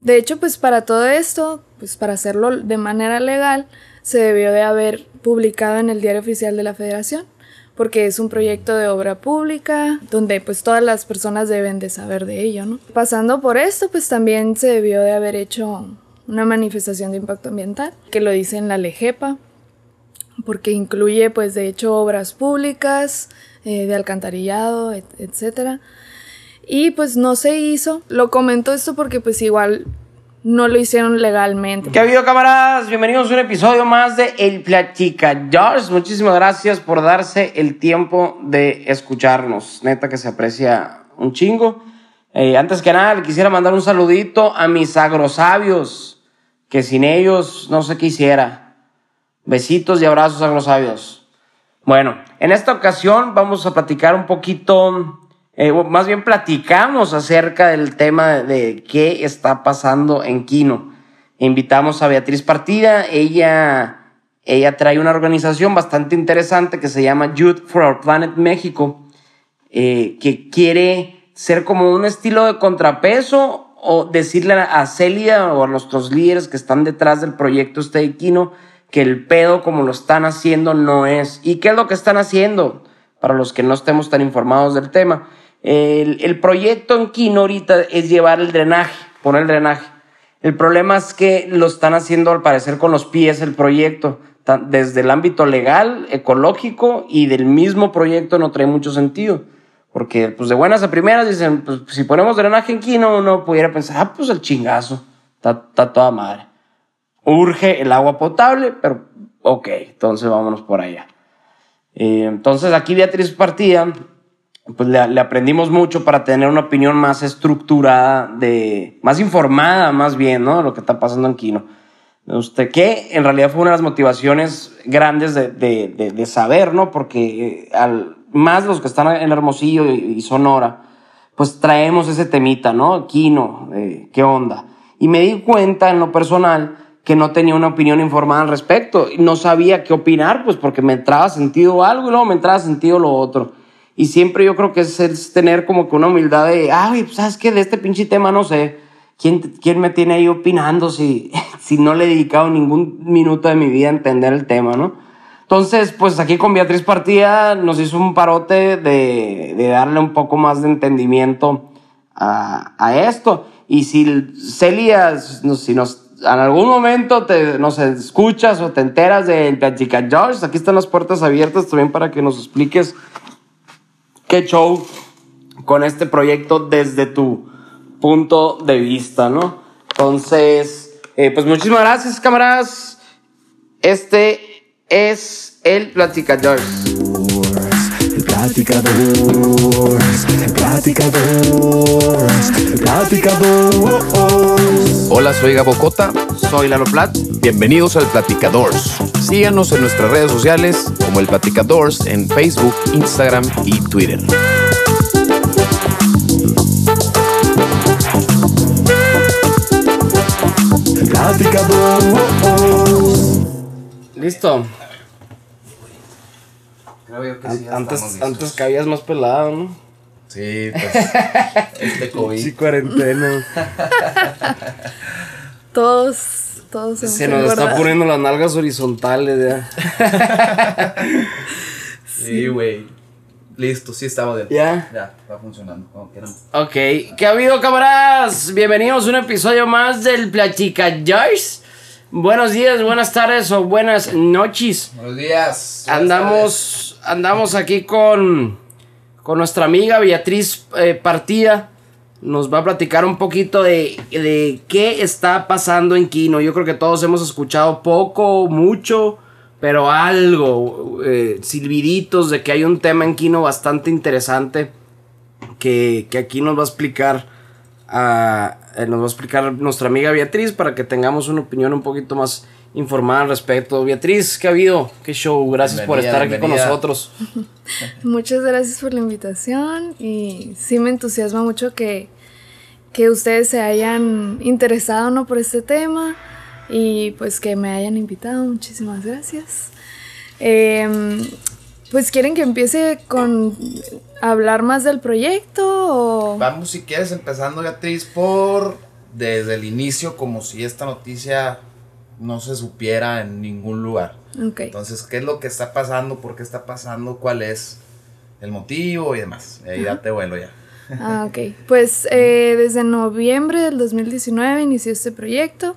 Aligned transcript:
De 0.00 0.16
hecho, 0.16 0.38
pues 0.38 0.58
para 0.58 0.82
todo 0.82 1.06
esto, 1.06 1.62
pues 1.78 1.96
para 1.96 2.12
hacerlo 2.12 2.56
de 2.56 2.76
manera 2.76 3.18
legal, 3.18 3.66
se 4.02 4.18
debió 4.18 4.52
de 4.52 4.62
haber 4.62 5.06
publicado 5.22 5.78
en 5.78 5.90
el 5.90 6.00
Diario 6.00 6.20
Oficial 6.20 6.56
de 6.56 6.62
la 6.62 6.74
Federación, 6.74 7.26
porque 7.74 8.06
es 8.06 8.18
un 8.18 8.28
proyecto 8.28 8.76
de 8.76 8.88
obra 8.88 9.20
pública 9.20 10.00
donde 10.10 10.40
pues 10.40 10.62
todas 10.62 10.82
las 10.82 11.04
personas 11.04 11.48
deben 11.48 11.78
de 11.78 11.90
saber 11.90 12.26
de 12.26 12.42
ello, 12.42 12.64
¿no? 12.64 12.78
Pasando 12.92 13.40
por 13.40 13.56
esto, 13.56 13.88
pues 13.90 14.08
también 14.08 14.56
se 14.56 14.68
debió 14.68 15.00
de 15.02 15.12
haber 15.12 15.36
hecho 15.36 15.96
una 16.28 16.44
manifestación 16.44 17.10
de 17.10 17.18
impacto 17.18 17.48
ambiental, 17.48 17.92
que 18.10 18.20
lo 18.20 18.30
dice 18.30 18.56
en 18.56 18.68
la 18.68 18.78
LEGEPA, 18.78 19.36
porque 20.44 20.70
incluye 20.70 21.30
pues 21.30 21.54
de 21.54 21.66
hecho 21.66 21.96
obras 21.96 22.34
públicas, 22.34 23.30
eh, 23.64 23.86
de 23.86 23.94
alcantarillado, 23.94 24.92
etcétera. 24.92 25.80
Y 26.70 26.90
pues 26.90 27.16
no 27.16 27.34
se 27.34 27.58
hizo. 27.58 28.02
Lo 28.08 28.30
comento 28.30 28.74
esto 28.74 28.94
porque 28.94 29.20
pues 29.20 29.40
igual 29.40 29.86
no 30.44 30.68
lo 30.68 30.78
hicieron 30.78 31.22
legalmente. 31.22 31.90
¿Qué 31.90 31.98
ha 31.98 32.02
habido, 32.02 32.26
camaradas? 32.26 32.88
Bienvenidos 32.88 33.30
a 33.30 33.34
un 33.34 33.40
episodio 33.40 33.86
más 33.86 34.18
de 34.18 34.34
El 34.36 34.62
Platica 34.62 35.48
George. 35.50 35.90
Muchísimas 35.90 36.34
gracias 36.34 36.78
por 36.78 37.00
darse 37.00 37.54
el 37.56 37.78
tiempo 37.78 38.38
de 38.42 38.84
escucharnos. 38.86 39.82
Neta 39.82 40.10
que 40.10 40.18
se 40.18 40.28
aprecia 40.28 41.04
un 41.16 41.32
chingo. 41.32 41.82
Eh, 42.34 42.58
antes 42.58 42.82
que 42.82 42.92
nada, 42.92 43.14
le 43.14 43.22
quisiera 43.22 43.48
mandar 43.48 43.72
un 43.72 43.80
saludito 43.80 44.54
a 44.54 44.68
mis 44.68 44.94
agrosabios, 44.98 46.22
que 46.68 46.82
sin 46.82 47.02
ellos 47.02 47.68
no 47.70 47.82
sé 47.82 47.96
qué 47.96 48.06
hiciera. 48.06 48.76
Besitos 49.46 50.02
y 50.02 50.04
abrazos 50.04 50.42
agrosabios. 50.42 51.26
Bueno, 51.86 52.18
en 52.40 52.52
esta 52.52 52.72
ocasión 52.72 53.34
vamos 53.34 53.64
a 53.64 53.72
platicar 53.72 54.14
un 54.14 54.26
poquito 54.26 55.27
eh, 55.60 55.72
más 55.72 56.06
bien 56.06 56.22
platicamos 56.22 57.12
acerca 57.14 57.66
del 57.66 57.96
tema 57.96 58.44
de 58.44 58.84
qué 58.88 59.24
está 59.24 59.64
pasando 59.64 60.22
en 60.22 60.46
Quino. 60.46 60.92
Invitamos 61.36 62.00
a 62.00 62.06
Beatriz 62.06 62.42
Partida, 62.42 63.04
ella, 63.04 64.12
ella 64.44 64.76
trae 64.76 65.00
una 65.00 65.10
organización 65.10 65.74
bastante 65.74 66.14
interesante 66.14 66.78
que 66.78 66.86
se 66.86 67.02
llama 67.02 67.34
Youth 67.34 67.66
for 67.66 67.82
Our 67.82 67.98
Planet 67.98 68.36
México, 68.36 69.08
eh, 69.70 70.16
que 70.20 70.48
quiere 70.48 71.28
ser 71.34 71.64
como 71.64 71.92
un 71.92 72.04
estilo 72.04 72.44
de 72.44 72.58
contrapeso 72.58 73.74
o 73.82 74.04
decirle 74.04 74.54
a 74.54 74.86
Celia 74.86 75.52
o 75.52 75.64
a 75.64 75.66
nuestros 75.66 76.12
líderes 76.12 76.46
que 76.46 76.56
están 76.56 76.84
detrás 76.84 77.20
del 77.20 77.34
proyecto 77.34 77.80
este 77.80 77.98
de 77.98 78.16
Quino 78.16 78.52
que 78.92 79.02
el 79.02 79.26
pedo 79.26 79.64
como 79.64 79.82
lo 79.82 79.90
están 79.90 80.24
haciendo 80.24 80.74
no 80.74 81.06
es. 81.06 81.40
¿Y 81.42 81.56
qué 81.56 81.70
es 81.70 81.74
lo 81.74 81.88
que 81.88 81.94
están 81.94 82.16
haciendo? 82.16 82.84
Para 83.18 83.34
los 83.34 83.52
que 83.52 83.64
no 83.64 83.74
estemos 83.74 84.08
tan 84.08 84.20
informados 84.20 84.74
del 84.74 84.90
tema 84.92 85.26
el, 85.62 86.38
proyecto 86.40 86.96
en 86.96 87.10
Kino 87.10 87.40
ahorita 87.42 87.82
es 87.82 88.08
llevar 88.08 88.40
el 88.40 88.52
drenaje, 88.52 88.94
poner 89.22 89.42
el 89.42 89.48
drenaje. 89.48 89.86
El 90.40 90.56
problema 90.56 90.96
es 90.96 91.14
que 91.14 91.48
lo 91.50 91.66
están 91.66 91.94
haciendo 91.94 92.30
al 92.30 92.42
parecer 92.42 92.78
con 92.78 92.92
los 92.92 93.04
pies 93.04 93.40
el 93.42 93.54
proyecto, 93.54 94.20
desde 94.68 95.00
el 95.00 95.10
ámbito 95.10 95.46
legal, 95.46 96.06
ecológico 96.10 97.06
y 97.08 97.26
del 97.26 97.44
mismo 97.44 97.92
proyecto 97.92 98.38
no 98.38 98.50
trae 98.50 98.66
mucho 98.66 98.92
sentido. 98.92 99.42
Porque 99.92 100.28
pues 100.28 100.48
de 100.48 100.54
buenas 100.54 100.82
a 100.82 100.90
primeras 100.90 101.28
dicen, 101.28 101.62
pues 101.62 101.82
si 101.88 102.04
ponemos 102.04 102.36
drenaje 102.36 102.72
en 102.72 102.80
Kino 102.80 103.18
uno 103.18 103.44
pudiera 103.44 103.72
pensar, 103.72 103.96
ah, 103.98 104.12
pues 104.16 104.28
el 104.28 104.40
chingazo, 104.40 105.04
está, 105.34 105.92
toda 105.92 106.10
madre. 106.10 106.46
Urge 107.24 107.82
el 107.82 107.90
agua 107.92 108.16
potable, 108.16 108.72
pero 108.80 109.06
ok, 109.42 109.68
entonces 109.68 110.28
vámonos 110.28 110.62
por 110.62 110.80
allá. 110.80 111.08
Eh, 111.94 112.24
entonces 112.24 112.72
aquí 112.72 112.94
Beatriz 112.94 113.32
Partida 113.32 113.92
pues 114.76 114.88
le, 114.88 115.20
aprendimos 115.20 115.70
mucho 115.70 116.04
para 116.04 116.24
tener 116.24 116.48
una 116.48 116.60
opinión 116.60 116.96
más 116.96 117.22
estructurada, 117.22 118.26
de, 118.38 118.98
más 119.02 119.20
informada 119.20 119.92
más 119.92 120.16
bien, 120.16 120.44
¿no? 120.44 120.58
De 120.58 120.62
lo 120.62 120.74
que 120.74 120.80
está 120.80 121.00
pasando 121.00 121.28
en 121.28 121.34
Quino. 121.34 121.64
Usted, 122.26 122.70
que 122.70 123.08
en 123.12 123.24
realidad 123.24 123.50
fue 123.50 123.62
una 123.62 123.70
de 123.70 123.76
las 123.76 123.82
motivaciones 123.82 124.78
grandes 124.84 125.34
de, 125.34 125.48
de, 125.48 126.12
de, 126.12 126.26
saber, 126.26 126.74
¿no? 126.74 126.90
Porque 126.90 127.68
eh, 127.70 127.70
al, 127.74 128.16
más 128.32 128.66
los 128.66 128.82
que 128.82 128.88
están 128.88 129.16
en 129.16 129.32
Hermosillo 129.32 129.86
y, 129.86 130.20
Sonora, 130.20 130.82
pues 131.34 131.60
traemos 131.60 132.06
ese 132.08 132.26
temita, 132.26 132.74
¿no? 132.74 133.06
Quino, 133.06 133.70
eh, 133.74 134.10
¿qué 134.12 134.22
onda? 134.22 134.66
Y 134.98 135.08
me 135.08 135.20
di 135.20 135.40
cuenta 135.40 135.88
en 135.88 136.00
lo 136.00 136.12
personal 136.12 136.76
que 137.02 137.16
no 137.16 137.30
tenía 137.30 137.54
una 137.54 137.68
opinión 137.68 138.00
informada 138.00 138.42
al 138.42 138.48
respecto. 138.48 139.06
No 139.18 139.34
sabía 139.34 139.82
qué 139.82 139.94
opinar, 139.94 140.44
pues 140.44 140.56
porque 140.56 140.82
me 140.82 140.92
entraba 140.92 141.30
sentido 141.30 141.82
algo 141.82 142.08
y 142.08 142.10
luego 142.10 142.26
me 142.26 142.34
entraba 142.34 142.58
sentido 142.58 142.98
lo 142.98 143.12
otro. 143.12 143.52
Y 143.98 144.06
siempre 144.06 144.44
yo 144.44 144.54
creo 144.54 144.72
que 144.72 144.82
es, 144.82 145.32
tener 145.32 145.66
como 145.66 145.88
que 145.88 145.96
una 145.96 146.06
humildad 146.06 146.46
de, 146.46 146.70
ay, 146.70 147.02
pues, 147.02 147.16
¿sabes 147.16 147.36
qué? 147.36 147.50
De 147.50 147.60
este 147.60 147.78
pinche 147.78 148.06
tema 148.06 148.30
no 148.30 148.44
sé. 148.44 148.78
¿Quién, 149.18 149.40
quién 149.60 149.80
me 149.80 149.90
tiene 149.90 150.14
ahí 150.14 150.28
opinando 150.28 150.88
si, 150.88 151.32
si 151.58 151.78
no 151.78 151.94
le 151.94 152.04
he 152.04 152.06
dedicado 152.06 152.48
ningún 152.48 153.00
minuto 153.00 153.48
de 153.48 153.56
mi 153.56 153.66
vida 153.66 153.88
a 153.88 153.90
entender 153.90 154.32
el 154.32 154.46
tema, 154.46 154.76
no? 154.76 154.92
Entonces, 155.42 155.90
pues 155.90 156.20
aquí 156.20 156.38
con 156.38 156.54
Beatriz 156.54 156.82
Partida 156.82 157.56
nos 157.56 157.80
hizo 157.80 157.96
un 157.96 158.14
parote 158.14 158.76
de, 158.76 159.54
de 159.56 159.66
darle 159.66 159.98
un 159.98 160.12
poco 160.12 160.36
más 160.36 160.62
de 160.62 160.68
entendimiento 160.68 161.64
a, 162.14 162.74
a 162.78 163.00
esto. 163.00 163.48
Y 163.66 163.82
si 163.82 164.32
Celia, 164.36 165.18
si 165.18 165.74
nos 165.74 166.08
en 166.20 166.26
algún 166.26 166.68
momento 166.68 167.26
te, 167.26 167.58
nos 167.58 167.78
escuchas 167.78 168.60
o 168.60 168.72
te 168.72 168.80
enteras 168.80 169.26
del 169.26 169.58
Platica 169.58 170.06
George, 170.08 170.44
aquí 170.44 170.56
están 170.56 170.74
las 170.74 170.86
puertas 170.86 171.22
abiertas 171.22 171.66
también 171.68 171.92
para 171.92 172.10
que 172.10 172.22
nos 172.22 172.38
expliques 172.38 172.94
qué 174.28 174.44
show 174.46 174.86
con 175.64 175.82
este 175.82 176.06
proyecto 176.06 176.60
desde 176.60 177.06
tu 177.06 177.50
punto 178.00 178.58
de 178.58 178.78
vista, 178.78 179.28
¿no? 179.28 179.62
Entonces, 179.90 181.00
eh, 181.16 181.30
pues 181.32 181.46
muchísimas 181.46 181.80
gracias, 181.80 182.20
camaradas. 182.20 183.00
Este 183.82 184.74
es 184.88 185.60
el 185.64 185.90
Platicadores. 185.90 187.17
Platicadores, 188.38 190.22
Platicadores, 190.54 192.46
Platicadores. 192.80 195.08
Hola, 195.10 195.34
soy 195.34 195.54
Gabo 195.54 195.74
Cota. 195.74 196.12
Soy 196.48 196.68
Lalo 196.68 196.84
Plat. 196.84 197.18
Bienvenidos 197.42 197.96
al 197.96 198.06
Platicadores. 198.06 198.94
Síganos 199.20 199.72
en 199.72 199.80
nuestras 199.80 200.12
redes 200.12 200.30
sociales 200.30 200.84
como 201.04 201.18
el 201.18 201.26
Platicadores 201.26 202.06
en 202.06 202.28
Facebook, 202.28 202.72
Instagram 202.94 203.42
y 203.64 203.80
Twitter. 203.80 204.20
Listo. 214.14 214.64
Antes, 217.70 218.22
antes 218.22 218.52
caías 218.52 218.86
más 218.86 219.00
pelado, 219.00 219.50
¿no? 219.50 219.76
Sí, 220.28 220.70
pues. 220.72 220.94
este 221.80 222.10
COVID. 222.10 222.38
Sí, 222.38 222.52
cuarentena. 222.52 223.46
Todos 225.72 226.44
todos 226.70 226.98
se 226.98 227.28
nos 227.28 227.50
está 227.50 227.76
poniendo 227.76 228.04
las 228.04 228.18
nalgas 228.18 228.54
horizontales 228.54 229.38
ya. 229.38 229.70
sí, 232.06 232.46
güey. 232.48 232.86
Listo, 233.56 233.94
sí 233.94 234.04
estamos 234.04 234.36
bien. 234.36 234.48
¿Ya? 234.50 234.90
Ya, 234.92 235.14
va 235.30 235.38
funcionando 235.38 235.88
como 235.90 236.12
Ok, 236.52 236.72
¿qué 237.16 237.26
ha 237.26 237.30
habido, 237.30 237.58
camaradas? 237.62 238.52
Bienvenidos 238.52 239.06
a 239.06 239.08
un 239.08 239.16
episodio 239.16 239.66
más 239.66 240.04
del 240.04 240.30
Platica 240.30 240.90
Joyce. 240.90 241.62
Buenos 242.10 242.52
días, 242.52 242.82
buenas 242.82 243.12
tardes 243.12 243.52
o 243.52 243.64
buenas 243.64 244.14
noches. 244.14 244.92
Buenos 244.96 245.16
días. 245.16 245.86
andamos, 245.88 246.98
andamos 247.04 247.54
aquí 247.54 247.82
con, 247.82 248.58
con 249.22 249.36
nuestra 249.36 249.66
amiga 249.66 249.98
Beatriz 249.98 250.66
eh, 250.78 250.94
Partida 250.94 251.68
nos 252.22 252.52
va 252.52 252.58
a 252.60 252.64
platicar 252.64 253.04
un 253.04 253.18
poquito 253.18 253.62
de, 253.62 254.00
de, 254.10 254.60
qué 254.68 255.02
está 255.02 255.46
pasando 255.46 255.96
en 255.96 256.08
Kino. 256.08 256.40
Yo 256.40 256.54
creo 256.54 256.64
que 256.64 256.72
todos 256.72 257.02
hemos 257.02 257.22
escuchado 257.22 257.82
poco, 257.82 258.48
mucho, 258.48 259.18
pero 259.60 259.90
algo, 259.90 261.00
eh, 261.04 261.38
silbiditos 261.42 262.30
de 262.30 262.42
que 262.42 262.52
hay 262.52 262.64
un 262.64 262.80
tema 262.80 263.04
en 263.04 263.16
Kino 263.16 263.42
bastante 263.42 263.90
interesante 263.90 264.70
que, 265.58 266.06
que 266.10 266.16
aquí 266.16 266.40
nos 266.40 266.56
va 266.56 266.62
a 266.62 266.64
explicar. 266.64 267.26
Eh, 268.78 268.86
nos 268.86 269.00
va 269.00 269.04
a 269.04 269.06
explicar 269.06 269.52
nuestra 269.54 269.88
amiga 269.88 270.12
Beatriz 270.12 270.52
para 270.52 270.76
que 270.76 270.84
tengamos 270.84 271.26
una 271.26 271.40
opinión 271.40 271.72
un 271.72 271.82
poquito 271.82 272.14
más 272.14 272.46
informada 272.74 273.22
al 273.22 273.28
respecto. 273.28 273.84
Beatriz, 273.84 274.38
¿qué 274.38 274.46
ha 274.46 274.50
habido? 274.50 274.92
¿Qué 275.02 275.12
show? 275.14 275.50
Gracias 275.50 275.80
por 275.80 275.98
estar 275.98 276.22
aquí 276.22 276.38
con 276.38 276.50
nosotros. 276.50 277.10
Muchas 278.04 278.42
gracias 278.44 278.80
por 278.80 278.94
la 278.94 279.00
invitación 279.00 279.96
y 279.98 280.52
sí 280.56 280.78
me 280.78 280.90
entusiasma 280.90 281.42
mucho 281.42 281.74
que, 281.74 282.08
que 282.92 283.10
ustedes 283.10 283.48
se 283.48 283.60
hayan 283.60 284.38
interesado 284.42 285.10
¿no? 285.10 285.26
por 285.26 285.38
este 285.38 285.60
tema 285.60 286.14
y 286.68 287.16
pues 287.18 287.40
que 287.40 287.56
me 287.56 287.70
hayan 287.70 287.96
invitado. 287.96 288.44
Muchísimas 288.44 289.04
gracias. 289.04 289.70
Em, 290.38 291.26
pues 291.90 292.10
quieren 292.10 292.34
que 292.34 292.42
empiece 292.42 292.98
con 293.08 293.56
hablar 294.20 294.62
más 294.62 294.84
del 294.84 295.00
proyecto 295.00 296.36
Vamos 296.38 296.70
si 296.70 296.82
quieres 296.82 297.12
empezando 297.12 297.62
Beatriz 297.62 298.04
por 298.04 298.76
desde 299.14 299.54
el 299.54 299.64
inicio 299.64 300.16
como 300.16 300.42
si 300.42 300.64
esta 300.64 300.84
noticia 300.84 301.60
no 302.20 302.40
se 302.40 302.56
supiera 302.56 303.22
en 303.22 303.40
ningún 303.40 303.82
lugar. 303.82 304.16
Ok. 304.34 304.60
Entonces, 304.60 305.02
¿qué 305.02 305.18
es 305.18 305.24
lo 305.24 305.40
que 305.40 305.46
está 305.46 305.72
pasando? 305.72 306.20
¿Por 306.20 306.36
qué 306.36 306.42
está 306.42 306.66
pasando? 306.66 307.16
¿Cuál 307.18 307.42
es 307.42 307.78
el 308.40 308.50
motivo 308.50 309.14
y 309.14 309.20
demás? 309.20 309.60
Y 309.64 309.70
ahí 309.70 309.82
date 309.82 310.10
vuelo 310.10 310.36
ya. 310.36 310.50
Ah, 310.90 311.26
ok. 311.28 311.54
Pues 311.66 312.08
eh, 312.10 312.54
desde 312.58 312.84
noviembre 312.84 313.60
del 313.60 313.78
2019 313.78 314.62
inició 314.62 314.92
este 314.92 315.12
proyecto, 315.12 315.76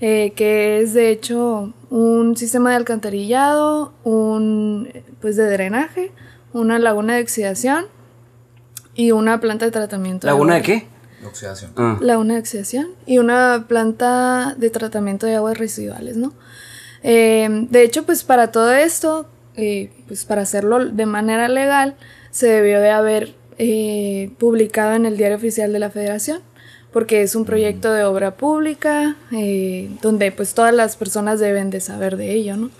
eh, 0.00 0.32
que 0.36 0.80
es 0.80 0.94
de 0.94 1.10
hecho 1.10 1.72
un 1.94 2.36
sistema 2.36 2.70
de 2.70 2.76
alcantarillado, 2.76 3.92
un 4.02 4.88
pues 5.20 5.36
de 5.36 5.48
drenaje, 5.48 6.10
una 6.52 6.80
laguna 6.80 7.14
de 7.14 7.22
oxidación 7.22 7.86
y 8.96 9.12
una 9.12 9.38
planta 9.38 9.64
de 9.64 9.70
tratamiento. 9.70 10.26
¿Laguna 10.26 10.54
de 10.54 10.58
agua. 10.58 10.66
qué? 10.66 10.86
Oxidación. 11.24 11.70
Ah. 11.76 11.96
Laguna 12.00 12.34
de 12.34 12.40
oxidación 12.40 12.88
y 13.06 13.18
una 13.18 13.66
planta 13.68 14.56
de 14.58 14.70
tratamiento 14.70 15.26
de 15.26 15.36
aguas 15.36 15.56
residuales, 15.56 16.16
¿no? 16.16 16.32
Eh, 17.04 17.68
de 17.70 17.82
hecho, 17.84 18.04
pues 18.04 18.24
para 18.24 18.50
todo 18.50 18.72
esto, 18.72 19.28
eh, 19.54 19.92
pues 20.08 20.24
para 20.24 20.42
hacerlo 20.42 20.84
de 20.84 21.06
manera 21.06 21.48
legal, 21.48 21.94
se 22.32 22.48
debió 22.48 22.80
de 22.80 22.90
haber 22.90 23.36
eh, 23.58 24.32
publicado 24.38 24.94
en 24.94 25.06
el 25.06 25.16
Diario 25.16 25.36
Oficial 25.36 25.72
de 25.72 25.78
la 25.78 25.90
Federación, 25.90 26.40
porque 26.94 27.22
es 27.22 27.34
un 27.34 27.44
proyecto 27.44 27.92
de 27.92 28.04
obra 28.04 28.36
pública 28.36 29.16
eh, 29.32 29.90
donde 30.00 30.30
pues 30.30 30.54
todas 30.54 30.72
las 30.72 30.96
personas 30.96 31.40
deben 31.40 31.68
de 31.70 31.80
saber 31.80 32.16
de 32.16 32.32
ello, 32.32 32.56
¿no? 32.56 32.70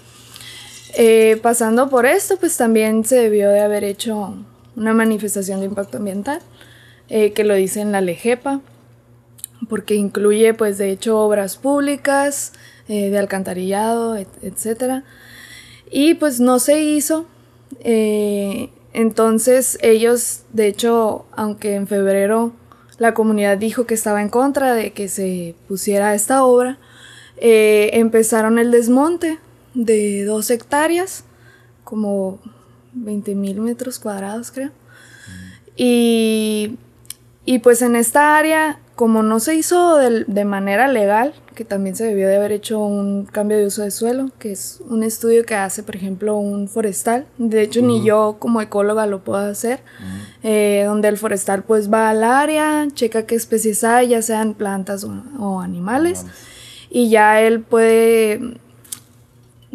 Eh, 0.96 1.37
pasando 1.43 1.90
por 1.90 2.06
esto, 2.06 2.37
pues 2.38 2.56
también 2.56 3.05
se 3.05 3.16
debió 3.16 3.50
de 3.50 3.58
haber 3.61 3.82
hecho 3.82 4.37
una 4.76 4.94
manifestación 4.94 5.58
de 5.58 5.66
impacto 5.66 5.96
ambiental, 5.99 6.40
eh, 7.08 7.32
que 7.32 7.43
lo 7.43 7.55
dice 7.55 7.81
en 7.81 7.90
la 7.90 8.00
LEGEPA, 8.00 8.61
porque 9.69 9.96
incluye 9.96 10.55
pues 10.55 10.78
de 10.78 10.90
hecho 10.93 11.19
obras 11.19 11.56
públicas, 11.56 12.52
eh, 12.87 13.11
de 13.11 13.19
alcantarillado, 13.19 14.14
et- 14.14 14.28
etcétera. 14.43 15.02
Y 15.90 16.14
pues 16.14 16.38
no 16.38 16.61
se 16.61 16.81
hizo. 16.82 17.26
entonces 18.93 19.76
ellos, 19.82 20.43
de 20.52 20.69
hecho, 20.69 21.25
aunque 21.32 21.75
en 21.75 21.88
febrero 21.88 22.52
la 22.99 23.14
comunidad 23.14 23.58
dijo 23.58 23.87
que 23.87 23.94
estaba 23.94 24.23
en 24.23 24.29
contra 24.29 24.75
de 24.75 24.93
que 24.93 25.08
se 25.08 25.55
pusiera 25.69 26.14
esta 26.14 26.44
obra, 26.44 26.79
eh, 27.37 27.91
empezaron 27.94 28.58
el 28.58 28.70
desmonte 28.70 29.38
de 29.75 30.25
dos 30.25 30.50
hectáreas, 30.50 31.25
como 31.82 32.38
20 32.93 33.35
mil 33.35 33.61
metros 33.61 33.99
cuadrados 33.99 34.50
creo. 34.52 34.70
Y, 35.76 36.76
y 37.44 37.58
pues 37.58 37.82
en 37.82 37.96
esta 37.96 38.37
área, 38.37 38.79
como 38.94 39.23
no 39.23 39.40
se 39.40 39.55
hizo 39.56 39.97
del- 39.97 40.25
de, 40.29 40.44
manera 40.44 40.87
legal, 40.88 41.35
que 41.55 41.64
también 41.64 41.97
se 41.97 42.05
debió 42.05 42.29
de 42.29 42.37
haber 42.37 42.52
hecho 42.52 42.79
un 42.81 43.26
cambio 43.26 43.58
de 43.58 43.67
uso 43.67 43.82
de 43.82 43.90
suelo, 43.90 44.31
que 44.38 44.52
es 44.52 44.81
un 44.88 45.02
estudio 45.02 45.44
que 45.44 45.55
hace, 45.56 45.82
por 45.82 45.97
ejemplo, 45.97 46.37
un 46.37 46.69
forestal. 46.69 47.26
De 47.38 47.62
hecho, 47.62 47.81
ni 47.82 48.05
yo 48.05 48.37
como 48.38 48.61
ecóloga 48.61 49.06
lo 49.06 49.25
puedo 49.25 49.40
hacer, 49.40 49.81
eh, 50.44 50.85
donde 50.87 51.08
el 51.08 51.19
forestal 51.19 51.64
pues 51.64 51.93
va 51.93 52.11
al 52.11 52.23
área, 52.23 52.87
checa 52.93 53.26
qué 53.26 53.35
especies 53.35 53.82
hay, 53.82 54.08
ya 54.08 54.23
sean 54.23 54.55
plantas 54.55 55.02
o, 55.02 55.12
o 55.41 55.61
animales, 55.61 56.25
y 56.91 57.08
ya 57.11 57.41
él 57.41 57.61
puede 57.61 58.58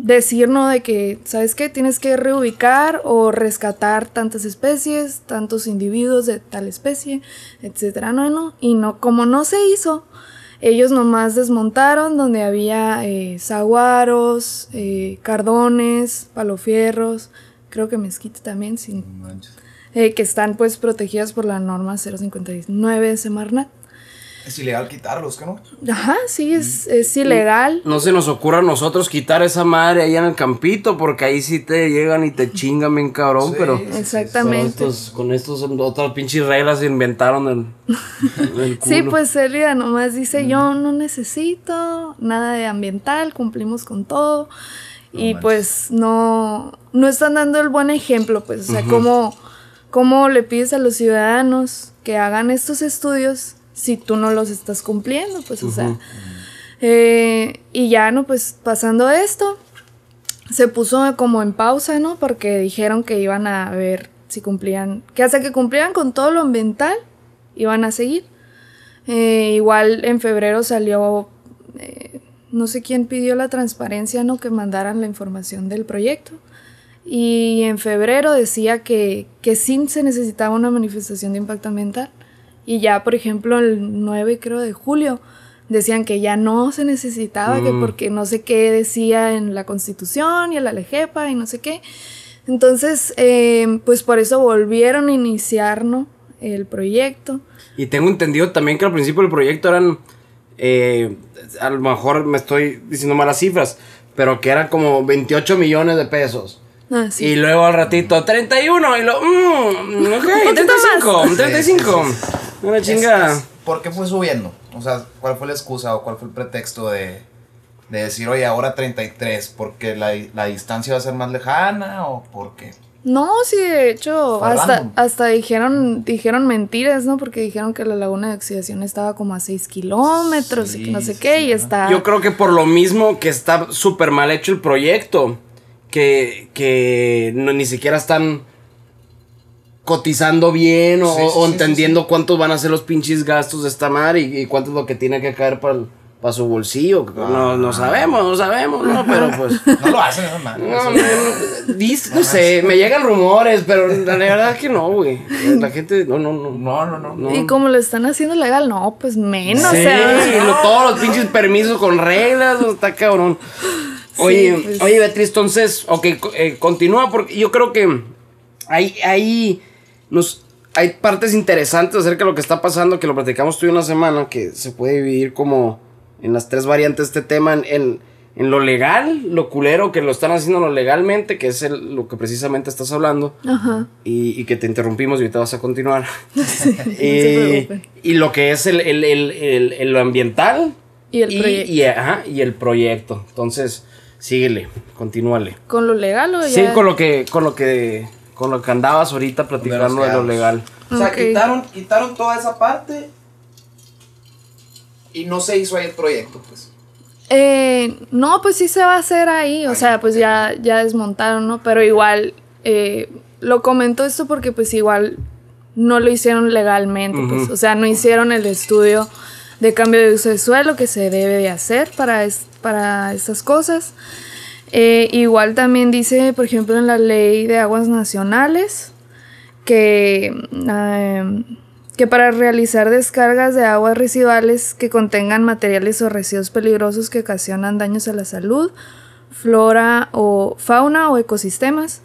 decirnos 0.04 0.72
de 0.72 0.82
que, 0.82 1.20
¿sabes 1.26 1.56
qué? 1.56 1.70
Tienes 1.70 2.00
que 2.00 2.16
reubicar 2.18 3.02
o 3.04 3.32
rescatar 3.32 4.08
tantas 4.08 4.46
especies, 4.46 5.22
tantos 5.26 5.68
individuos 5.68 6.26
de 6.26 6.40
tal 6.40 6.68
especie, 6.68 7.22
etcétera, 7.62 8.14
no, 8.14 8.30
no. 8.30 8.54
Y 8.62 8.76
no, 8.76 9.00
como 9.00 9.26
no 9.26 9.44
se 9.46 9.58
hizo, 9.68 10.06
ellos 10.62 10.92
nomás 10.92 11.36
desmontaron 11.36 12.18
donde 12.18 12.44
había 12.44 13.06
eh, 13.06 13.40
saguaros, 13.40 14.70
eh, 14.74 15.20
cardones, 15.22 16.30
palofierros, 16.34 17.32
creo 17.70 17.90
que 17.90 17.98
mezquite 17.98 18.40
también, 18.40 18.78
sin. 18.78 19.04
Eh, 19.94 20.14
que 20.14 20.22
están 20.22 20.56
pues 20.56 20.78
protegidas 20.78 21.34
por 21.34 21.46
la 21.46 21.60
norma 21.60 21.98
059 21.98 23.08
de 23.08 23.18
Semarnat. 23.18 23.68
Es 24.50 24.58
ilegal 24.58 24.88
quitarlos, 24.88 25.38
¿qué 25.38 25.46
no? 25.46 25.60
Ajá, 25.92 26.16
sí, 26.28 26.54
es, 26.54 26.88
es 26.88 27.16
ilegal. 27.18 27.82
No 27.86 28.00
se 28.00 28.12
nos 28.12 28.28
ocurra 28.28 28.60
a 28.60 28.62
nosotros 28.64 29.08
quitar 29.08 29.44
esa 29.44 29.64
madre 29.64 30.02
ahí 30.02 30.16
en 30.16 30.24
el 30.24 30.34
campito, 30.34 30.98
porque 30.98 31.26
ahí 31.26 31.42
sí 31.44 31.60
te 31.60 31.90
llegan 31.90 32.24
y 32.24 32.32
te 32.32 32.52
chingan 32.52 32.96
bien 32.96 33.12
cabrón, 33.12 33.50
Sí, 33.52 33.56
pero... 33.60 33.80
Exactamente. 33.96 34.78
Con 34.80 34.88
estos, 34.90 35.10
con 35.12 35.34
estos 35.34 35.62
otras 35.62 36.14
pinches 36.14 36.46
reglas 36.48 36.82
inventaron 36.82 37.48
el, 37.48 37.96
el 38.60 38.80
Sí, 38.82 39.04
pues 39.04 39.36
Elida 39.36 39.76
nomás 39.76 40.16
dice, 40.16 40.48
yo 40.48 40.74
no 40.74 40.94
necesito 40.94 42.16
nada 42.18 42.54
de 42.54 42.66
ambiental, 42.66 43.36
cumplimos 43.36 43.84
con 43.84 44.04
todo. 44.06 44.50
y 45.12 45.36
manches. 45.36 45.42
pues 45.42 45.92
no, 45.92 46.72
no 46.92 47.08
están 47.08 47.36
dando 47.36 47.60
el 47.60 47.70
buen 47.70 47.92
ejemplo, 47.92 48.42
pues, 48.44 48.68
o 48.70 48.72
sea, 48.74 48.84
cómo, 48.84 49.36
cómo 49.90 50.30
le 50.30 50.44
pides 50.44 50.74
a 50.74 50.78
los 50.78 50.96
ciudadanos 50.96 51.92
que 52.04 52.18
hagan 52.18 52.52
estos 52.52 52.82
estudios 52.82 53.56
si 53.74 53.98
tú 53.98 54.16
no 54.16 54.32
los 54.32 54.50
estás 54.50 54.82
cumpliendo, 54.82 55.42
pues, 55.48 55.64
o 55.64 55.72
sea. 55.72 55.98
eh, 56.82 57.62
y 57.72 57.90
ya, 57.90 58.12
¿no? 58.12 58.26
Pues 58.26 58.56
pasando 58.62 59.10
esto, 59.10 59.58
se 60.52 60.68
puso 60.68 61.16
como 61.16 61.42
en 61.42 61.54
pausa, 61.54 62.00
¿no? 62.00 62.18
Porque 62.18 62.60
dijeron 62.60 63.04
que 63.04 63.20
iban 63.20 63.48
a 63.48 63.72
ver 63.72 64.10
si 64.28 64.42
cumplían, 64.42 65.04
que 65.16 65.24
hasta 65.24 65.42
que 65.42 65.52
cumplieran 65.52 65.94
con 65.94 66.14
todo 66.14 66.32
lo 66.32 66.42
ambiental, 66.42 66.96
iban 67.56 67.84
a 67.84 67.92
seguir. 67.92 68.26
Eh, 69.08 69.54
igual 69.56 70.06
en 70.06 70.20
febrero 70.20 70.62
salió, 70.62 71.30
eh, 71.80 72.22
no 72.52 72.68
sé 72.68 72.82
quién 72.82 73.08
pidió 73.08 73.36
la 73.36 73.50
transparencia, 73.50 74.24
¿no? 74.24 74.38
Que 74.38 74.50
mandaran 74.50 75.02
la 75.02 75.08
información 75.08 75.70
del 75.70 75.86
proyecto. 75.86 76.34
Y 77.12 77.64
en 77.64 77.80
febrero 77.80 78.34
decía 78.34 78.84
que, 78.84 79.26
que 79.42 79.56
sí 79.56 79.84
se 79.88 80.04
necesitaba 80.04 80.54
una 80.54 80.70
manifestación 80.70 81.32
de 81.32 81.40
impacto 81.40 81.70
ambiental. 81.70 82.12
Y 82.68 82.82
ya, 82.82 83.04
por 83.04 83.16
ejemplo, 83.16 83.58
el 83.58 84.04
9 84.04 84.38
creo 84.40 84.60
de 84.60 84.74
julio, 84.74 85.20
decían 85.70 86.06
que 86.06 86.20
ya 86.20 86.38
no 86.38 86.72
se 86.72 86.86
necesitaba, 86.86 87.64
que 87.64 87.72
porque 87.72 88.12
no 88.12 88.28
sé 88.28 88.44
qué 88.44 88.70
decía 88.70 89.36
en 89.36 89.56
la 89.56 89.66
constitución 89.66 90.54
y 90.54 90.58
en 90.58 90.64
la 90.64 90.72
LEGEPA 90.72 91.32
y 91.32 91.36
no 91.36 91.48
sé 91.48 91.58
qué. 91.58 91.82
Entonces, 92.48 93.12
eh, 93.18 93.80
pues 93.86 94.04
por 94.04 94.20
eso 94.20 94.40
volvieron 94.40 95.10
a 95.10 95.12
iniciar, 95.12 95.86
¿no? 95.86 96.06
El 96.42 96.68
proyecto. 96.68 97.40
Y 97.76 97.88
tengo 97.88 98.08
entendido 98.08 98.52
también 98.52 98.78
que 98.78 98.86
al 98.86 98.94
principio 98.94 99.24
del 99.24 99.32
proyecto 99.32 99.70
eran, 99.70 99.98
eh, 100.60 101.18
a 101.60 101.72
lo 101.72 101.80
mejor 101.80 102.24
me 102.28 102.38
estoy 102.38 102.84
diciendo 102.88 103.16
malas 103.16 103.40
cifras, 103.40 103.80
pero 104.16 104.40
que 104.42 104.52
eran 104.52 104.68
como 104.68 105.04
28 105.04 105.58
millones 105.58 105.98
de 105.98 106.06
pesos. 106.06 106.62
Ah, 106.92 107.08
sí. 107.12 107.26
Y 107.26 107.36
luego 107.36 107.66
al 107.66 107.74
ratito 107.74 108.24
31 108.24 108.98
y 108.98 109.02
lo... 109.04 109.22
Mm, 109.22 110.06
ok, 110.14 110.54
35, 110.56 111.24
35. 111.38 112.06
Una 112.64 112.82
chingada. 112.82 113.32
Es- 113.34 113.38
es- 113.40 113.44
¿Por 113.66 113.82
qué 113.82 113.92
fue 113.92 114.08
subiendo? 114.08 114.52
O 114.76 114.82
sea, 114.82 115.04
¿cuál 115.20 115.38
fue 115.38 115.46
la 115.48 115.54
excusa 115.54 115.96
o 115.96 116.02
cuál 116.04 116.18
fue 116.18 116.28
el 116.30 116.34
pretexto 116.34 116.90
de, 116.90 117.22
de 117.90 118.04
decir, 118.04 118.28
oye, 118.28 118.46
ahora 118.46 118.74
33? 118.74 119.54
¿Porque 119.56 119.96
la, 119.96 120.14
la 120.34 120.46
distancia 120.46 120.94
va 120.94 120.98
a 120.98 121.02
ser 121.02 121.14
más 121.14 121.32
lejana 121.32 122.08
o 122.08 122.24
por 122.24 122.56
qué? 122.56 122.72
No, 123.04 123.30
sí, 123.46 123.56
de 123.56 123.92
hecho, 123.92 124.44
hasta, 124.44 124.90
hasta 124.96 125.28
dijeron, 125.28 126.04
dijeron 126.04 126.48
mentiras, 126.48 127.06
¿no? 127.06 127.18
Porque 127.18 127.40
dijeron 127.40 127.74
que 127.74 127.86
la 127.86 127.96
laguna 127.96 128.30
de 128.30 128.36
oxidación 128.36 128.84
estaba 128.84 129.16
como 129.16 129.36
a 129.36 129.40
6 129.40 129.68
kilómetros 129.70 130.76
y 130.76 130.84
que 130.86 130.92
no 130.92 131.00
sé 131.00 131.14
Sí, 131.14 131.20
qué, 131.20 131.38
sí, 131.40 131.46
y 131.46 131.52
está... 131.54 131.90
Yo 131.90 132.04
creo 132.04 132.20
que 132.22 132.32
por 132.32 132.52
lo 132.52 132.66
mismo 132.66 133.20
que 133.20 133.30
está 133.30 133.68
súper 133.72 134.12
mal 134.12 134.32
hecho 134.32 134.52
el 134.52 134.60
proyecto, 134.60 135.38
que, 135.92 136.50
que 136.54 137.32
no- 137.36 137.54
ni 137.54 137.66
siquiera 137.66 137.98
están 137.98 138.42
cotizando 139.84 140.52
bien 140.52 141.02
o, 141.02 141.08
Sí, 141.16 141.22
sí, 141.22 141.28
o 141.36 141.46
sí, 141.48 141.52
entendiendo 141.52 142.08
cuántos 142.08 142.38
van 142.38 142.52
a 142.52 142.58
ser 142.58 142.70
los 142.72 142.82
pinches 142.82 143.24
gastos 143.24 143.64
de 143.64 143.70
esta 143.70 143.90
madre 143.90 144.22
y, 144.22 144.38
y 144.42 144.46
cuánto 144.46 144.70
es 144.70 144.76
lo 144.76 144.86
que 144.86 144.94
tiene 144.96 145.20
que 145.20 145.34
caer 145.34 145.60
para 145.60 145.80
su 146.32 146.46
bolsillo. 146.48 147.06
No, 147.16 147.58
no 147.58 147.74
sabemos, 147.74 148.22
no 148.24 148.36
sabemos, 148.36 148.86
¿no? 148.86 149.04
Pero 149.08 149.32
pues... 149.38 149.54
No 149.66 149.90
lo 149.90 150.00
hacen. 150.00 150.26
No, 150.44 150.58
no, 150.84 150.92
no, 150.92 151.00
dis- 151.76 152.12
no 152.14 152.24
sé, 152.24 152.62
me 152.64 152.76
llegan 152.78 153.02
rumores, 153.04 153.64
pero 153.66 153.88
la 153.88 154.16
verdad 154.18 154.52
es 154.52 154.58
que 154.60 154.70
no, 154.70 154.90
güey. 154.92 155.20
La 155.58 155.72
gente, 155.72 156.06
no, 156.06 156.20
no, 156.20 156.34
no. 156.34 156.52
No, 156.52 156.86
no, 156.86 157.00
no. 157.00 157.16
no. 157.16 157.34
Y 157.36 157.48
como 157.48 157.70
lo 157.70 157.78
están 157.80 158.06
haciendo 158.06 158.36
legal, 158.36 158.70
no, 158.70 158.98
pues 159.00 159.18
menos, 159.18 159.72
Sí, 159.72 159.78
o 159.78 159.82
sea... 159.82 160.44
lo- 160.46 160.56
todos 160.62 160.92
los 160.92 161.00
pinches 161.00 161.26
permisos 161.28 161.80
con 161.80 161.98
reglas, 161.98 162.62
está 162.62 162.94
cabrón. 162.94 163.40
Oye, 164.20 164.60
pues. 164.64 164.82
oye, 164.82 165.00
Beatriz, 165.00 165.30
entonces, 165.30 165.86
ok, 165.88 166.06
eh, 166.36 166.56
continúa 166.60 167.10
porque 167.12 167.36
yo 167.38 167.52
creo 167.52 167.74
que 167.74 168.02
hay, 168.68 168.96
hay, 169.04 169.62
nos, 170.10 170.44
hay 170.76 170.98
partes 171.02 171.34
interesantes 171.34 171.96
acerca 172.02 172.24
de 172.26 172.32
lo 172.32 172.36
que 172.36 172.42
está 172.42 172.62
pasando, 172.62 173.00
que 173.00 173.08
lo 173.08 173.16
platicamos 173.16 173.58
tú 173.60 173.70
una 173.70 173.82
semana, 173.84 174.28
que 174.30 174.52
se 174.52 174.72
puede 174.72 174.98
dividir 175.02 175.34
como 175.34 175.80
en 176.22 176.34
las 176.34 176.50
tres 176.50 176.66
variantes 176.66 177.14
de 177.14 177.20
este 177.20 177.22
tema, 177.22 177.54
en, 177.54 177.64
en, 177.66 178.00
en 178.36 178.52
lo 178.52 178.60
legal, 178.60 179.24
lo 179.34 179.50
culero 179.50 179.92
que 179.92 180.02
lo 180.02 180.12
están 180.12 180.32
haciendo 180.32 180.60
lo 180.60 180.72
legalmente, 180.72 181.38
que 181.38 181.48
es 181.48 181.62
el- 181.64 181.96
lo 181.96 182.08
que 182.08 182.16
precisamente 182.18 182.70
estás 182.70 182.92
hablando, 182.92 183.36
Ajá. 183.46 183.88
y, 184.04 184.40
y 184.40 184.46
que 184.46 184.56
te 184.56 184.68
interrumpimos 184.68 185.20
y 185.20 185.24
ahorita 185.24 185.40
vas 185.40 185.54
a 185.54 185.60
continuar. 185.60 186.06
y, 186.36 187.64
preocupen. 187.66 187.82
y 188.04 188.14
lo 188.14 188.32
que 188.32 188.52
es 188.52 188.66
el, 188.66 188.82
el, 188.82 189.04
el, 189.04 189.92
lo 189.92 190.00
ambiental 190.00 190.74
Y 191.12 191.22
el 191.24 191.32
y, 191.70 191.84
ajá, 191.84 192.24
y 192.28 192.42
el 192.42 192.54
proyecto. 192.54 193.26
Entonces, 193.30 193.86
síguele, 194.20 194.70
continúale. 194.98 195.58
¿Con 195.68 195.88
lo 195.88 195.96
legal 195.96 196.36
o 196.36 196.42
ya? 196.42 196.48
Sí, 196.50 196.74
con 196.74 196.86
lo 196.86 196.96
que, 196.96 197.26
con 197.30 197.44
lo 197.44 197.56
que, 197.56 198.08
con 198.36 198.52
lo 198.52 198.62
que 198.62 198.72
andabas 198.72 199.12
ahorita 199.12 199.48
platicando 199.48 200.04
de 200.04 200.14
lo 200.14 200.24
legal. 200.24 200.62
O 200.92 200.98
sea, 200.98 201.12
quitaron, 201.12 201.64
quitaron 201.64 202.16
toda 202.16 202.38
esa 202.38 202.60
parte 202.60 203.10
y 205.14 205.26
no 205.26 205.40
se 205.40 205.58
hizo 205.58 205.78
ahí 205.78 205.88
el 205.88 205.94
proyecto, 205.94 206.42
pues. 206.48 206.72
Eh, 207.30 208.00
no, 208.12 208.42
pues 208.42 208.56
sí 208.56 208.68
se 208.68 208.82
va 208.82 208.96
a 208.96 209.00
hacer 209.00 209.30
ahí, 209.30 209.68
o 209.68 209.76
sea, 209.76 210.00
pues 210.00 210.16
ya, 210.16 210.56
ya 210.60 210.84
desmontaron, 210.84 211.48
¿no? 211.48 211.62
Pero 211.62 211.84
igual, 211.84 212.34
eh, 212.64 213.10
lo 213.40 213.62
comento 213.62 214.04
esto 214.04 214.26
porque 214.26 214.52
pues 214.52 214.74
igual 214.74 215.18
no 215.76 216.00
lo 216.00 216.10
hicieron 216.10 216.52
legalmente, 216.54 217.22
pues, 217.30 217.50
o 217.52 217.56
sea, 217.56 217.76
no 217.76 217.86
hicieron 217.86 218.32
el 218.32 218.48
estudio 218.48 219.08
de 219.60 219.74
cambio 219.74 220.00
de 220.02 220.14
uso 220.14 220.30
de 220.30 220.38
suelo 220.38 220.76
que 220.76 220.88
se 220.88 221.10
debe 221.10 221.38
de 221.38 221.50
hacer 221.50 221.92
para, 221.98 222.24
es- 222.24 222.46
para 222.62 223.14
estas 223.14 223.44
cosas. 223.44 223.94
Eh, 224.72 225.10
igual 225.12 225.56
también 225.56 225.92
dice, 225.92 226.32
por 226.34 226.46
ejemplo, 226.46 226.78
en 226.78 226.88
la 226.88 226.98
ley 226.98 227.48
de 227.48 227.58
aguas 227.60 227.88
nacionales, 227.88 228.92
que, 229.66 230.32
eh, 230.70 231.44
que 231.98 232.08
para 232.08 232.32
realizar 232.32 232.90
descargas 232.90 233.56
de 233.56 233.66
aguas 233.66 233.98
residuales 233.98 234.74
que 234.74 234.90
contengan 234.90 235.44
materiales 235.44 236.02
o 236.02 236.10
residuos 236.10 236.50
peligrosos 236.50 237.10
que 237.10 237.20
ocasionan 237.20 237.78
daños 237.78 238.08
a 238.08 238.14
la 238.14 238.26
salud, 238.26 238.72
flora 239.32 240.10
o 240.12 240.56
fauna 240.58 241.10
o 241.10 241.18
ecosistemas, 241.18 242.02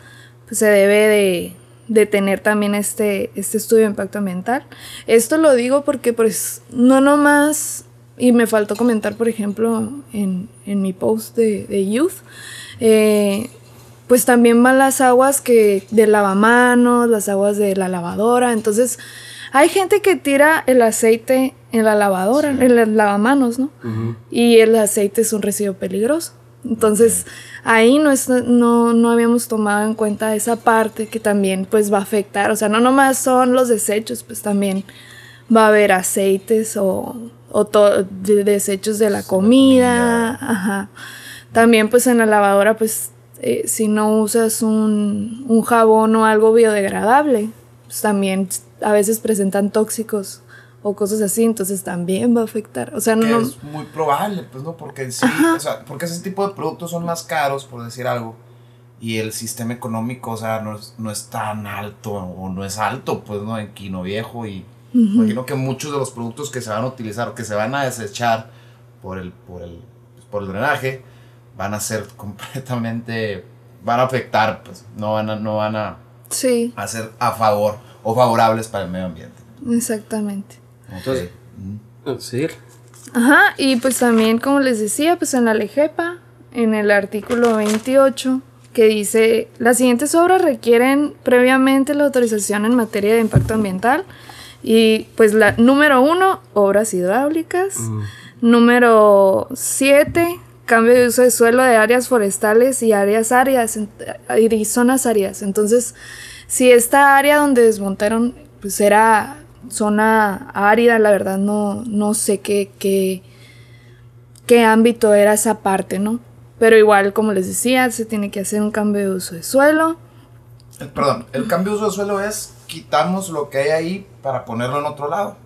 pues 0.46 0.58
se 0.58 0.66
debe 0.66 0.94
de, 1.08 1.56
de 1.88 2.06
tener 2.06 2.40
también 2.40 2.74
este, 2.74 3.30
este 3.34 3.58
estudio 3.58 3.82
de 3.82 3.90
impacto 3.90 4.18
ambiental. 4.18 4.64
Esto 5.06 5.38
lo 5.38 5.54
digo 5.54 5.84
porque 5.84 6.12
pues 6.12 6.62
no 6.70 7.00
nomás, 7.00 7.84
y 8.16 8.32
me 8.32 8.46
faltó 8.46 8.76
comentar 8.76 9.14
por 9.16 9.28
ejemplo 9.28 9.92
en, 10.12 10.48
en 10.66 10.82
mi 10.82 10.92
post 10.92 11.36
de, 11.36 11.66
de 11.66 11.90
Youth, 11.90 12.22
eh, 12.80 13.50
pues 14.06 14.24
también 14.24 14.62
van 14.62 14.78
las 14.78 15.00
aguas 15.00 15.40
que 15.40 15.86
de 15.90 16.06
lavamanos, 16.06 17.08
las 17.08 17.28
aguas 17.28 17.56
de 17.56 17.74
la 17.74 17.88
lavadora. 17.88 18.52
Entonces, 18.52 18.98
hay 19.52 19.68
gente 19.68 20.02
que 20.02 20.16
tira 20.16 20.62
el 20.66 20.82
aceite 20.82 21.54
en 21.72 21.84
la 21.84 21.94
lavadora, 21.94 22.50
en 22.50 22.60
el 22.60 22.96
lavamanos, 22.96 23.58
¿no? 23.58 23.70
Y 24.30 24.58
el 24.58 24.76
aceite 24.76 25.22
es 25.22 25.32
un 25.32 25.42
residuo 25.42 25.74
peligroso. 25.74 26.32
Entonces, 26.64 27.26
ahí 27.62 27.99
no, 27.99 28.11
es- 28.11 28.28
no, 28.28 28.92
no 28.92 29.11
habíamos 29.11 29.49
tomado 29.49 29.87
en 29.87 29.94
cuenta 29.94 30.35
esa 30.35 30.56
parte 30.56 31.06
que 31.09 31.21
también 31.21 31.66
pues 31.71 31.92
va 31.92 31.99
a 31.99 32.02
afectar. 32.02 32.50
O 32.50 32.56
sea, 32.56 32.68
no 32.68 32.80
nomás 32.80 33.18
son 33.18 33.52
los 33.52 33.68
desechos, 33.68 34.23
pues 34.23 34.42
también 34.42 34.85
va 35.54 35.66
a 35.66 35.68
haber 35.68 35.92
aceites 35.92 36.76
o, 36.76 37.16
o 37.50 37.64
de- 38.23 38.44
desechos 38.44 38.99
de 38.99 39.11
la 39.11 39.23
comida. 39.23 40.30
Ajá. 40.40 40.88
También 41.52 41.88
pues 41.90 42.06
en 42.06 42.18
la 42.18 42.26
lavadora 42.26 42.76
pues 42.76 43.11
eh, 43.40 43.64
si 43.66 43.88
no 43.88 44.21
usas 44.21 44.62
un, 44.62 45.44
un 45.49 45.62
jabón 45.62 46.16
o 46.16 46.25
algo 46.25 46.52
biodegradable, 46.54 47.50
pues 47.85 48.00
también 48.00 48.49
a 48.80 48.92
veces 48.92 49.18
presentan 49.21 49.71
tóxicos 49.71 50.40
o 50.86 50.94
cosas 50.94 51.22
así, 51.22 51.42
entonces 51.44 51.82
también 51.82 52.36
va 52.36 52.42
a 52.42 52.44
afectar. 52.44 52.94
O 52.94 53.00
sea, 53.00 53.16
Que 53.16 53.26
no... 53.26 53.40
es 53.40 53.60
muy 53.64 53.86
probable, 53.86 54.42
pues, 54.52 54.62
¿no? 54.62 54.76
Porque 54.76 55.10
sí, 55.10 55.24
o 55.56 55.58
sea, 55.58 55.82
porque 55.86 56.04
ese 56.04 56.20
tipo 56.22 56.46
de 56.46 56.54
productos 56.54 56.90
son 56.90 57.06
más 57.06 57.22
caros, 57.22 57.64
por 57.64 57.82
decir 57.82 58.06
algo. 58.06 58.36
Y 59.00 59.16
el 59.16 59.32
sistema 59.32 59.72
económico, 59.72 60.32
o 60.32 60.36
sea, 60.36 60.60
no 60.60 60.76
es, 60.76 60.94
no 60.98 61.10
es 61.10 61.24
tan 61.30 61.66
alto 61.66 62.12
o 62.12 62.48
no 62.50 62.64
es 62.66 62.76
alto, 62.78 63.24
pues, 63.24 63.40
¿no? 63.42 63.58
En 63.58 63.72
Quino 63.72 64.02
Viejo 64.02 64.46
y 64.46 64.64
imagino 64.92 65.44
que 65.46 65.54
muchos 65.54 65.90
de 65.90 65.98
los 65.98 66.10
productos 66.12 66.50
que 66.50 66.60
se 66.60 66.70
van 66.70 66.84
a 66.84 66.86
utilizar 66.86 67.28
o 67.28 67.34
que 67.34 67.44
se 67.44 67.54
van 67.54 67.74
a 67.74 67.82
desechar 67.84 68.50
por 69.02 69.18
el, 69.18 69.32
por 69.32 69.62
el, 69.62 69.80
pues, 70.14 70.26
por 70.30 70.42
el 70.42 70.48
drenaje 70.50 71.02
van 71.56 71.72
a 71.74 71.80
ser 71.80 72.06
completamente, 72.16 73.44
van 73.84 74.00
a 74.00 74.02
afectar, 74.04 74.62
pues, 74.62 74.84
no 74.96 75.14
van 75.14 75.30
a, 75.30 75.36
no 75.36 75.56
van 75.56 75.76
a, 75.76 75.96
Sí, 76.28 76.72
a 76.76 76.86
ser 76.86 77.10
a 77.18 77.32
favor 77.32 77.76
o 78.02 78.14
favorables 78.14 78.68
para 78.68 78.84
el 78.84 78.90
medio 78.90 79.06
ambiente. 79.06 79.42
exactamente. 79.72 80.56
Entonces-. 80.92 81.30
Sí. 82.20 82.46
Ajá, 83.14 83.54
y 83.56 83.76
pues 83.76 83.98
también, 83.98 84.38
como 84.38 84.60
les 84.60 84.78
decía, 84.80 85.16
pues 85.16 85.34
en 85.34 85.44
la 85.44 85.54
LEGEPA, 85.54 86.18
en 86.52 86.74
el 86.74 86.90
artículo 86.90 87.56
28, 87.56 88.40
que 88.72 88.84
dice, 88.86 89.48
las 89.58 89.76
siguientes 89.78 90.14
obras 90.14 90.42
requieren 90.42 91.14
previamente 91.22 91.94
la 91.94 92.04
autorización 92.04 92.64
en 92.64 92.74
materia 92.74 93.14
de 93.14 93.20
impacto 93.20 93.54
ambiental. 93.54 94.04
Y 94.62 95.06
pues 95.16 95.32
la 95.34 95.52
número 95.58 96.00
uno, 96.02 96.40
obras 96.54 96.92
hidráulicas. 96.94 97.76
Número 98.40 99.48
siete, 99.54 100.38
cambio 100.66 100.94
de 100.94 101.06
uso 101.08 101.22
de 101.22 101.30
suelo 101.30 101.62
de 101.62 101.76
áreas 101.76 102.08
forestales 102.08 102.82
y 102.82 102.92
áreas 102.92 103.32
áridas 103.32 103.76
en- 103.76 103.88
y 104.38 104.64
zonas 104.64 105.06
áridas. 105.06 105.42
Entonces, 105.42 105.94
si 106.46 106.70
esta 106.70 107.16
área 107.16 107.38
donde 107.38 107.62
desmontaron 107.62 108.34
pues 108.60 108.80
era 108.80 109.36
zona 109.71 110.50
árida, 110.54 110.99
la 110.99 111.11
verdad 111.11 111.38
no, 111.38 111.83
no 111.87 112.14
sé 112.14 112.40
qué, 112.40 112.71
qué, 112.78 113.23
qué 114.47 114.64
ámbito 114.64 115.14
era 115.14 115.33
esa 115.35 115.61
parte, 115.61 115.99
¿no? 115.99 116.21
Pero 116.59 116.76
igual, 116.76 117.12
como 117.12 117.33
les 117.33 117.47
decía, 117.47 117.90
se 117.90 118.04
tiene 118.04 118.30
que 118.30 118.40
hacer 118.40 118.62
un 118.62 118.71
cambio 118.71 119.00
de 119.11 119.16
uso 119.16 119.35
de 119.35 119.42
suelo. 119.42 119.97
El- 120.80 120.88
perdón, 120.88 121.26
el 121.33 121.47
cambio 121.47 121.73
de 121.73 121.78
uso 121.78 121.87
de 121.87 121.92
suelo 121.92 122.21
es 122.21 122.54
quitamos 122.66 123.28
lo 123.30 123.50
que 123.50 123.59
hay 123.59 123.71
ahí 123.71 124.06
para 124.23 124.44
ponerlo 124.44 124.78
en 124.80 124.87
otro 124.87 125.09
lado. 125.09 125.37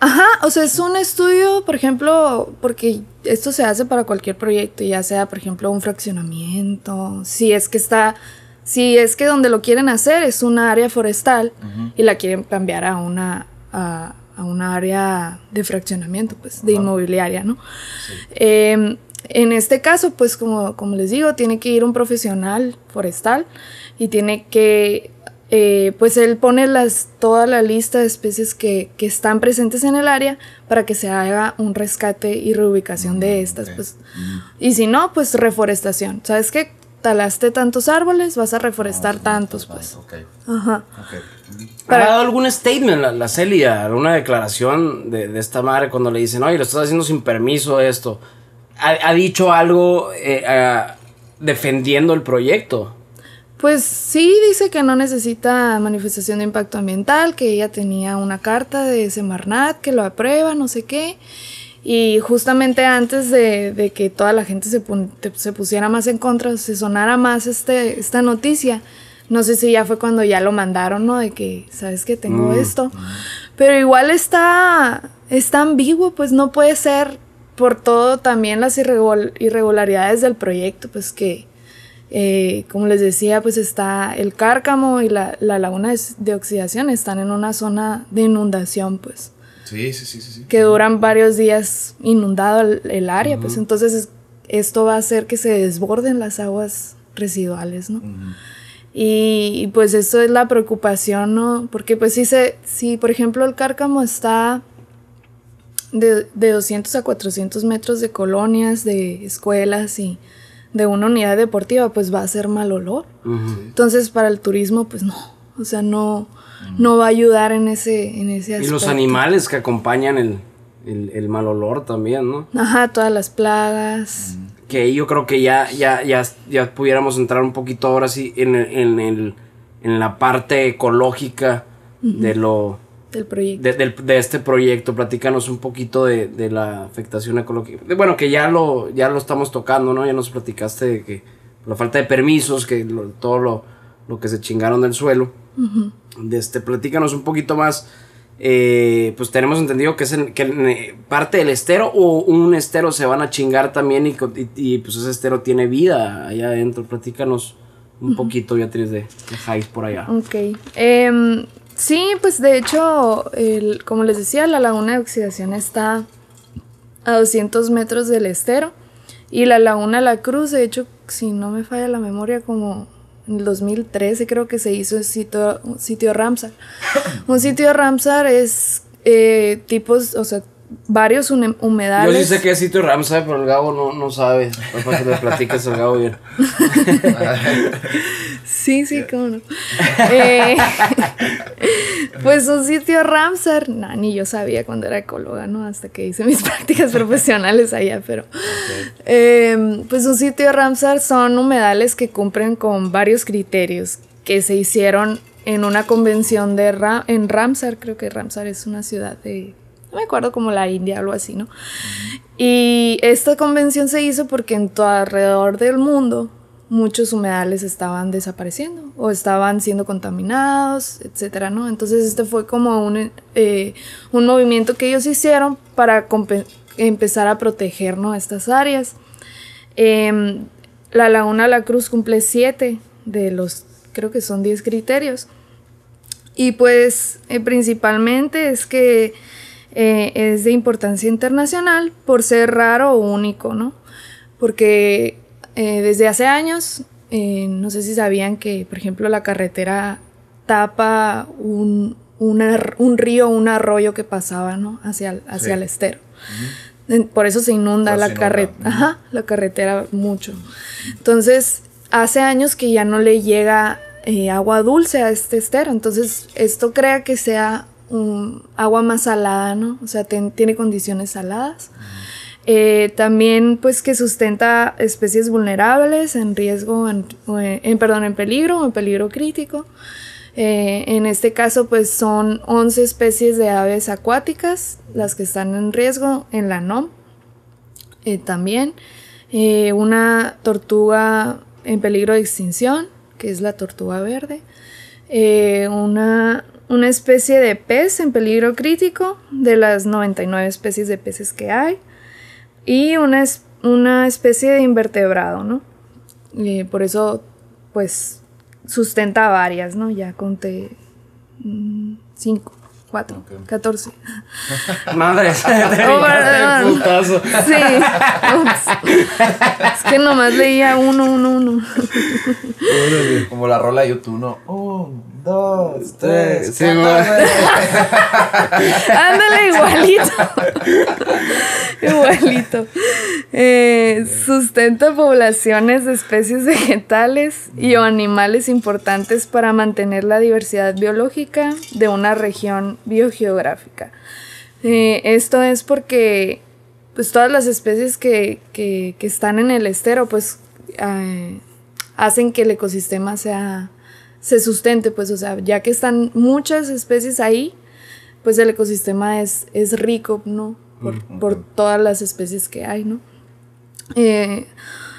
Ajá, 0.00 0.26
o 0.42 0.50
sea, 0.50 0.64
es 0.64 0.78
un 0.80 0.96
estudio, 0.96 1.64
por 1.64 1.76
ejemplo, 1.76 2.52
porque 2.60 3.02
esto 3.22 3.52
se 3.52 3.64
hace 3.64 3.84
para 3.84 4.02
cualquier 4.02 4.36
proyecto, 4.36 4.82
ya 4.82 5.00
sea, 5.04 5.26
por 5.26 5.38
ejemplo, 5.38 5.70
un 5.70 5.80
fraccionamiento, 5.80 7.22
si 7.24 7.52
es 7.52 7.68
que 7.68 7.78
está, 7.78 8.16
si 8.64 8.96
es 8.96 9.16
que 9.16 9.24
donde 9.24 9.48
lo 9.48 9.62
quieren 9.62 9.88
hacer 9.88 10.22
es 10.22 10.42
una 10.42 10.70
área 10.70 10.88
forestal 10.88 11.52
y 11.96 12.02
la 12.02 12.16
quieren 12.16 12.44
cambiar 12.44 12.84
a 12.84 12.96
una, 12.96 13.46
a, 13.72 14.14
a 14.36 14.44
una 14.44 14.74
área 14.74 15.40
de 15.50 15.64
fraccionamiento, 15.64 16.36
pues, 16.36 16.64
de 16.64 16.72
inmobiliaria, 16.72 17.44
¿no? 17.44 17.58
Eh, 18.34 18.96
en 19.28 19.52
este 19.52 19.80
caso, 19.80 20.12
pues 20.12 20.36
como, 20.36 20.76
como 20.76 20.96
les 20.96 21.10
digo, 21.10 21.34
tiene 21.34 21.58
que 21.58 21.70
ir 21.70 21.84
un 21.84 21.92
profesional 21.92 22.76
forestal 22.88 23.46
y 23.98 24.08
tiene 24.08 24.46
que, 24.50 25.10
eh, 25.50 25.92
pues 25.98 26.16
él 26.16 26.36
pone 26.36 26.66
las, 26.66 27.08
toda 27.18 27.46
la 27.46 27.62
lista 27.62 28.00
de 28.00 28.06
especies 28.06 28.54
que, 28.54 28.90
que 28.96 29.06
están 29.06 29.40
presentes 29.40 29.84
en 29.84 29.96
el 29.96 30.08
área 30.08 30.38
para 30.68 30.84
que 30.84 30.94
se 30.94 31.08
haga 31.08 31.54
un 31.58 31.74
rescate 31.74 32.36
y 32.36 32.52
reubicación 32.52 33.20
de 33.20 33.42
estas. 33.42 33.68
ok. 33.68 33.74
Pues. 33.76 33.96
Y 34.58 34.74
si 34.74 34.86
no, 34.86 35.12
pues 35.12 35.34
reforestación. 35.34 36.20
¿Sabes 36.24 36.50
qué? 36.50 36.72
Talaste 37.02 37.50
tantos 37.50 37.88
árboles, 37.88 38.36
vas 38.36 38.54
a 38.54 38.58
reforestar 38.58 39.18
tantos, 39.18 39.66
pues. 39.66 39.96
Ok, 39.96 40.14
Ajá. 40.48 40.84
ok. 41.00 41.22
¿Ha 41.88 41.98
dado 41.98 42.22
algún 42.22 42.50
statement 42.50 43.02
la, 43.02 43.12
la 43.12 43.28
Celia, 43.28 43.84
alguna 43.84 44.14
declaración 44.14 45.10
de, 45.10 45.28
de 45.28 45.38
esta 45.40 45.62
madre 45.62 45.90
cuando 45.90 46.10
le 46.10 46.20
dicen, 46.20 46.42
oye, 46.42 46.56
lo 46.56 46.62
estás 46.62 46.84
haciendo 46.84 47.04
sin 47.04 47.22
permiso 47.22 47.80
esto? 47.80 48.20
¿Ha, 48.78 49.08
ha 49.08 49.12
dicho 49.14 49.52
algo 49.52 50.12
eh, 50.14 50.44
ah, 50.46 50.94
defendiendo 51.40 52.14
el 52.14 52.22
proyecto? 52.22 52.94
Pues 53.58 53.84
sí, 53.84 54.34
dice 54.48 54.70
que 54.70 54.82
no 54.82 54.96
necesita 54.96 55.78
manifestación 55.78 56.38
de 56.38 56.44
impacto 56.44 56.78
ambiental, 56.78 57.36
que 57.36 57.50
ella 57.52 57.70
tenía 57.70 58.16
una 58.16 58.38
carta 58.38 58.84
de 58.84 59.08
Semarnat 59.10 59.80
que 59.80 59.92
lo 59.92 60.02
aprueba, 60.02 60.54
no 60.54 60.66
sé 60.66 60.82
qué. 60.82 61.16
Y 61.84 62.20
justamente 62.20 62.84
antes 62.84 63.30
de, 63.30 63.72
de 63.72 63.90
que 63.90 64.08
toda 64.08 64.32
la 64.32 64.44
gente 64.44 64.68
se, 64.68 64.82
se 65.34 65.52
pusiera 65.52 65.88
más 65.88 66.06
en 66.06 66.18
contra, 66.18 66.56
se 66.56 66.76
sonara 66.76 67.16
más 67.16 67.46
este, 67.48 67.98
esta 67.98 68.22
noticia, 68.22 68.82
no 69.28 69.42
sé 69.42 69.56
si 69.56 69.72
ya 69.72 69.84
fue 69.84 69.98
cuando 69.98 70.22
ya 70.22 70.40
lo 70.40 70.52
mandaron, 70.52 71.06
¿no? 71.06 71.18
De 71.18 71.30
que, 71.30 71.66
¿sabes 71.72 72.04
que 72.04 72.16
Tengo 72.16 72.52
Mm. 72.52 72.58
esto. 72.60 72.92
Pero 73.56 73.78
igual 73.78 74.10
está, 74.10 75.10
está 75.30 75.62
ambiguo, 75.62 76.12
pues 76.14 76.30
no 76.32 76.52
puede 76.52 76.76
ser 76.76 77.18
por 77.56 77.80
todo 77.80 78.18
también 78.18 78.60
las 78.60 78.78
irregul- 78.78 79.32
irregularidades 79.40 80.20
del 80.20 80.34
proyecto, 80.36 80.88
pues 80.88 81.12
que, 81.12 81.46
eh, 82.10 82.64
como 82.70 82.86
les 82.86 83.00
decía, 83.00 83.40
pues 83.40 83.56
está 83.56 84.14
el 84.16 84.34
cárcamo 84.34 85.00
y 85.00 85.08
la, 85.08 85.36
la 85.40 85.58
laguna 85.58 85.90
de, 85.90 86.00
de 86.18 86.34
oxidación 86.34 86.90
están 86.90 87.18
en 87.18 87.30
una 87.30 87.52
zona 87.52 88.06
de 88.10 88.22
inundación, 88.22 88.98
pues, 88.98 89.32
Sí, 89.72 89.92
sí, 89.92 90.06
sí, 90.06 90.20
sí. 90.20 90.44
que 90.48 90.60
duran 90.60 91.00
varios 91.00 91.36
días 91.36 91.94
inundado 92.02 92.60
el, 92.60 92.80
el 92.90 93.10
área, 93.10 93.38
pues 93.38 93.56
entonces 93.56 93.92
es- 93.92 94.08
esto 94.48 94.84
va 94.84 94.94
a 94.94 94.98
hacer 94.98 95.26
que 95.26 95.36
se 95.36 95.48
desborden 95.50 96.18
las 96.18 96.38
aguas 96.40 96.96
residuales, 97.14 97.90
¿no? 97.90 98.00
Y, 98.94 99.62
y, 99.62 99.66
pues 99.68 99.94
esto 99.94 100.20
es 100.20 100.30
la 100.30 100.48
preocupación, 100.48 101.34
¿no? 101.34 101.68
Porque 101.72 101.96
pues 101.96 102.12
si 102.14 102.24
se, 102.26 102.56
si 102.64 102.98
por 102.98 103.10
ejemplo 103.10 103.44
el 103.46 103.54
cárcamo 103.54 104.02
está 104.02 104.62
de, 105.92 106.26
de 106.34 106.50
200 106.50 106.94
a 106.96 107.02
400 107.02 107.64
metros 107.64 108.00
de 108.00 108.10
colonias, 108.10 108.84
de 108.84 109.24
escuelas 109.24 109.98
y 109.98 110.18
de 110.72 110.86
una 110.86 111.06
unidad 111.06 111.36
deportiva, 111.36 111.92
pues 111.92 112.12
va 112.12 112.22
a 112.22 112.28
ser 112.28 112.48
mal 112.48 112.72
olor. 112.72 113.04
Entonces, 113.66 114.10
para 114.10 114.28
el 114.28 114.40
turismo, 114.40 114.88
pues 114.88 115.02
no. 115.02 115.14
O 115.58 115.64
sea, 115.64 115.82
no, 115.82 116.28
no 116.78 116.96
va 116.96 117.06
a 117.06 117.08
ayudar 117.08 117.52
en 117.52 117.68
ese, 117.68 118.20
en 118.20 118.30
ese 118.30 118.62
Y 118.62 118.66
los 118.68 118.88
animales 118.88 119.48
que 119.48 119.56
acompañan 119.56 120.18
el, 120.18 120.38
el, 120.86 121.10
el 121.14 121.28
mal 121.28 121.46
olor 121.46 121.84
también, 121.84 122.30
¿no? 122.30 122.46
Ajá, 122.54 122.88
todas 122.88 123.12
las 123.12 123.30
plagas. 123.30 124.36
Que 124.68 124.94
yo 124.94 125.06
creo 125.06 125.26
que 125.26 125.42
ya, 125.42 125.70
ya, 125.70 126.02
ya, 126.02 126.22
ya 126.48 126.74
pudiéramos 126.74 127.18
entrar 127.18 127.42
un 127.42 127.52
poquito 127.52 127.88
ahora 127.88 128.08
sí 128.08 128.32
en, 128.36 128.54
el- 128.54 128.72
en, 128.72 129.00
el, 129.00 129.34
en 129.82 129.98
la 130.00 130.18
parte 130.18 130.66
ecológica 130.68 131.64
de 132.00 132.34
lo 132.34 132.78
del 133.12 133.26
proyecto. 133.26 133.62
de, 133.62 133.72
del- 133.74 133.94
de 134.06 134.16
este 134.18 134.38
proyecto. 134.38 134.94
Platícanos 134.94 135.48
un 135.50 135.58
poquito 135.58 136.06
de, 136.06 136.26
de 136.26 136.50
la 136.50 136.84
afectación 136.84 137.38
ecológica. 137.38 137.84
De- 137.86 137.94
Bueno, 137.94 138.16
que 138.16 138.30
ya 138.30 138.48
lo, 138.48 138.88
ya 138.90 139.08
lo 139.10 139.18
estamos 139.18 139.52
tocando, 139.52 139.92
¿no? 139.92 140.06
Ya 140.06 140.14
nos 140.14 140.30
platicaste 140.30 140.86
de 140.86 141.04
que 141.04 141.22
la 141.66 141.76
falta 141.76 141.98
de 141.98 142.04
permisos, 142.04 142.66
que 142.66 142.82
lo- 142.84 143.08
todo 143.20 143.38
lo, 143.38 143.64
lo 144.08 144.18
que 144.20 144.28
se 144.28 144.40
chingaron 144.40 144.80
del 144.80 144.94
suelo. 144.94 145.30
De 146.18 146.38
este, 146.38 146.60
platícanos 146.60 147.12
un 147.14 147.22
poquito 147.22 147.56
más. 147.56 147.88
eh, 148.44 149.14
pues 149.16 149.30
tenemos 149.30 149.58
entendido 149.60 149.94
que 149.94 150.02
es 150.02 150.12
en- 150.14 150.32
que 150.34 150.42
en, 150.42 150.66
eh, 150.68 150.94
parte 151.08 151.38
del 151.38 151.48
estero 151.48 151.92
o 151.94 152.22
un 152.24 152.54
estero 152.56 152.90
se 152.90 153.06
van 153.06 153.22
a 153.22 153.30
chingar 153.30 153.72
también 153.72 154.04
y, 154.06 154.14
co- 154.14 154.32
y- 154.34 154.48
y, 154.56 154.78
pues 154.78 154.96
ese 154.96 155.10
estero 155.10 155.42
tiene 155.42 155.68
vida 155.68 156.26
allá 156.26 156.48
adentro. 156.48 156.82
Platícanos 156.82 157.54
un 158.00 158.16
poquito, 158.16 158.56
Beatriz, 158.56 158.90
de, 158.90 159.00
de 159.30 159.36
Jais 159.44 159.66
por 159.66 159.84
allá. 159.84 160.08
Ok. 160.10 160.56
Em, 160.74 161.46
sí, 161.76 162.02
pues 162.20 162.40
de 162.42 162.56
hecho, 162.58 163.30
el- 163.34 163.84
como 163.84 164.02
les 164.02 164.16
decía, 164.16 164.46
la 164.48 164.58
laguna 164.58 164.94
de 164.94 164.98
oxidación 164.98 165.52
está 165.54 166.04
a 167.04 167.12
200 167.18 167.70
metros 167.70 168.08
del 168.08 168.26
estero. 168.26 168.72
Y 169.30 169.44
la 169.44 169.60
laguna 169.60 170.00
La 170.00 170.20
Cruz, 170.20 170.50
de 170.50 170.64
hecho, 170.64 170.86
si 171.06 171.30
no 171.30 171.50
me 171.50 171.62
falla 171.62 171.86
la 171.86 172.00
memoria, 172.00 172.40
como 172.40 172.88
en 173.28 173.38
el 173.38 173.44
2013 173.44 174.26
creo 174.26 174.48
que 174.48 174.58
se 174.58 174.72
hizo 174.72 174.96
el 174.96 175.04
sitio, 175.04 175.60
un 175.64 175.78
sitio 175.78 176.12
Ramsar. 176.12 176.50
un 177.26 177.40
sitio 177.40 177.72
Ramsar 177.72 178.26
es 178.26 178.82
eh, 179.04 179.62
tipos, 179.66 180.14
o 180.14 180.24
sea, 180.24 180.42
varios 180.88 181.30
hune- 181.30 181.56
Yo 181.60 181.66
humedales. 181.66 182.28
sí 182.28 182.34
sé 182.36 182.40
que 182.40 182.50
es 182.52 182.58
sitio 182.58 182.82
Ramsay, 182.82 183.22
pero 183.26 183.40
el 183.40 183.46
Gabo 183.46 183.72
no, 183.72 183.92
no 183.92 184.10
sabe. 184.10 184.50
Para 184.84 184.98
que 184.98 185.04
le 185.04 185.16
platiques 185.16 185.66
al 185.66 185.76
Gabo 185.76 185.98
bien. 185.98 186.16
Sí, 188.44 188.86
sí, 188.86 189.04
cómo 189.10 189.28
no. 189.28 189.40
Eh, 190.10 190.56
pues 192.22 192.48
un 192.48 192.64
sitio 192.64 193.02
Ramsar, 193.02 193.68
nah, 193.68 193.94
ni 193.96 194.14
yo 194.14 194.24
sabía 194.26 194.64
cuando 194.64 194.86
era 194.86 194.98
ecóloga, 194.98 195.46
¿no? 195.46 195.64
Hasta 195.66 195.88
que 195.88 196.06
hice 196.06 196.24
mis 196.24 196.42
prácticas 196.42 196.92
profesionales 196.92 197.72
allá, 197.72 198.02
pero... 198.06 198.24
Eh, 199.06 199.84
pues 199.88 200.06
un 200.06 200.16
sitio 200.16 200.52
Ramsar 200.52 201.00
son 201.00 201.38
humedales 201.38 201.94
que 201.96 202.08
cumplen 202.08 202.56
con 202.56 202.92
varios 202.92 203.24
criterios 203.24 203.98
que 204.24 204.42
se 204.42 204.54
hicieron 204.54 205.20
en 205.44 205.64
una 205.64 205.86
convención 205.86 206.54
de 206.56 206.72
Ra- 206.72 207.04
en 207.08 207.28
Ramsar, 207.28 207.76
creo 207.78 207.96
que 207.96 208.08
Ramsar 208.10 208.46
es 208.46 208.66
una 208.66 208.82
ciudad 208.82 209.16
de... 209.18 209.54
No 209.90 209.98
me 209.98 210.04
acuerdo 210.04 210.32
como 210.32 210.50
la 210.52 210.68
India, 210.68 211.00
algo 211.00 211.12
así, 211.12 211.34
¿no? 211.34 211.48
Y 212.38 212.98
esta 213.02 213.36
convención 213.36 213.88
se 213.88 214.02
hizo 214.02 214.26
porque 214.26 214.54
en 214.54 214.68
todo 214.70 214.86
alrededor 214.88 215.58
del 215.58 215.76
mundo 215.78 216.30
muchos 216.72 217.12
humedales 217.12 217.62
estaban 217.62 218.10
desapareciendo 218.10 218.94
o 218.96 219.10
estaban 219.10 219.60
siendo 219.60 219.84
contaminados, 219.84 221.02
etcétera, 221.02 221.50
¿no? 221.50 221.68
Entonces 221.68 222.02
este 222.06 222.24
fue 222.24 222.46
como 222.46 222.86
un, 222.86 223.12
eh, 223.34 223.74
un 224.10 224.24
movimiento 224.24 224.74
que 224.74 224.88
ellos 224.88 225.04
hicieron 225.04 225.58
para 225.74 226.06
empezar 226.78 227.28
a 227.28 227.36
proteger, 227.36 227.98
¿no? 227.98 228.14
Estas 228.14 228.48
áreas. 228.48 228.94
Em, 229.76 230.46
la 230.92 231.10
Laguna 231.10 231.46
La 231.46 231.62
Cruz 231.62 231.90
cumple 231.90 232.22
siete 232.22 232.78
de 233.04 233.30
los, 233.30 233.66
creo 233.92 234.10
que 234.10 234.22
son 234.22 234.42
10 234.42 234.62
criterios. 234.62 235.28
Y 236.36 236.52
pues 236.52 237.18
eh, 237.28 237.38
principalmente 237.38 238.48
es 238.48 238.64
que 238.64 239.12
eh, 239.74 240.12
es 240.14 240.44
de 240.44 240.52
importancia 240.52 241.10
internacional 241.10 241.92
por 242.06 242.22
ser 242.22 242.54
raro 242.54 242.92
o 242.92 242.96
único, 242.96 243.52
¿no? 243.52 243.74
Porque 244.38 245.21
eh, 245.56 245.82
desde 245.82 246.08
hace 246.08 246.26
años, 246.26 246.82
eh, 247.10 247.46
no 247.48 247.70
sé 247.70 247.82
si 247.82 247.94
sabían 247.94 248.36
que, 248.36 248.66
por 248.68 248.78
ejemplo, 248.78 249.08
la 249.08 249.22
carretera 249.22 249.98
tapa 250.46 251.28
un, 251.38 251.96
un 252.18 252.98
río, 252.98 253.28
un 253.28 253.48
arroyo 253.48 253.94
que 253.94 254.04
pasaba, 254.04 254.56
¿no? 254.56 254.80
Hacia, 254.82 255.10
el- 255.10 255.22
hacia 255.28 255.46
Sí. 255.48 255.50
el 255.52 255.62
estero. 255.62 255.98
Por 257.14 257.26
eso 257.26 257.40
se 257.40 257.52
inunda 257.52 257.96
la 257.96 258.06
eso 258.06 258.14
se 258.16 258.20
inunda. 258.20 258.28
carretera. 258.28 258.68
Ajá, 258.68 258.98
la 259.12 259.22
carretera 259.22 259.86
mucho. 259.92 260.32
Entonces, 260.98 261.62
hace 261.90 262.20
años 262.20 262.54
que 262.56 262.70
ya 262.72 262.84
no 262.84 262.98
le 262.98 263.22
llega 263.22 263.80
eh, 264.04 264.30
agua 264.30 264.62
dulce 264.62 265.02
a 265.02 265.10
este 265.10 265.36
estero. 265.36 265.70
Entonces, 265.70 266.28
esto 266.34 266.72
crea 266.72 267.04
que 267.04 267.16
sea 267.16 267.66
un 267.88 268.42
agua 268.56 268.82
más 268.82 269.02
salada, 269.02 269.54
¿no? 269.54 269.78
O 269.82 269.86
sea, 269.86 270.04
tiene 270.04 270.56
condiciones 270.56 271.10
saladas. 271.10 271.70
Eh, 272.44 272.92
también, 272.96 273.56
pues, 273.56 273.82
que 273.82 273.94
sustenta 273.94 274.74
especies 274.78 275.30
vulnerables 275.30 276.16
en 276.16 276.34
riesgo, 276.34 276.88
en, 276.88 277.78
perdón, 277.78 278.04
en 278.04 278.14
peligro 278.14 278.60
o 278.60 278.64
en 278.64 278.72
peligro 278.72 279.08
crítico. 279.08 279.66
Eh, 280.34 280.84
en 280.88 281.06
este 281.06 281.32
caso, 281.32 281.68
pues, 281.68 281.90
son 281.90 282.40
11 282.46 282.82
especies 282.82 283.38
de 283.38 283.50
aves 283.50 283.88
acuáticas 283.88 284.78
las 284.92 285.14
que 285.14 285.22
están 285.22 285.54
en 285.54 285.72
riesgo 285.72 286.26
en 286.32 286.48
la 286.48 286.60
NOM 286.60 286.88
eh, 288.04 288.18
también. 288.18 288.74
Una 289.32 290.36
tortuga 290.42 291.40
en 291.64 291.80
peligro 291.80 292.12
de 292.12 292.20
extinción, 292.20 292.88
que 293.18 293.30
es 293.30 293.40
la 293.40 293.54
tortuga 293.54 294.00
verde. 294.02 294.42
Una, 295.70 296.44
una 296.68 296.88
especie 296.88 297.40
de 297.40 297.56
pez 297.56 298.00
en 298.00 298.12
peligro 298.12 298.54
crítico 298.54 299.16
de 299.30 299.56
las 299.56 299.86
99 299.86 300.46
especies 300.46 300.88
de 300.88 300.98
peces 300.98 301.32
que 301.32 301.50
hay. 301.50 301.78
Y 302.64 302.96
una, 302.96 303.22
es- 303.22 303.42
una 303.62 304.06
especie 304.06 304.50
de 304.52 304.62
invertebrado, 304.62 305.44
¿no? 305.44 305.60
Eh, 306.38 306.64
por 306.70 306.82
eso, 306.82 307.22
pues, 307.72 308.22
sustenta 308.66 309.28
varias, 309.28 309.74
¿no? 309.76 309.90
Ya 309.90 310.12
conté 310.14 310.76
5, 312.14 312.52
4, 312.90 313.16
Ok. 313.18 313.46
14. 313.46 313.90
Madre, 314.94 315.32
te 315.44 315.86
Oh, 315.86 316.72
putazo. 316.74 317.20
Sí. 317.20 317.54
Ups. 318.40 318.92
Es 319.76 319.90
que 319.90 319.98
nomás 319.98 320.32
leía 320.34 320.76
uno, 320.76 321.04
uno, 321.06 321.30
uno. 321.30 321.64
Como 323.28 323.48
la 323.48 323.58
rola 323.58 323.82
de 323.82 323.88
YouTube, 323.90 324.18
¿no? 324.18 324.38
Un, 324.46 325.02
dos, 325.24 325.98
tres. 325.98 326.54
Sí. 326.54 326.64
Ándale, 326.64 327.26
igualito. 329.48 330.12
igualito. 331.82 332.66
Eh, 333.32 334.06
sustenta 334.26 334.94
poblaciones 334.94 335.84
de 335.84 335.94
especies 335.94 336.44
vegetales 336.44 337.50
y 337.56 337.74
o 337.76 337.82
animales 337.82 338.48
importantes 338.48 339.26
para 339.26 339.52
mantener 339.52 340.04
la 340.04 340.18
diversidad 340.18 340.74
biológica 340.74 341.54
de 341.72 341.88
una 341.88 342.14
región 342.14 342.78
biogeográfica. 342.84 343.90
Eh, 344.62 345.00
esto 345.04 345.42
es 345.42 345.62
porque 345.64 346.40
pues 346.94 347.10
todas 347.10 347.30
las 347.32 347.46
especies 347.46 347.96
que, 347.96 348.38
que- 348.52 348.94
que 348.98 349.06
están 349.06 349.38
en 349.38 349.50
el 349.50 349.66
estero 349.66 350.06
pues 350.06 350.38
eh, 350.78 351.38
hacen 351.96 352.32
que 352.32 352.42
el 352.42 352.50
ecosistema 352.50 353.16
sea 353.16 353.70
se 354.22 354.40
sustente 354.40 354.90
pues 354.90 355.10
o 355.10 355.18
sea 355.18 355.38
ya 355.40 355.60
que 355.60 355.70
están 355.70 356.10
muchas 356.14 356.70
especies 356.70 357.20
ahí 357.20 357.52
pues 358.24 358.38
el 358.38 358.48
ecosistema 358.48 359.20
es, 359.20 359.46
es 359.52 359.78
rico 359.78 360.22
no 360.24 360.56
por, 360.80 361.04
por 361.18 361.44
todas 361.54 361.78
las 361.78 362.00
especies 362.00 362.48
que 362.48 362.64
hay 362.64 362.84
no 362.84 363.00
Eh, 363.94 364.46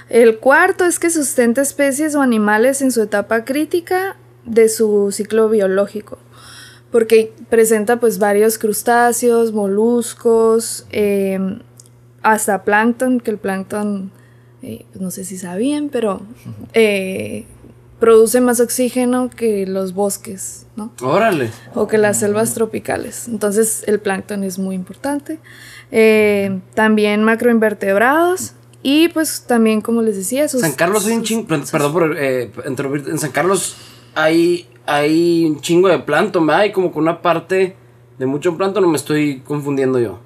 el 0.09 0.37
cuarto 0.37 0.85
es 0.85 0.99
que 0.99 1.09
sustenta 1.09 1.61
especies 1.63 2.13
o 2.13 2.21
animales 2.21 2.83
en 2.83 2.91
su 2.91 3.01
etapa 3.01 3.43
crítica 3.43 4.17
de 4.45 4.69
su 4.69 5.11
ciclo 5.11 5.49
biológico 5.49 6.19
porque 6.93 7.33
presenta 7.49 7.99
pues 7.99 8.19
varios 8.19 8.59
crustáceos, 8.59 9.51
moluscos, 9.51 10.85
eh, 10.91 11.39
hasta 12.21 12.63
plancton, 12.63 13.19
que 13.19 13.31
el 13.31 13.39
plancton, 13.39 14.11
eh, 14.61 14.85
pues, 14.91 15.01
no 15.01 15.09
sé 15.09 15.25
si 15.25 15.39
sabían, 15.39 15.89
pero 15.89 16.21
eh, 16.73 17.45
produce 18.03 18.41
más 18.41 18.59
oxígeno 18.59 19.29
que 19.29 19.65
los 19.65 19.93
bosques, 19.93 20.65
¿no? 20.75 20.91
Órale. 21.01 21.51
O 21.73 21.87
que 21.87 21.97
las 21.97 22.19
selvas 22.19 22.53
tropicales. 22.53 23.29
Entonces 23.29 23.85
el 23.87 24.01
plancton 24.01 24.43
es 24.43 24.59
muy 24.59 24.75
importante. 24.75 25.39
Eh, 25.89 26.59
también 26.73 27.23
macroinvertebrados 27.23 28.55
y 28.81 29.07
pues 29.07 29.45
también, 29.47 29.79
como 29.79 30.01
les 30.01 30.17
decía, 30.17 30.49
sus... 30.49 30.59
San 30.59 30.73
Carlos 30.73 31.07
hay 31.07 31.13
un 31.13 31.23
chingo. 31.23 31.47
Perdón 31.47 31.93
por 31.93 32.17
eh. 32.19 32.51
En 32.65 33.19
San 33.19 33.31
Carlos 33.31 33.77
hay, 34.15 34.67
hay 34.85 35.45
un 35.45 35.61
chingo 35.61 35.87
de 35.87 35.99
plancton, 35.99 36.45
¿verdad? 36.45 36.63
Hay 36.63 36.73
como 36.73 36.91
que 36.91 36.99
una 36.99 37.21
parte 37.21 37.77
de 38.19 38.25
mucho 38.25 38.57
plancton, 38.57 38.83
no 38.83 38.89
me 38.89 38.97
estoy 38.97 39.39
confundiendo 39.45 39.97
yo. 40.01 40.19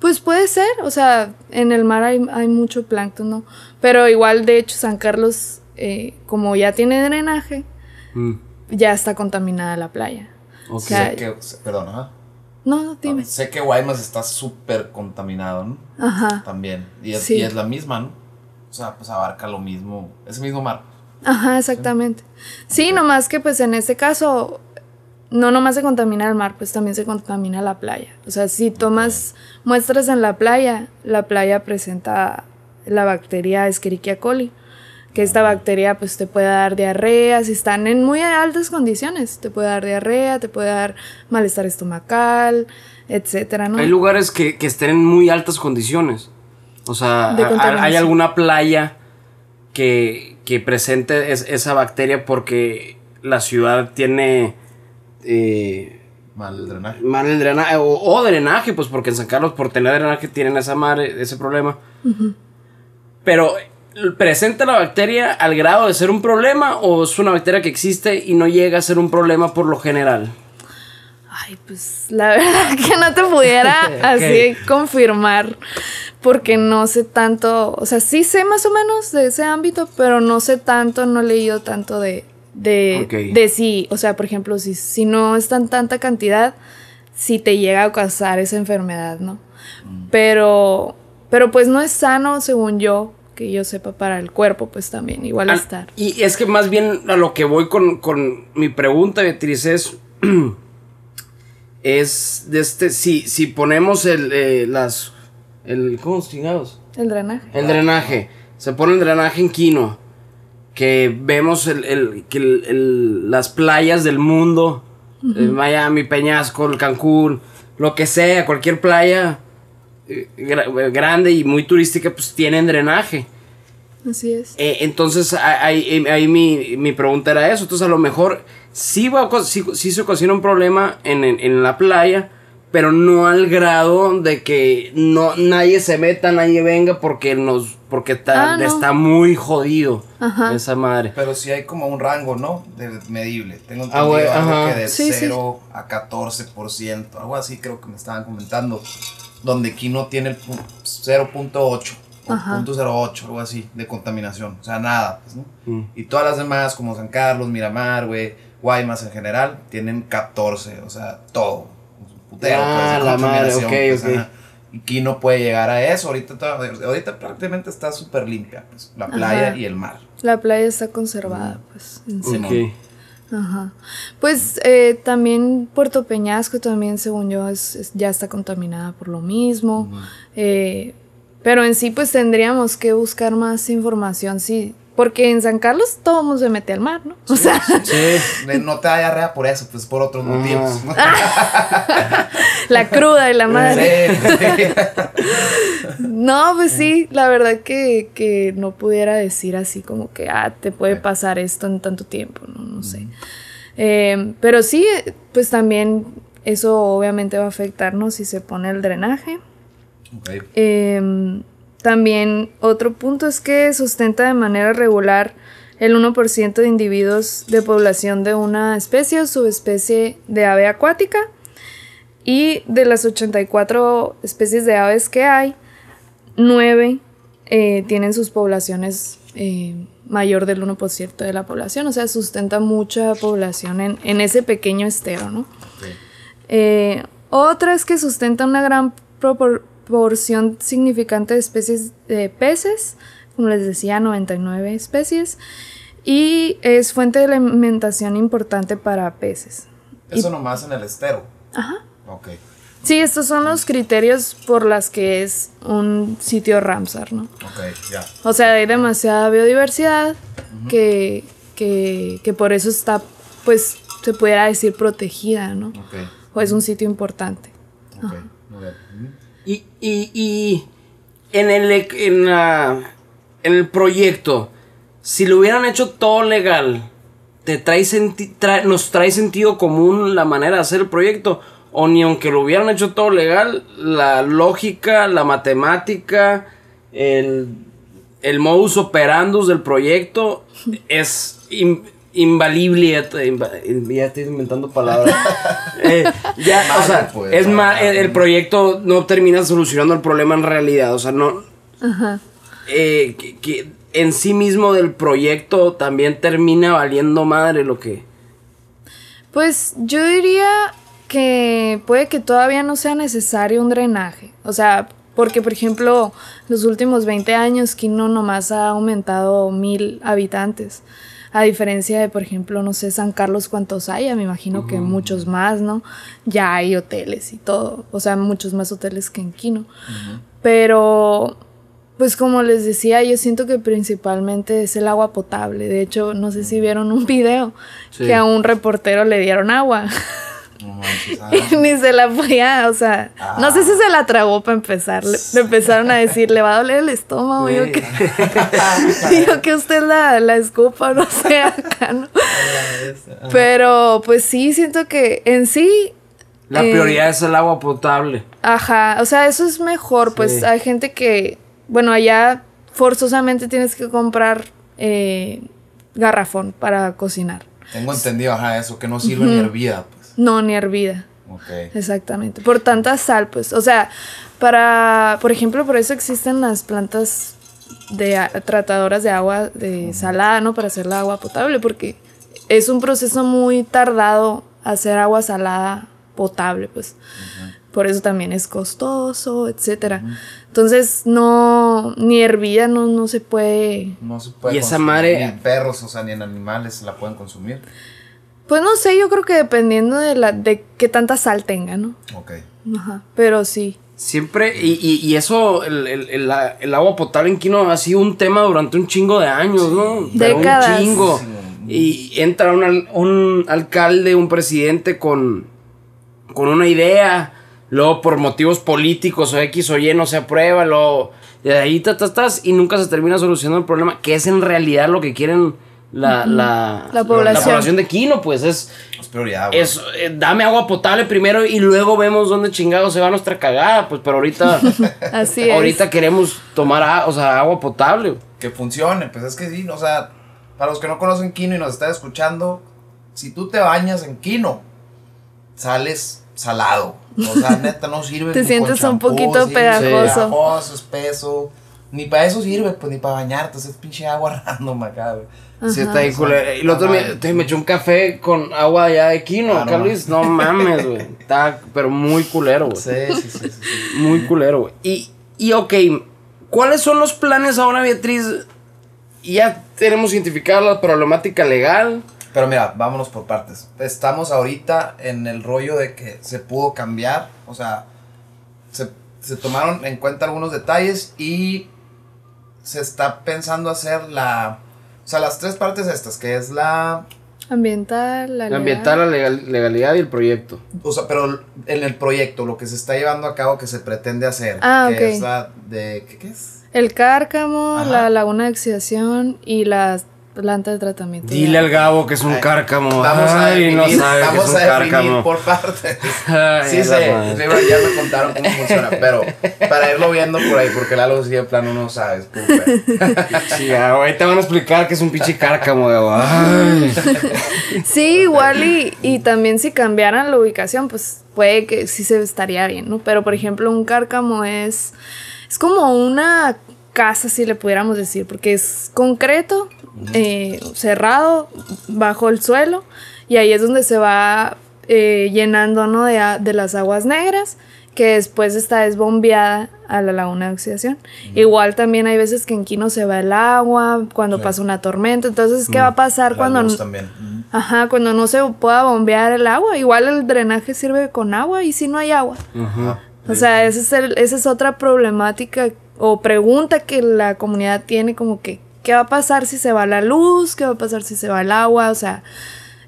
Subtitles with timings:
[0.00, 3.44] Pues puede ser, o sea, en el mar hay, hay mucho plancton, ¿no?
[3.80, 7.64] Pero igual, de hecho, San Carlos, eh, como ya tiene drenaje,
[8.14, 8.32] Mm,
[8.70, 10.28] ya está contaminada la playa.
[10.70, 10.80] ok.
[10.80, 12.10] sea, Sé que, perdón, ajá.
[12.64, 13.24] No, no, dime.
[13.24, 15.76] Sé que Guaymas está súper contaminado, ¿no?
[15.98, 16.42] Ajá.
[16.44, 16.86] También.
[17.02, 17.34] Y es, Sí.
[17.36, 18.06] y es la misma, ¿no?
[18.70, 20.10] O sea, pues abarca lo mismo.
[20.26, 20.82] Es el mismo mar.
[21.24, 22.24] Ajá, exactamente.
[22.66, 24.60] Sí, nomás que pues en este caso
[25.30, 28.14] no nomás se contamina el mar, pues también se contamina la playa.
[28.26, 29.34] O sea, si tomas
[29.64, 32.44] muestras en la playa, la playa presenta
[32.86, 34.50] la bacteria Escherichia coli,
[35.16, 39.48] que esta bacteria pues te puede dar diarrea, si están en muy altas condiciones, te
[39.48, 40.94] puede dar diarrea, te puede dar
[41.30, 42.66] malestar estomacal,
[43.08, 43.78] etcétera, ¿no?
[43.78, 46.30] Hay lugares que, que estén en muy altas condiciones.
[46.86, 47.34] O sea,
[47.82, 48.96] hay alguna playa
[49.72, 54.54] que, que presente es- esa bacteria porque la ciudad tiene
[55.24, 56.02] eh,
[56.34, 57.00] Mal el drenaje.
[57.00, 60.58] mal el drenaje o, o drenaje, pues porque en San Carlos por tener drenaje tienen
[60.58, 61.78] esa madre, ese problema.
[63.24, 63.54] Pero
[64.16, 68.22] presenta la bacteria al grado de ser un problema o es una bacteria que existe
[68.24, 70.32] y no llega a ser un problema por lo general.
[71.30, 75.56] Ay, pues la verdad que no te pudiera así confirmar
[76.20, 80.20] porque no sé tanto, o sea, sí sé más o menos de ese ámbito, pero
[80.20, 84.58] no sé tanto, no he leído tanto de, de, de si, o sea, por ejemplo,
[84.58, 86.54] si, si no está en tanta cantidad,
[87.14, 89.38] si te llega a causar esa enfermedad, ¿no?
[90.10, 90.96] Pero,
[91.30, 95.24] pero pues no es sano, según yo, que yo sepa, para el cuerpo, pues también,
[95.24, 95.86] igual Ah, estar.
[95.94, 99.96] Y es que más bien a lo que voy con, con mi pregunta, Beatriz, es.
[101.82, 102.90] es de este.
[102.90, 104.32] Si, si ponemos el.
[104.32, 105.12] eh, las.
[105.64, 106.80] El, ¿Cómo chingados?
[106.96, 107.46] El drenaje.
[107.54, 108.30] El drenaje.
[108.56, 109.98] Se pone el drenaje en Quino.
[110.74, 114.82] Que vemos el, el- que el- las playas del mundo.
[115.24, 117.40] eh, Miami, Peñasco, el Cancún,
[117.78, 119.40] lo que sea, cualquier playa
[120.08, 123.26] eh, gra- grande y muy turística, pues tienen drenaje.
[124.08, 124.54] Así es.
[124.56, 127.64] Eh, entonces, a- ahí, eh, ahí mi, mi pregunta era eso.
[127.64, 131.40] Entonces, a lo mejor sí, va a sí, sí se ocasiona un problema en, en-
[131.40, 132.30] en la playa,
[132.70, 138.12] pero no al grado de que no nadie se meta, nadie venga porque nos porque
[138.12, 138.64] está, Ah, no.
[138.64, 140.52] está muy jodido Ajá.
[140.52, 141.12] esa madre.
[141.14, 142.64] Pero sí hay como un rango, ¿no?
[142.76, 143.58] De medible.
[143.68, 144.74] Tengo Ah, entendido güey, algo ajá.
[144.74, 145.18] que de Sí, sí.
[145.20, 148.82] 0 a 14%, algo así creo que me estaban comentando.
[149.46, 151.94] Donde aquí no tiene el pu- 0.8
[152.28, 152.62] o Ajá.
[152.64, 154.56] 0.08, algo así, de contaminación.
[154.60, 155.44] O sea, nada, pues, ¿no?
[155.66, 155.90] Mm.
[155.94, 160.90] Y todas las demás, como San Carlos, Miramar, güey, Guaymas en general, tienen 14, o
[160.90, 161.68] sea, todo.
[162.00, 164.08] Un Putero, Ah, pues, la madre, contaminación, ok, pues, ok.
[164.20, 164.28] ajá.
[164.72, 166.08] Y aquí no puede llegar a eso.
[166.08, 166.34] Ahorita,
[166.84, 169.56] ahorita prácticamente está súper limpia, pues, la playa Ajá.
[169.56, 170.00] y el mar.
[170.22, 172.02] La playa está conservada, pues.
[172.08, 172.72] en sí.
[173.32, 173.72] Ajá.
[174.20, 179.20] Pues eh, también Puerto Peñasco también, según yo, es, es- ya está contaminada por lo
[179.20, 179.90] mismo.
[180.36, 180.94] Eh,
[181.42, 184.74] pero en sí, pues tendríamos que buscar más información, sí.
[184.96, 187.16] Porque en San Carlos todo el mundo se mete al mar, ¿no?
[187.28, 188.48] O sea, Sí.
[188.62, 190.80] No te da diarrea por eso, pues por otros motivos.
[192.68, 194.10] la cruda y la madre.
[194.14, 194.64] Sí.
[195.98, 200.72] No, pues sí, la verdad que, que no pudiera decir así como que, ah, te
[200.72, 203.06] puede pasar esto en tanto tiempo, no, no sé.
[203.76, 204.84] Eh, pero sí,
[205.32, 206.06] pues también
[206.44, 209.38] eso obviamente va a afectarnos si se pone el drenaje.
[210.54, 211.42] Eh,
[211.82, 215.34] también otro punto es que sustenta de manera regular
[215.78, 221.18] el 1% de individuos de población de una especie o subespecie de ave acuática
[222.26, 225.54] y de las 84 especies de aves que hay,
[226.36, 226.98] 9
[227.46, 233.14] eh, tienen sus poblaciones eh, mayor del 1% de la población, o sea, sustenta mucha
[233.14, 235.46] población en, en ese pequeño estero, ¿no?
[236.48, 242.96] Eh, otra es que sustenta una gran propor- proporción significante de especies de peces,
[243.36, 245.38] como les decía, 99 especies,
[246.04, 249.66] y es fuente de alimentación importante para peces.
[250.10, 251.22] Eso nomás en el estero.
[251.54, 251.84] Ajá.
[252.08, 252.28] Ok.
[252.82, 257.24] Sí, estos son los criterios por las que es un sitio Ramsar, ¿no?
[257.24, 258.04] Ok, ya.
[258.22, 260.14] O sea, hay demasiada biodiversidad
[260.68, 261.24] que,
[261.56, 263.02] que, que por eso está,
[263.44, 265.68] pues, se pudiera decir protegida, ¿no?
[265.68, 265.94] Ok.
[266.34, 267.50] O es un sitio importante.
[267.98, 268.14] Ok.
[268.50, 269.16] Muy bien.
[269.44, 270.64] Y, y, y
[271.32, 272.92] en, el, en, la-
[273.42, 274.50] en el proyecto,
[275.02, 276.88] si lo hubieran hecho todo legal,
[277.44, 281.40] ¿te trae senti- tra- ¿nos trae sentido común la manera de hacer el proyecto?
[281.78, 286.46] O ni aunque lo hubieran hecho todo legal, la lógica, la matemática,
[286.92, 287.48] el,
[288.22, 290.44] el modus operandus del proyecto
[290.88, 291.46] es
[292.14, 293.50] invalible, ya, te- inva-
[293.94, 295.14] ya estoy inventando palabras.
[295.82, 296.04] Eh,
[296.38, 297.90] ya, o sea, pues, es más, madre.
[297.90, 301.42] el, el proyecto no termina solucionando el problema en realidad, o sea, no...
[302.68, 308.02] eh, que, que en sí mismo del proyecto también termina valiendo madre lo que...
[309.32, 310.48] Pues yo diría
[311.08, 314.32] que puede que todavía no sea necesario un drenaje.
[314.44, 316.12] O sea, porque por ejemplo,
[316.48, 320.82] los últimos 20 años Quino nomás ha aumentado mil habitantes.
[321.32, 325.26] A diferencia de, por ejemplo, no sé, San Carlos cuántos haya, me imagino que muchos
[325.26, 325.82] más, ¿no?
[326.24, 327.84] Ya hay hoteles y todo.
[327.90, 329.66] O sea, muchos más hoteles que en Quino.
[330.42, 331.36] Pero
[331.98, 335.66] pues como les decía, yo siento que principalmente es el agua potable.
[335.66, 337.52] De hecho, no sé si vieron un video
[337.90, 338.04] Sí.
[338.06, 339.86] que a un reportero le dieron agua.
[340.64, 340.80] No
[341.20, 341.30] ah.
[341.58, 345.04] Ni se la podía, o sea, no sé si se la tragó para empezar.
[345.04, 347.48] Le, le empezaron a decir, le va a doler el estómago.
[347.50, 347.82] Yo que,
[349.28, 352.08] yo que usted la, la escupa, no sé, acá, ¿no?
[353.32, 355.92] Pero pues sí, siento que en sí
[356.48, 358.22] La Eh, prioridad es el agua potable.
[358.42, 360.44] Ajá, o sea, eso es mejor, pues Sí.
[360.44, 361.38] hay gente que,
[361.68, 362.42] bueno, allá
[362.72, 364.44] forzosamente tienes que comprar
[364.78, 365.42] eh,
[365.94, 367.44] garrafón para cocinar.
[367.72, 370.05] Tengo entendido, ajá, eso, que no sirve ni hervida, pues.
[370.16, 371.04] No, ni hervida.
[371.30, 371.42] Ok.
[371.74, 372.40] Exactamente.
[372.42, 373.52] Por tanta sal, pues.
[373.52, 373.90] O sea,
[374.38, 377.34] para, por ejemplo, por eso existen las plantas
[377.90, 380.54] de a- tratadoras de agua de salada, ¿no?
[380.54, 381.96] Para hacer la agua potable, porque
[382.48, 386.94] es un proceso muy tardado hacer agua salada potable, pues.
[387.72, 390.02] Por eso también es costoso, etcétera.
[390.48, 393.96] Entonces, no, ni hervida no, no se puede.
[394.00, 396.96] No se puede Y esa madre- Ni en perros, o sea, ni en animales la
[396.96, 397.60] pueden consumir.
[398.48, 401.94] Pues no sé, yo creo que dependiendo de la, de qué tanta sal tenga, ¿no?
[402.14, 402.32] Ok.
[402.76, 403.02] Ajá.
[403.14, 403.76] Pero sí.
[403.96, 407.98] Siempre, y, y, y eso, el, el, el, el agua potable en Quino ha sido
[408.00, 410.08] un tema durante un chingo de años, ¿no?
[410.12, 410.78] Décadas.
[410.80, 411.20] Un chingo.
[411.66, 415.46] Y entra un, al- un alcalde, un presidente con,
[416.34, 417.32] con una idea,
[417.70, 421.10] luego por motivos políticos o X o Y no se aprueba, luego
[421.42, 424.42] de ahí ta, ta, tas, y nunca se termina solucionando el problema, que es en
[424.42, 425.54] realidad lo que quieren
[425.92, 427.76] la, la, La población.
[427.76, 428.70] de Quino, pues es,
[429.00, 429.60] Es prioridad, güey.
[429.60, 433.88] es eh, dame agua potable primero y luego vemos dónde chingado se va nuestra cagada,
[433.88, 434.60] pues pero ahorita...
[435.12, 435.54] Así es.
[435.54, 438.16] Ahorita queremos tomar a- o sea, agua potable.
[438.38, 440.10] Que funcione, pues es que sí, o sea,
[440.58, 442.60] para los que no conocen Kino y nos están escuchando,
[443.14, 444.60] si tú te bañas en Kino,
[445.54, 446.96] sales salado.
[447.18, 448.32] O sea, neta, no sirve.
[448.32, 449.84] Te ni sientes con un poquito sí, pegajoso.
[450.14, 451.50] Pegajoso, espeso.
[451.92, 453.56] Ni para eso sirve, pues ni para bañarte.
[453.58, 455.26] Es pinche agua random acá, güey.
[455.70, 456.54] Sí, está ahí culero.
[456.54, 459.64] Y el otro me, te- me echó un café con agua allá de Quino, Ah,
[459.64, 460.08] no acá, Luis.
[460.08, 461.00] No mames, güey.
[461.18, 462.76] Está, pero muy culero, güey.
[462.76, 462.90] Sí,
[463.22, 463.98] sí, sí, sí, sí.
[463.98, 464.74] Muy culero, güey.
[464.82, 465.72] Y, y, ok,
[466.50, 468.46] ¿cuáles son los planes ahora, Beatriz?
[469.22, 472.02] Ya tenemos identificada la problemática legal.
[472.34, 473.68] Pero mira, vámonos por partes.
[473.78, 477.86] Estamos ahorita en el rollo de que se pudo cambiar, o sea,
[478.70, 478.90] se,
[479.20, 481.68] se tomaron en cuenta algunos detalles y
[482.62, 484.58] se está pensando hacer la...
[485.06, 487.06] O sea, las tres partes estas, que es la...
[487.48, 490.60] Ambiental, la La ambiental, la legal- legalidad y el proyecto.
[490.82, 493.78] O sea, pero en el proyecto, lo que se está llevando a cabo, que se
[493.78, 495.00] pretende hacer, Ah, que ok.
[495.12, 496.04] es la de...
[496.08, 496.64] ¿Qué, qué es?
[496.72, 497.88] El cárcamo, Ajá.
[497.88, 500.00] la laguna de oxidación y la
[500.36, 501.32] planta de tratamiento.
[501.32, 503.00] Dile al Gabo que es un Ay, cárcamo.
[503.00, 505.22] Vamos a Ay, definir, no sabe que vamos es un a definir cárcamo.
[505.24, 505.98] por partes.
[506.28, 509.22] Ay, Sí, sé, ya me contaron cómo funciona, pero
[509.68, 512.24] para irlo viendo por ahí, porque Lalo sí de plano no sabe.
[513.56, 516.14] Sí, ahorita te van a explicar que es un pinche cárcamo, Gabo.
[516.14, 516.94] Ay.
[517.84, 522.66] Sí, igual y, y también si cambiaran la ubicación, pues puede que sí se estaría
[522.66, 522.98] bien, ¿no?
[522.98, 524.92] Pero por ejemplo, un cárcamo es,
[525.48, 526.56] es como una
[526.96, 529.68] casa, si le pudiéramos decir, porque es concreto,
[530.14, 531.48] eh, cerrado,
[531.88, 532.84] bajo el suelo,
[533.28, 534.56] y ahí es donde se va
[534.88, 536.04] eh, llenando, ¿no?
[536.04, 537.58] De, de las aguas negras,
[537.94, 540.96] que después está desbombeada a la laguna de oxidación.
[541.34, 544.42] Igual también hay veces que en Quino se va el agua, cuando Sí.
[544.44, 546.76] pasa una tormenta, entonces, ¿qué va a pasar La cuando...
[546.76, 547.04] también.
[547.06, 547.36] Ujú.
[547.52, 549.76] Ajá, cuando no se pueda bombear el agua.
[549.78, 552.36] Igual el drenaje sirve con agua y si no hay agua.
[552.58, 553.00] Ajá.
[553.28, 558.14] O sea, esa es, el- esa es otra problemática o pregunta que la comunidad tiene
[558.14, 560.56] como que, ¿qué va a pasar si se va la luz?
[560.56, 561.90] ¿Qué va a pasar si se va el agua?
[561.90, 562.22] O sea,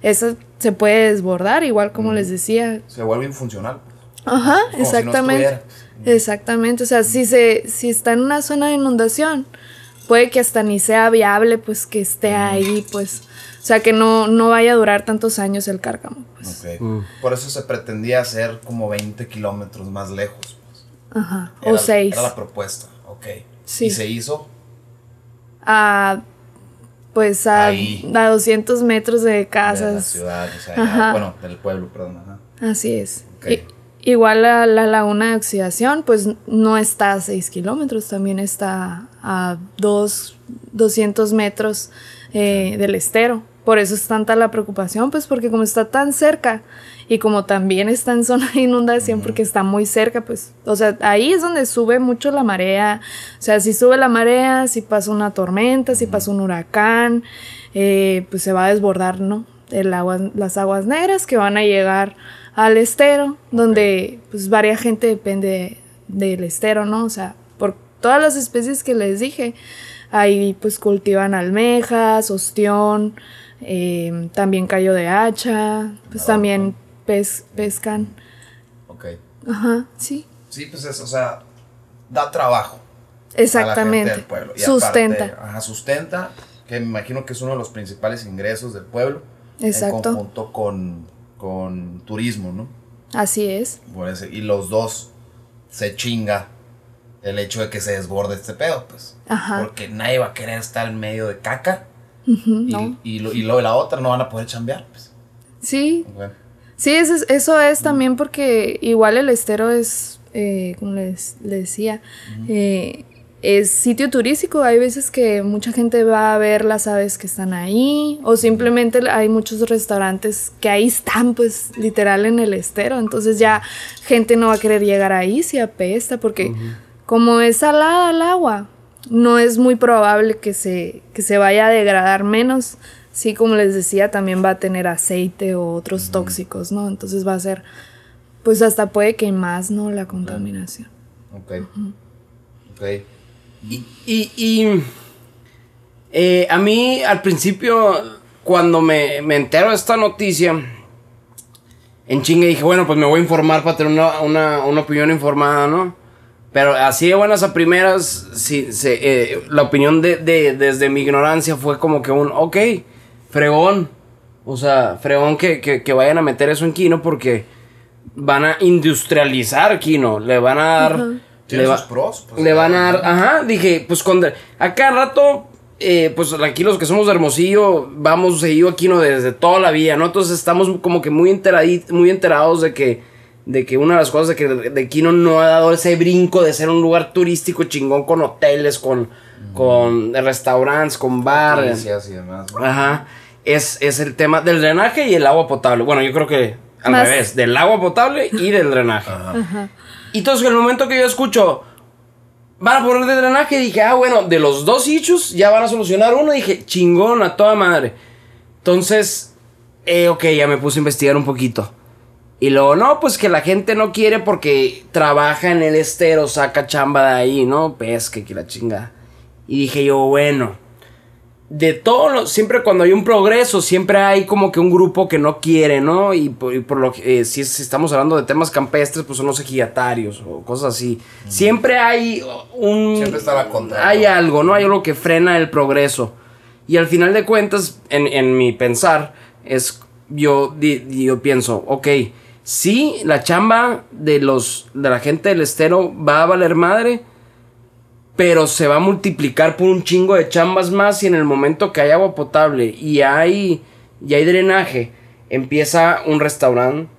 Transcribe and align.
eso 0.02 0.36
se 0.58 0.72
puede 0.72 1.12
desbordar, 1.12 1.64
igual 1.64 1.92
como 1.92 2.12
les 2.12 2.28
decía. 2.30 2.80
Se 2.88 3.02
vuelve 3.02 3.26
infuncional. 3.26 3.78
Ajá, 4.24 4.58
Como 4.72 4.72
si 4.72 4.78
no 4.92 4.98
exactamente. 4.98 5.60
exactamente. 6.04 6.82
O 6.84 6.86
sea, 6.86 7.02
si 7.02 7.24
se, 7.24 7.64
si 7.68 7.88
está 7.90 8.12
en 8.12 8.20
una 8.20 8.42
zona 8.42 8.68
de 8.68 8.74
inundación, 8.74 9.46
puede 10.06 10.30
que 10.30 10.40
hasta 10.40 10.62
ni 10.62 10.78
sea 10.78 11.08
viable, 11.10 11.58
pues, 11.58 11.86
que 11.86 12.00
esté 12.00 12.34
ahí, 12.34 12.84
pues. 12.92 13.22
O 13.60 13.66
sea, 13.68 13.80
que 13.80 13.92
no, 13.92 14.28
no 14.28 14.48
vaya 14.50 14.72
a 14.72 14.76
durar 14.76 15.04
tantos 15.04 15.38
años 15.38 15.68
el 15.68 15.80
cárcamo. 15.80 16.24
Pues. 16.34 16.64
Mm. 16.80 17.00
Por 17.20 17.32
eso 17.32 17.50
se 17.50 17.62
pretendía 17.62 18.20
hacer 18.20 18.60
como 18.64 18.88
20 18.88 19.26
kilómetros 19.28 19.88
más 19.90 20.10
lejos. 20.10 20.38
pues. 20.40 20.84
Ajá. 21.24 21.52
Era- 21.62 21.72
o 21.72 21.78
seis. 21.78 22.12
Era 22.12 22.22
la 22.22 22.34
propuesta, 22.34 22.86
ok. 23.18 23.26
Sí. 23.64 23.86
Y 23.86 23.90
se 23.90 24.06
hizo. 24.06 24.48
Ah, 25.62 26.22
pues 27.12 27.46
a, 27.46 27.66
Ahí. 27.66 28.10
a 28.14 28.28
200 28.28 28.82
metros 28.82 29.22
de 29.22 29.32
De 29.32 29.42
la 29.44 29.48
casas. 29.48 30.06
ciudad, 30.06 30.48
o 30.56 30.60
sea, 30.60 31.10
bueno, 31.12 31.34
del 31.42 31.56
pueblo, 31.56 31.88
perdón. 31.88 32.18
Ajá. 32.18 32.38
Así 32.70 32.94
es. 32.94 33.24
Igual 34.02 34.42
la, 34.42 34.66
la 34.66 34.86
laguna 34.86 35.30
de 35.30 35.36
oxidación, 35.36 36.02
pues 36.04 36.28
no 36.46 36.78
está 36.78 37.12
a 37.12 37.20
6 37.20 37.50
kilómetros, 37.50 38.08
también 38.08 38.38
está 38.38 39.08
a 39.22 39.58
2, 39.78 40.36
200 40.72 41.32
metros 41.32 41.90
eh, 42.32 42.76
del 42.78 42.94
estero. 42.94 43.42
Por 43.64 43.78
eso 43.78 43.94
es 43.94 44.06
tanta 44.06 44.34
la 44.36 44.50
preocupación, 44.50 45.10
pues 45.10 45.26
porque 45.26 45.50
como 45.50 45.62
está 45.62 45.86
tan 45.86 46.12
cerca 46.14 46.62
y 47.08 47.18
como 47.18 47.46
también 47.46 47.88
está 47.88 48.12
en 48.12 48.24
zona 48.24 48.50
de 48.54 48.60
inundación 48.60 49.20
porque 49.20 49.42
está 49.42 49.62
muy 49.62 49.86
cerca, 49.86 50.20
pues, 50.20 50.52
o 50.64 50.76
sea, 50.76 50.98
ahí 51.00 51.32
es 51.32 51.40
donde 51.40 51.64
sube 51.64 51.98
mucho 51.98 52.30
la 52.30 52.44
marea. 52.44 53.00
O 53.38 53.42
sea, 53.42 53.60
si 53.60 53.72
sube 53.72 53.96
la 53.96 54.08
marea, 54.08 54.68
si 54.68 54.82
pasa 54.82 55.10
una 55.10 55.32
tormenta, 55.32 55.94
si 55.94 56.06
pasa 56.06 56.30
un 56.30 56.40
huracán, 56.40 57.24
eh, 57.74 58.26
pues 58.30 58.42
se 58.42 58.52
va 58.52 58.66
a 58.66 58.68
desbordar, 58.68 59.20
¿no? 59.20 59.46
El 59.70 59.92
agua, 59.94 60.18
las 60.34 60.58
aguas 60.58 60.86
negras 60.86 61.26
que 61.26 61.36
van 61.36 61.56
a 61.56 61.62
llegar 61.62 62.16
al 62.54 62.76
estero, 62.76 63.36
donde 63.52 64.20
pues 64.30 64.50
varia 64.50 64.76
gente 64.76 65.06
depende 65.06 65.78
del 66.08 66.44
estero, 66.44 66.84
¿no? 66.84 67.04
O 67.04 67.10
sea, 67.10 67.36
por 67.56 67.74
todas 68.00 68.20
las 68.20 68.36
especies 68.36 68.84
que 68.84 68.94
les 68.94 69.20
dije, 69.20 69.54
ahí 70.10 70.56
pues 70.60 70.78
cultivan 70.78 71.34
almejas, 71.34 72.30
ostión, 72.30 73.14
eh, 73.60 74.28
también 74.34 74.66
callo 74.66 74.92
de 74.92 75.08
hacha, 75.08 75.92
pues 76.10 76.26
también 76.26 76.74
pes- 77.08 77.44
pescan. 77.56 78.06
Ok. 78.86 79.06
Ajá, 79.48 79.86
sí, 79.96 80.26
Sí, 80.50 80.66
pues 80.66 80.84
es, 80.84 81.00
o 81.00 81.06
sea, 81.06 81.40
da 82.10 82.30
trabajo. 82.30 82.76
a 82.76 82.80
la 82.80 83.36
gente 83.36 83.42
exactamente. 83.42 84.10
del 84.12 84.24
pueblo. 84.24 84.52
Y 84.56 84.60
Sustenta. 84.60 85.24
aparte, 85.24 85.42
ajá, 85.48 85.60
sustenta, 85.60 86.30
que 86.66 86.80
me 86.80 86.86
imagino 86.86 87.24
que 87.26 87.32
es 87.32 87.40
uno 87.42 87.52
de 87.52 87.58
los 87.58 87.68
principales 87.70 88.24
ingresos 88.26 88.72
del 88.74 88.84
pueblo. 88.84 89.22
Exacto. 89.60 89.96
En 89.96 90.02
conjunto 90.02 90.52
con, 90.52 91.06
con 91.36 92.00
turismo, 92.06 92.52
¿no? 92.52 92.68
Así 93.14 93.48
es. 93.50 93.80
Por 93.94 94.08
ese- 94.08 94.28
y 94.28 94.40
los 94.42 94.68
dos 94.70 95.10
se 95.70 95.96
chinga 95.96 96.48
el 97.22 97.38
hecho 97.38 97.60
de 97.60 97.68
que 97.70 97.80
se 97.80 97.92
desborde 97.92 98.34
este 98.34 98.54
pedo, 98.54 98.86
pues. 98.88 99.16
Ajá. 99.28 99.60
Porque 99.60 99.88
nadie 99.88 100.18
va 100.18 100.26
a 100.26 100.34
querer 100.34 100.58
estar 100.58 100.86
en 100.88 100.98
medio 101.00 101.26
de 101.26 101.38
caca. 101.38 101.86
Ujú, 102.26 102.50
y, 102.50 102.72
¿no? 102.72 102.98
y, 103.02 103.18
lo, 103.20 103.32
y 103.32 103.42
lo 103.42 103.56
de 103.56 103.62
la 103.62 103.74
otra 103.74 104.00
no 104.00 104.10
van 104.10 104.20
a 104.20 104.28
poder 104.28 104.46
chambear, 104.46 104.86
pues. 104.90 105.12
Sí, 105.60 106.06
Bueno, 106.14 106.32
Sí, 106.78 106.90
eso 106.90 107.16
es, 107.16 107.26
eso 107.28 107.60
es 107.60 107.80
también 107.82 108.14
porque 108.14 108.78
igual 108.80 109.16
el 109.16 109.28
estero 109.28 109.68
es, 109.68 110.20
eh, 110.32 110.76
como 110.78 110.92
les, 110.92 111.36
les 111.42 111.62
decía, 111.62 112.00
eh, 112.48 113.04
es 113.42 113.72
sitio 113.72 114.10
turístico. 114.10 114.62
Hay 114.62 114.78
veces 114.78 115.10
que 115.10 115.42
mucha 115.42 115.72
gente 115.72 116.04
va 116.04 116.34
a 116.34 116.38
ver 116.38 116.64
las 116.64 116.86
aves 116.86 117.18
que 117.18 117.26
están 117.26 117.52
ahí 117.52 118.20
o 118.22 118.36
simplemente 118.36 119.00
hay 119.10 119.28
muchos 119.28 119.68
restaurantes 119.68 120.52
que 120.60 120.68
ahí 120.68 120.86
están, 120.86 121.34
pues 121.34 121.72
literal 121.76 122.26
en 122.26 122.38
el 122.38 122.54
estero. 122.54 123.00
Entonces 123.00 123.40
ya 123.40 123.60
gente 124.04 124.36
no 124.36 124.46
va 124.46 124.54
a 124.54 124.58
querer 124.58 124.84
llegar 124.84 125.12
ahí 125.12 125.42
si 125.42 125.58
apesta 125.58 126.18
porque 126.18 126.52
como 127.06 127.40
es 127.40 127.56
salada 127.56 128.10
el 128.10 128.22
agua, 128.22 128.68
no 129.10 129.38
es 129.40 129.58
muy 129.58 129.74
probable 129.74 130.38
que 130.38 130.54
se, 130.54 131.02
que 131.12 131.22
se 131.22 131.38
vaya 131.38 131.66
a 131.66 131.70
degradar 131.70 132.22
menos. 132.22 132.78
Sí, 133.18 133.34
como 133.34 133.56
les 133.56 133.74
decía, 133.74 134.12
también 134.12 134.44
va 134.44 134.50
a 134.50 134.58
tener 134.60 134.86
aceite 134.86 135.56
o 135.56 135.72
otros 135.72 136.12
tóxicos, 136.12 136.70
¿no? 136.70 136.86
Entonces 136.86 137.26
va 137.26 137.34
a 137.34 137.40
ser, 137.40 137.64
pues 138.44 138.62
hasta 138.62 138.90
puede 138.90 139.16
que 139.16 139.32
más, 139.32 139.72
¿no? 139.72 139.90
La 139.90 140.06
contaminación. 140.06 140.86
ok. 141.32 141.52
Ok. 142.76 142.82
Y, 143.68 143.84
y- 144.06 144.30
y, 144.36 144.82
eh, 146.12 146.46
a 146.48 146.58
mí 146.58 147.02
al 147.02 147.20
principio, 147.22 147.92
cuando 148.44 148.80
me, 148.80 149.20
me 149.22 149.34
entero 149.34 149.70
de 149.70 149.74
esta 149.74 149.96
noticia, 149.96 150.52
en 152.06 152.22
chingue 152.22 152.46
dije, 152.46 152.62
bueno, 152.62 152.86
pues 152.86 152.96
me 153.00 153.04
voy 153.04 153.18
a 153.18 153.22
informar 153.24 153.64
para 153.64 153.76
tener 153.76 153.92
una, 153.94 154.20
una- 154.20 154.64
una 154.64 154.82
opinión 154.82 155.10
informada, 155.10 155.66
¿no? 155.66 155.96
Pero 156.52 156.72
así 156.72 157.08
de 157.08 157.16
buenas 157.16 157.42
a 157.42 157.52
primeras, 157.52 158.28
sí, 158.34 158.68
eh, 158.84 159.42
la 159.50 159.62
opinión 159.62 160.00
de, 160.02 160.18
de- 160.18 160.56
desde 160.56 160.88
mi 160.88 161.00
ignorancia 161.00 161.56
fue 161.56 161.80
como 161.80 162.00
que 162.00 162.12
un, 162.12 162.30
ok, 162.32 162.56
fregón. 163.30 163.88
O 164.44 164.56
sea, 164.56 164.98
fregón 165.00 165.36
que, 165.36 165.60
que- 165.60 165.82
que 165.82 165.92
vayan 165.92 166.18
a 166.18 166.22
meter 166.22 166.48
eso 166.48 166.64
en 166.64 166.72
Kino 166.72 167.02
porque 167.02 167.44
van 168.14 168.44
a 168.44 168.56
industrializar 168.60 169.78
Kino. 169.78 170.18
Le 170.20 170.38
van 170.38 170.58
a 170.58 170.64
dar... 170.64 171.04
Tiene 171.46 171.64
le 171.64 171.70
va- 171.70 171.78
sus 171.78 171.86
pros. 171.86 172.26
pues, 172.28 172.42
le 172.42 172.52
van 172.52 172.74
a 172.74 172.92
dar, 172.92 173.00
ajá, 173.04 173.42
dije, 173.44 173.84
pues 173.88 174.02
cuando, 174.02 174.28
a 174.58 174.74
cada 174.74 174.90
rato, 175.06 175.46
eh, 175.80 176.12
pues 176.14 176.34
aquí 176.34 176.62
los 176.62 176.76
que 176.76 176.84
somos 176.84 177.06
de 177.06 177.12
Hermosillo, 177.12 177.88
vamos 177.90 178.40
seguido 178.40 178.68
aquí, 178.68 178.86
¿no? 178.86 178.98
Desde 179.00 179.32
toda 179.32 179.58
la 179.58 179.70
vida, 179.70 179.96
¿no? 179.96 180.04
Entonces 180.06 180.38
estamos 180.38 180.68
como 180.82 181.00
que 181.00 181.08
muy, 181.08 181.40
muy 181.88 182.10
enterados 182.10 182.60
de 182.60 182.74
que, 182.74 183.00
de 183.46 183.64
que 183.64 183.78
una 183.78 183.94
de 183.94 184.00
las 184.00 184.10
cosas 184.10 184.28
de 184.28 184.36
que 184.36 184.46
de 184.46 184.88
Quino 184.90 185.10
no 185.12 185.40
ha 185.40 185.46
dado 185.46 185.72
ese 185.72 185.96
brinco 185.96 186.42
de 186.42 186.52
ser 186.52 186.68
un 186.68 186.82
lugar 186.82 187.14
turístico 187.14 187.64
chingón 187.64 188.04
con 188.04 188.20
hoteles, 188.20 188.78
con, 188.78 189.08
con 189.54 190.14
restaurantes, 190.14 190.98
con 190.98 191.24
bares. 191.24 191.84
Y 191.84 192.12
demás. 192.12 192.52
¿no? 192.52 192.64
Ajá. 192.64 193.06
Es, 193.44 193.78
es 193.80 193.98
el 194.00 194.14
tema 194.14 194.40
del 194.40 194.60
drenaje 194.60 195.08
y 195.08 195.14
el 195.14 195.26
agua 195.26 195.46
potable. 195.48 195.84
Bueno, 195.84 196.02
yo 196.02 196.12
creo 196.12 196.26
que 196.26 196.56
al 196.82 196.92
Más- 196.92 197.08
revés, 197.08 197.34
del 197.34 197.56
agua 197.56 197.80
potable 197.80 198.28
y 198.32 198.50
del 198.50 198.70
drenaje. 198.70 199.10
Ajá. 199.10 199.68
Y 200.12 200.18
entonces 200.18 200.46
en 200.46 200.52
el 200.52 200.58
momento 200.60 200.86
que 200.88 200.98
yo 200.98 201.06
escucho, 201.06 201.62
van 202.60 202.82
a 202.82 202.86
poner 202.86 203.06
de 203.06 203.16
drenaje, 203.16 203.58
dije, 203.58 203.82
ah, 203.82 203.94
bueno, 203.94 204.22
de 204.22 204.38
los 204.38 204.64
dos 204.64 204.86
issues 204.88 205.30
ya 205.30 205.50
van 205.50 205.62
a 205.64 205.68
solucionar 205.68 206.14
uno. 206.14 206.32
Dije, 206.32 206.64
chingón, 206.64 207.22
a 207.22 207.36
toda 207.36 207.54
madre. 207.54 207.94
Entonces, 208.58 209.34
eh, 209.86 210.08
ok, 210.08 210.24
ya 210.36 210.46
me 210.46 210.58
puse 210.58 210.78
a 210.78 210.80
investigar 210.80 211.16
un 211.16 211.24
poquito. 211.24 211.72
Y 212.40 212.50
luego, 212.50 212.76
no, 212.76 213.00
pues 213.00 213.18
que 213.18 213.28
la 213.28 213.40
gente 213.40 213.74
no 213.74 213.90
quiere 213.92 214.20
porque 214.20 214.84
trabaja 214.92 215.50
en 215.50 215.62
el 215.62 215.74
estero, 215.74 216.28
saca 216.28 216.66
chamba 216.66 217.08
de 217.08 217.14
ahí, 217.14 217.44
¿no? 217.46 217.76
Pesque, 217.76 218.24
que 218.24 218.34
la 218.34 218.46
chinga. 218.46 218.92
Y 219.48 219.60
dije 219.62 219.84
yo, 219.84 219.98
bueno, 220.06 220.52
de 221.50 221.72
todo 221.72 222.26
siempre 222.26 222.62
cuando 222.62 222.84
hay 222.84 222.92
un 222.92 223.04
progreso, 223.04 223.62
siempre 223.62 223.96
hay 223.98 224.26
como 224.26 224.52
que 224.52 224.60
un 224.60 224.70
grupo 224.70 225.08
que 225.08 225.18
no 225.18 225.40
quiere, 225.40 225.80
¿no? 225.80 226.12
Y 226.12 226.28
por, 226.28 226.54
y 226.54 226.60
por 226.60 226.76
lo 226.78 226.92
que, 226.92 227.20
eh, 227.20 227.24
si, 227.24 227.42
si 227.44 227.62
estamos 227.62 227.90
hablando 227.92 228.16
de 228.16 228.24
temas 228.24 228.50
campestres, 228.50 229.06
pues 229.06 229.16
son 229.16 229.24
los 229.26 229.40
ejidatarios 229.40 230.22
o 230.28 230.42
cosas 230.42 230.74
así. 230.74 231.00
Siempre 231.26 231.78
hay 231.78 232.22
un... 232.54 232.96
Siempre 232.98 233.18
está 233.18 233.34
la 233.34 233.48
contra. 233.48 233.88
Hay 233.88 234.04
algo, 234.04 234.42
¿no? 234.42 234.52
Hay 234.52 234.64
algo 234.64 234.82
que 234.82 234.94
frena 234.94 235.38
el 235.38 235.48
progreso. 235.48 236.12
Y 236.66 236.76
al 236.76 236.86
final 236.86 237.14
de 237.14 237.24
cuentas, 237.24 237.80
en, 237.88 238.06
en 238.06 238.36
mi 238.36 238.52
pensar, 238.52 239.14
es, 239.46 239.80
yo, 240.10 240.54
di- 240.58 240.84
yo 241.06 241.22
pienso, 241.22 241.64
ok, 241.66 241.88
sí, 242.42 242.96
la 243.04 243.22
chamba 243.22 243.84
de, 243.90 244.18
los, 244.20 244.68
de 244.74 244.90
la 244.90 245.00
gente 245.00 245.30
del 245.30 245.40
estero 245.40 245.90
va 246.04 246.24
a 246.24 246.26
valer 246.26 246.54
madre, 246.54 247.00
pero 248.18 248.48
se 248.48 248.66
va 248.66 248.76
a 248.76 248.80
multiplicar 248.80 249.56
por 249.56 249.68
un 249.68 249.84
chingo 249.84 250.16
de 250.16 250.28
chambas 250.28 250.72
más 250.72 251.04
y 251.04 251.06
en 251.06 251.14
el 251.14 251.22
momento 251.22 251.72
que 251.72 251.82
hay 251.82 251.92
agua 251.92 252.16
potable 252.16 252.64
y 252.66 253.00
hay, 253.02 253.62
y 254.04 254.14
hay 254.14 254.24
drenaje, 254.24 254.90
empieza 255.30 256.00
un 256.04 256.18
restaurante, 256.18 256.90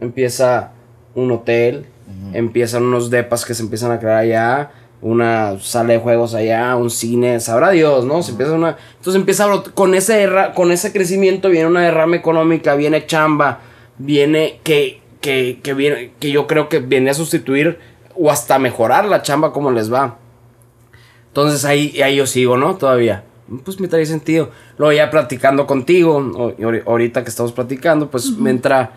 empieza 0.00 0.72
un 1.14 1.30
hotel, 1.30 1.86
empiezan 2.32 2.82
unos 2.82 3.08
depas 3.08 3.44
que 3.44 3.54
se 3.54 3.62
empiezan 3.62 3.92
a 3.92 4.00
crear 4.00 4.16
allá, 4.16 4.72
una 5.00 5.60
sala 5.60 5.92
de 5.92 6.00
juegos 6.00 6.34
allá, 6.34 6.74
un 6.74 6.90
cine, 6.90 7.38
sabrá 7.38 7.70
Dios, 7.70 8.04
¿no? 8.04 8.24
Se 8.24 8.32
empieza 8.32 8.52
una, 8.54 8.76
entonces 8.96 9.14
empieza 9.14 9.44
a 9.44 9.62
con 9.62 9.94
ese 9.94 10.28
con 10.56 10.72
ese 10.72 10.92
crecimiento 10.92 11.50
viene 11.50 11.68
una 11.68 11.82
derrama 11.82 12.16
económica, 12.16 12.74
viene 12.74 13.06
chamba, 13.06 13.60
viene 13.96 14.58
que 14.64 15.00
que, 15.20 15.60
que 15.62 15.74
viene 15.74 16.10
que 16.18 16.32
yo 16.32 16.48
creo 16.48 16.68
que 16.68 16.80
viene 16.80 17.10
a 17.10 17.14
sustituir 17.14 17.78
o 18.16 18.28
hasta 18.28 18.58
mejorar 18.58 19.04
la 19.04 19.22
chamba 19.22 19.52
como 19.52 19.70
les 19.70 19.92
va. 19.92 20.18
Entonces 21.38 21.64
ahí, 21.64 22.00
ahí 22.02 22.16
yo 22.16 22.26
sigo, 22.26 22.56
¿no? 22.56 22.76
Todavía. 22.76 23.24
Pues 23.64 23.78
me 23.80 23.88
trae 23.88 24.04
sentido. 24.06 24.50
Luego 24.76 24.92
ya 24.92 25.08
platicando 25.10 25.66
contigo, 25.66 26.54
ahorita 26.86 27.22
que 27.22 27.30
estamos 27.30 27.52
platicando, 27.52 28.10
pues 28.10 28.30
me 28.32 28.50
entra... 28.50 28.92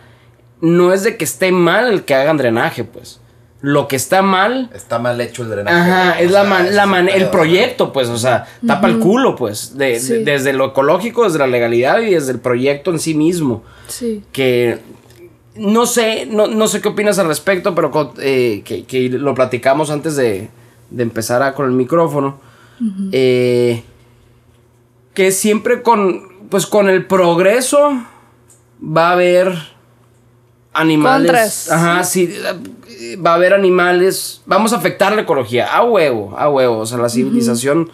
No 0.60 0.94
es 0.94 1.04
de 1.04 1.18
que 1.18 1.24
esté 1.24 1.52
mal 1.52 1.88
el 1.92 2.04
que 2.04 2.14
hagan 2.16 2.38
drenaje, 2.38 2.84
pues. 2.84 3.20
Lo 3.62 3.88
que 3.88 3.96
está 3.96 4.22
mal... 4.22 4.70
Está 4.74 5.00
mal 5.00 5.20
hecho 5.22 5.44
el 5.44 5.50
drenaje. 5.50 5.78
Ajá, 5.92 6.20
es 6.20 6.32
sea, 6.32 6.44
la 6.44 6.50
man- 6.50 6.66
ese 6.66 6.76
la 6.76 6.86
man- 6.86 7.10
el 7.10 7.30
proyecto, 7.30 7.94
pues, 7.94 8.10
o 8.10 8.18
sea, 8.18 8.46
tapa 8.66 8.88
el 8.88 9.00
culo, 9.00 9.36
pues, 9.36 9.78
de- 9.78 10.00
desde 10.26 10.54
lo 10.54 10.66
ecológico, 10.68 11.24
desde 11.26 11.40
la 11.40 11.48
legalidad 11.48 12.00
y 12.02 12.14
desde 12.16 12.32
el 12.32 12.40
proyecto 12.40 12.92
en 12.92 13.00
sí 13.00 13.14
mismo 13.14 13.64
Sí. 13.88 14.24
que 14.32 14.80
no 15.56 15.86
sé, 15.86 16.26
no, 16.26 16.48
no 16.48 16.68
sé 16.68 16.82
qué 16.82 16.88
opinas 16.90 17.20
al 17.20 17.28
respecto, 17.28 17.76
pero 17.76 18.14
eh, 18.20 18.62
que, 18.66 18.84
que 18.86 19.10
lo 19.10 19.34
platicamos 19.36 19.90
antes 19.92 20.16
de, 20.16 20.50
de 20.92 21.04
empezar 21.04 21.42
a- 21.42 21.54
con 21.54 21.66
el 21.66 21.72
micrófono. 21.72 22.40
Eh, 23.12 23.84
que 25.14 25.32
siempre 25.32 25.82
con, 25.82 26.48
pues 26.50 26.66
con 26.66 26.90
el 26.90 27.06
progreso 27.06 27.92
va 28.82 29.10
a 29.10 29.14
haber 29.14 29.54
animales. 30.74 31.28
Contras. 31.28 31.72
Ajá, 31.72 32.04
sí, 32.04 32.30
va 33.24 33.32
a 33.32 33.36
haber 33.36 33.54
animales. 33.54 34.42
Vamos 34.46 34.74
a 34.74 34.78
afectar 34.78 35.14
la 35.14 35.22
ecología, 35.22 35.68
a 35.76 35.84
huevo, 35.84 36.36
a 36.38 36.50
huevo. 36.50 36.80
O 36.80 36.86
sea, 36.86 36.98
la 36.98 37.10
civilización 37.10 37.90